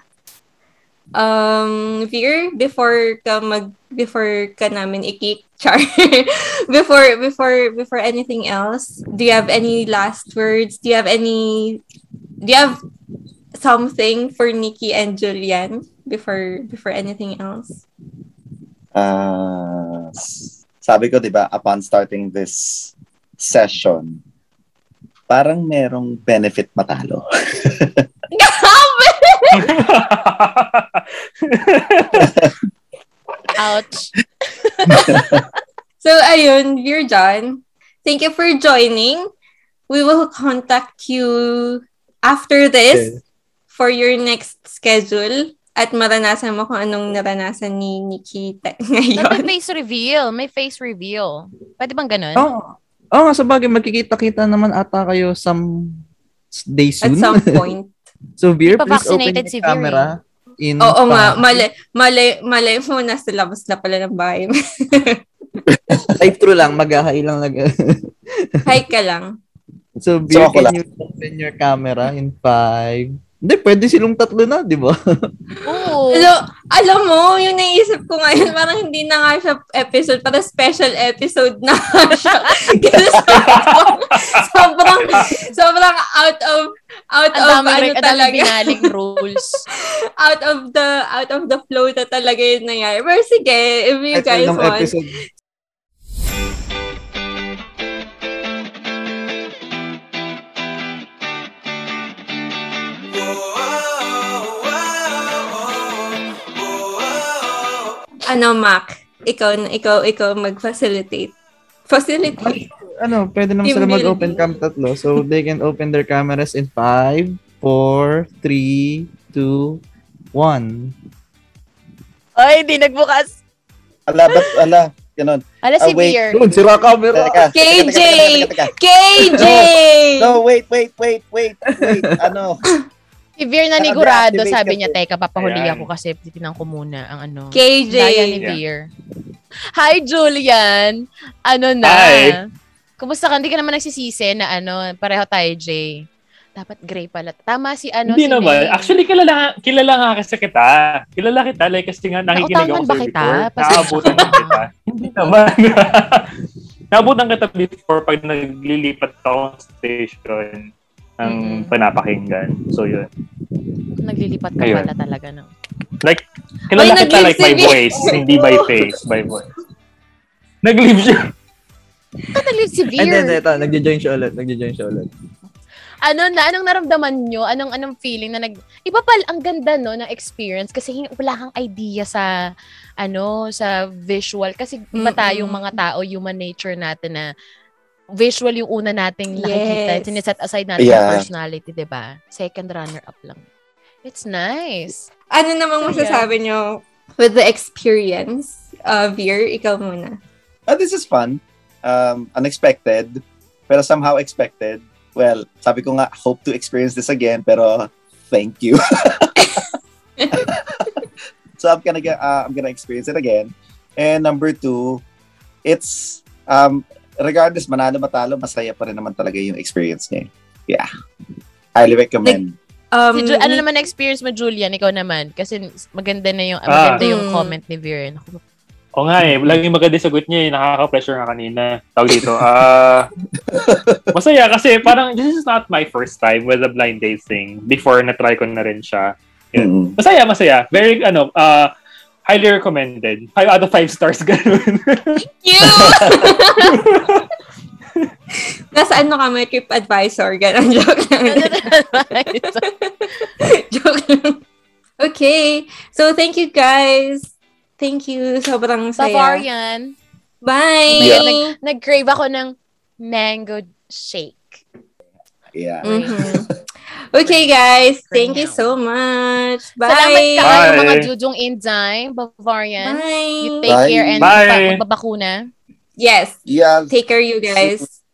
Um, 1.14 2.02
Veer, 2.10 2.50
before 2.58 3.22
ka 3.22 3.38
mag 3.38 3.70
before 3.94 4.50
ka 4.58 4.66
namin 4.66 5.06
i-kick 5.06 5.46
char 5.62 5.78
before 6.66 7.14
before 7.22 7.70
before 7.70 8.02
anything 8.02 8.50
else, 8.50 9.06
do 9.14 9.22
you 9.22 9.30
have 9.30 9.46
any 9.46 9.86
last 9.86 10.34
words? 10.34 10.82
Do 10.82 10.90
you 10.90 10.98
have 10.98 11.06
any 11.06 11.78
do 12.42 12.50
you 12.50 12.58
have 12.58 12.82
something 13.56 14.30
for 14.30 14.52
Nikki 14.52 14.92
and 14.92 15.18
Julian 15.18 15.84
before 16.06 16.62
before 16.68 16.92
anything 16.92 17.40
else? 17.40 17.86
Ah, 18.94 20.08
s- 20.14 20.64
sabi 20.80 21.10
ko, 21.10 21.18
di 21.18 21.28
ba, 21.28 21.48
upon 21.52 21.82
starting 21.82 22.30
this 22.32 22.94
session, 23.36 24.22
parang 25.28 25.66
merong 25.66 26.16
benefit 26.16 26.70
matalo. 26.72 27.26
Ouch. 33.58 34.12
So, 35.98 36.10
ayun, 36.22 36.84
Veer 36.84 37.04
John, 37.08 37.62
thank 38.04 38.22
you 38.22 38.30
for 38.30 38.46
joining. 38.58 39.26
We 39.88 40.02
will 40.02 40.28
contact 40.28 41.08
you 41.08 41.82
after 42.22 42.68
this 42.68 43.22
for 43.76 43.92
your 43.92 44.16
next 44.16 44.56
schedule 44.64 45.52
at 45.76 45.92
maranasan 45.92 46.56
mo 46.56 46.64
kung 46.64 46.80
anong 46.80 47.12
naranasan 47.12 47.76
ni 47.76 48.00
Nikki 48.00 48.56
te- 48.64 48.80
May 48.80 49.12
ngayon. 49.12 49.44
face 49.44 49.68
reveal. 49.70 50.32
May 50.32 50.48
face 50.48 50.80
reveal. 50.80 51.52
Pwede 51.76 51.92
bang 51.92 52.08
ganun? 52.08 52.32
Oh, 52.34 52.80
oh 53.06 53.22
nga, 53.22 53.36
sa 53.36 53.44
bagay, 53.44 53.68
magkikita-kita 53.68 54.48
naman 54.48 54.72
ata 54.72 55.04
kayo 55.04 55.36
some 55.36 55.92
day 56.64 56.88
At 56.88 57.12
soon. 57.12 57.20
some 57.20 57.36
point. 57.60 57.84
so, 58.32 58.56
Veer, 58.56 58.80
please 58.80 58.88
open 59.04 59.20
vaccinated 59.20 59.44
your 59.44 59.52
si 59.52 59.58
camera. 59.60 60.24
In 60.56 60.80
Oo 60.80 61.04
nga, 61.12 61.36
five- 61.36 61.38
mali, 61.38 61.66
mali, 61.92 62.26
mali 62.40 62.72
mo, 62.80 63.04
nasa 63.04 63.28
labas 63.28 63.60
na 63.68 63.76
pala 63.76 64.00
ng 64.00 64.16
bahay. 64.16 64.48
Type 66.16 66.36
through 66.40 66.56
lang, 66.60 66.72
mag-hi 66.72 67.20
lang. 67.20 67.44
Lag- 67.44 67.76
Hi 68.64 68.80
ka 68.88 69.04
lang. 69.04 69.44
so, 70.00 70.24
Veer, 70.24 70.48
ako 70.48 70.56
can 70.56 70.64
lang. 70.64 70.74
you 70.74 70.84
open 70.96 71.32
your 71.36 71.52
camera 71.52 72.16
in 72.16 72.32
five? 72.40 73.12
Hindi, 73.46 73.62
pwede 73.62 73.86
silong 73.86 74.18
tatlo 74.18 74.42
na, 74.42 74.66
di 74.66 74.74
ba? 74.74 74.90
Oo. 75.70 76.10
Alam, 76.18 76.50
alam 76.66 77.00
mo, 77.06 77.38
yung 77.38 77.54
naisip 77.54 78.02
ko 78.10 78.18
ngayon, 78.18 78.50
parang 78.50 78.74
hindi 78.82 79.06
na 79.06 79.22
nga 79.22 79.32
siya 79.38 79.54
episode, 79.86 80.18
parang 80.18 80.42
special 80.42 80.90
episode 80.98 81.54
na 81.62 81.78
siya. 82.26 82.42
Kasi 82.74 83.06
sobrang, 83.06 84.02
sobrang, 84.50 85.00
sobrang 85.54 85.96
out 86.18 86.40
of, 86.42 86.74
out 87.14 87.32
Ang 87.38 87.46
of, 87.46 87.50
dami 87.54 87.68
ano 87.70 87.82
rin, 87.86 87.94
ang 87.94 88.02
talaga, 88.02 88.34
binaling 88.34 88.82
rules. 88.90 89.46
out 90.26 90.42
of 90.42 90.74
the, 90.74 90.88
out 91.06 91.30
of 91.30 91.42
the 91.46 91.62
flow 91.70 91.86
na 91.94 92.02
talaga 92.02 92.42
yun 92.42 92.66
nangyari. 92.66 92.98
Pero 92.98 93.22
sige, 93.30 93.58
if 93.94 93.98
you 94.02 94.18
Title 94.26 94.26
guys 94.26 94.58
want, 94.58 94.74
episode. 94.74 95.06
Ano, 108.26 108.52
Mac, 108.54 109.06
ikaw, 109.22 109.54
ikaw, 109.70 110.02
ikaw 110.02 110.34
mag-facilitate. 110.34 111.32
Facilitate. 111.86 112.68
Ano, 112.98 113.30
pwede 113.30 113.54
naman 113.54 113.70
sila 113.70 113.86
mag-open 113.86 114.34
cam 114.34 114.52
tatlo. 114.58 114.98
So, 114.98 115.22
they 115.22 115.46
can 115.46 115.62
open 115.62 115.94
their 115.94 116.02
cameras 116.02 116.58
in 116.58 116.66
five, 116.74 117.30
four, 117.62 118.26
three, 118.42 119.06
two, 119.30 119.78
one. 120.34 120.90
Ay, 122.36 122.66
hindi 122.66 122.76
nagbukas. 122.82 123.46
Ala, 124.06 124.28
ba't, 124.28 124.48
ala, 124.60 124.82
ganun. 125.16 125.40
Ala 125.64 125.76
si 125.80 125.90
Ah, 125.92 125.96
wait. 125.96 126.12
Beer. 126.12 126.28
Yun, 126.34 126.50
sira 126.52 126.76
camera. 126.76 127.26
Teka, 127.30 127.44
KJ! 127.54 127.56
teka, 127.56 127.90
teka, 127.90 128.26
teka, 128.26 128.48
teka. 128.50 128.66
KJ! 128.76 129.44
No, 130.20 130.42
wait, 130.42 130.66
wait, 130.68 130.92
wait, 130.98 131.22
wait, 131.30 131.56
wait. 131.80 132.04
Ano? 132.20 132.58
Beer 133.44 133.68
na 133.68 133.76
nigurado, 133.76 134.40
sabi 134.48 134.80
niya, 134.80 134.88
teka, 134.88 135.20
papahuli 135.20 135.60
Ayan. 135.60 135.76
ako 135.76 135.84
kasi 135.84 136.16
titignan 136.16 136.56
ko 136.56 136.64
muna 136.64 137.04
ang 137.04 137.20
ano. 137.28 137.42
KJ! 137.52 137.92
Daya 137.92 138.24
ni. 138.24 138.40
Beer. 138.40 138.88
Hi, 139.76 140.00
Julian! 140.00 141.04
Ano 141.44 141.76
na? 141.76 141.92
Hi. 141.92 142.48
Kumusta 142.96 143.28
ka? 143.28 143.36
Hindi 143.36 143.52
ka 143.52 143.60
naman 143.60 143.76
nagsisisi 143.76 144.40
na 144.40 144.56
ano, 144.56 144.96
pareho 144.96 145.20
tayo, 145.28 145.52
Jay. 145.60 146.08
Dapat 146.56 146.80
gray 146.80 147.12
pala. 147.12 147.36
Tama 147.36 147.76
si 147.76 147.92
ano, 147.92 148.16
Hindi 148.16 148.24
si 148.24 148.32
naman. 148.32 148.64
May. 148.64 148.72
Actually, 148.72 149.04
kilala, 149.04 149.52
kilala 149.60 149.92
nga 150.00 150.10
kasi 150.24 150.40
kita. 150.40 150.68
Kilala 151.12 151.44
kita, 151.44 151.64
like, 151.68 151.84
kasi 151.84 152.08
nga 152.08 152.24
nakikinig 152.24 152.72
ako 152.72 152.84
ba 152.88 152.96
sa 152.96 153.04
kita? 153.04 153.24
Naabutan 153.52 154.16
kita. 154.16 154.60
Hindi 154.88 155.08
naman. 155.12 155.52
Naabutan 156.88 157.28
kita 157.28 157.46
before 157.52 158.00
pag 158.00 158.24
naglilipat 158.24 159.12
ako 159.20 159.60
sa 159.60 159.68
station 159.76 160.72
ng 161.16 161.32
Mhm. 161.32 161.60
panapakinggan. 161.72 162.48
So, 162.70 162.84
yun. 162.84 163.08
Naglilipat 163.96 164.52
ka 164.52 164.62
Ayun. 164.64 164.76
pala 164.84 164.94
talaga 164.94 165.28
ng... 165.32 165.46
Like, 166.04 166.28
kilala 166.68 166.92
Ay, 166.92 166.98
kita 167.08 167.18
like 167.24 167.40
by 167.40 167.52
si 167.56 167.64
voice, 167.64 167.98
hindi 168.12 168.36
by 168.36 168.54
face, 168.68 168.98
by 169.08 169.20
voice. 169.24 169.48
Nag-live 170.60 171.00
siya. 171.00 171.20
Ah, 172.36 172.42
naglilipat 172.44 172.72
si 172.76 172.82
And 173.00 173.08
then, 173.12 173.26
Beer. 173.28 173.40
ito, 173.40 173.52
nagjo-join 173.56 173.98
siya 174.00 174.12
ulit. 174.14 174.32
Nagjo-join 174.36 174.74
siya 174.76 174.86
ulit. 174.92 175.08
Ano 175.96 176.28
na? 176.28 176.52
Anong 176.52 176.66
naramdaman 176.68 177.32
nyo? 177.32 177.48
Anong 177.48 177.72
anong 177.72 177.96
feeling 177.96 178.36
na 178.36 178.44
nag... 178.44 178.52
Iba 178.84 179.00
pala, 179.00 179.24
ang 179.32 179.40
ganda 179.40 179.80
no, 179.80 179.96
ng 179.96 180.12
experience 180.12 180.68
kasi 180.68 181.08
wala 181.16 181.32
kang 181.32 181.52
idea 181.56 182.04
sa 182.04 182.52
ano, 182.92 183.48
sa 183.48 183.88
visual. 183.88 184.52
Kasi 184.52 184.84
iba 184.92 185.12
tayong 185.12 185.48
mga 185.48 185.72
tao, 185.72 186.04
human 186.04 186.36
nature 186.36 186.76
natin 186.76 187.16
na 187.16 187.24
visual 188.10 188.54
yung 188.54 188.70
una 188.70 188.90
nating 188.94 189.42
nakikita. 189.42 189.92
Yes. 189.98 190.04
Siniset 190.06 190.38
aside 190.38 190.66
natin 190.70 190.86
Yeah. 190.86 191.00
yung 191.02 191.12
personality, 191.18 191.70
di 191.74 191.86
ba? 191.86 192.22
Second 192.30 192.70
runner-up 192.70 193.18
lang. 193.26 193.40
It's 194.06 194.22
nice. 194.22 195.10
Ano 195.26 195.50
namang 195.58 195.90
So, 195.90 195.98
masasabi 195.98 196.46
nyo 196.46 196.86
with 197.18 197.34
the 197.34 197.42
experience? 197.42 198.70
Uh, 198.86 199.10
Veer, 199.10 199.42
ikaw 199.50 199.74
muna. 199.74 200.22
Ah, 200.66 200.78
this 200.78 200.94
is 200.94 201.02
fun. 201.02 201.42
Um, 201.82 202.30
unexpected, 202.34 203.22
pero 203.66 203.82
somehow 203.82 204.18
expected. 204.22 204.82
Well, 205.14 205.46
sabi 205.58 205.82
ko 205.82 205.98
nga, 205.98 206.10
hope 206.14 206.42
to 206.46 206.54
experience 206.54 206.94
this 206.94 207.10
again, 207.10 207.42
pero 207.42 207.90
thank 208.30 208.62
you. 208.62 208.78
so 211.58 211.70
I'm 211.70 211.80
gonna 211.80 212.00
get, 212.00 212.20
uh, 212.20 212.44
I'm 212.46 212.54
gonna 212.54 212.70
experience 212.70 213.08
it 213.08 213.16
again. 213.16 213.54
And 213.96 214.22
number 214.22 214.52
two, 214.52 215.02
it's 215.64 216.22
um, 216.46 216.84
regardless 217.18 217.66
manalo 217.66 217.96
matalo, 217.96 218.36
masaya 218.36 218.72
pa 218.72 218.86
rin 218.86 218.96
naman 218.96 219.12
talaga 219.12 219.36
yung 219.36 219.56
experience 219.56 220.08
niya. 220.08 220.28
Yeah, 220.66 220.90
highly 221.72 221.94
recommend. 221.94 222.56
Um, 222.86 223.18
Si 223.18 223.26
Ju- 223.26 223.38
ano 223.38 223.50
Ni- 223.50 223.58
naman 223.58 223.74
experience 223.76 224.22
mo, 224.22 224.30
Julian? 224.30 224.70
Ikaw 224.70 224.94
naman. 224.94 225.34
Kasi 225.34 225.58
maganda 225.90 226.30
na 226.30 226.44
yung, 226.46 226.60
Ah. 226.62 226.70
maganda 226.94 227.04
yung 227.04 227.24
Mm. 227.28 227.32
comment 227.34 227.64
ni 227.66 227.76
Veer. 227.76 228.14
Naku, 228.14 228.38
O 228.96 229.04
nga 229.04 229.20
eh, 229.20 229.36
laging 229.36 229.76
maganda 229.76 230.00
sagot 230.00 230.24
niya 230.24 230.40
eh. 230.40 230.50
Nakaka-pressure 230.50 231.20
nga 231.20 231.28
kanina. 231.28 231.62
Tawag 231.92 232.08
dito. 232.08 232.32
Ah, 232.32 233.12
masaya 234.16 234.48
kasi 234.48 234.80
parang 234.80 235.12
this 235.12 235.36
is 235.36 235.44
not 235.44 235.68
my 235.68 235.84
first 235.84 236.16
time 236.16 236.48
with 236.48 236.64
the 236.64 236.70
blind 236.70 237.04
date 237.04 237.20
thing. 237.20 237.60
Before 237.60 238.00
na-try 238.00 238.40
ko 238.40 238.48
na 238.48 238.64
rin 238.64 238.80
siya. 238.80 239.12
Yun. 239.52 239.68
Mm. 239.68 239.86
Masaya, 240.00 240.22
masaya. 240.24 240.56
Very, 240.70 241.04
ano, 241.04 241.28
ah, 241.36 241.76
highly 242.26 242.50
recommended. 242.50 243.30
5 243.32 243.48
out 243.48 243.62
of 243.62 243.70
5 243.70 243.90
stars, 243.90 244.18
ganun. 244.26 244.82
you! 245.46 245.62
Nasa 248.74 249.00
ano 249.00 249.16
ka, 249.16 249.30
may 249.30 249.46
trip 249.46 249.70
advisor. 249.70 250.34
Ganon, 250.36 250.68
joke 250.74 251.06
lang. 251.08 251.24
joke 253.72 254.02
lang. 254.10 254.42
Okay. 255.00 255.64
So, 255.94 256.12
thank 256.12 256.36
you 256.36 256.50
guys. 256.50 257.24
Thank 257.78 258.08
you. 258.10 258.42
Sobrang 258.44 258.92
saya. 258.92 259.14
Safarian. 259.14 259.96
Bye! 260.42 261.00
Yeah. 261.00 261.56
Nag-crave 261.64 262.08
ako 262.08 262.28
ng 262.28 262.48
mango 263.00 263.64
shake. 263.88 264.66
Yeah. 265.56 265.80
Mhm. 265.80 266.44
Okay, 267.16 267.48
guys. 267.48 268.02
Thank 268.12 268.36
you 268.36 268.44
so 268.44 268.76
much. 268.76 269.72
Bye! 269.78 269.88
Salamat 269.88 270.20
ka 270.36 270.42
Bye. 270.42 270.52
kayo 270.52 270.70
mga 270.76 270.94
Jujong 271.06 271.36
Indyme, 271.38 272.12
Bavarian. 272.12 272.92
You 273.40 273.50
Bye! 273.56 273.64
take 273.64 273.72
Bye. 273.72 273.88
care 273.88 274.06
and 274.06 274.20
Bye. 274.20 274.44
pa- 274.44 274.60
magbabakuna. 274.76 275.32
Yes. 275.96 276.36
Yeah. 276.44 276.84
Take 276.84 277.08
care, 277.08 277.22
you 277.24 277.40
guys. 277.40 278.04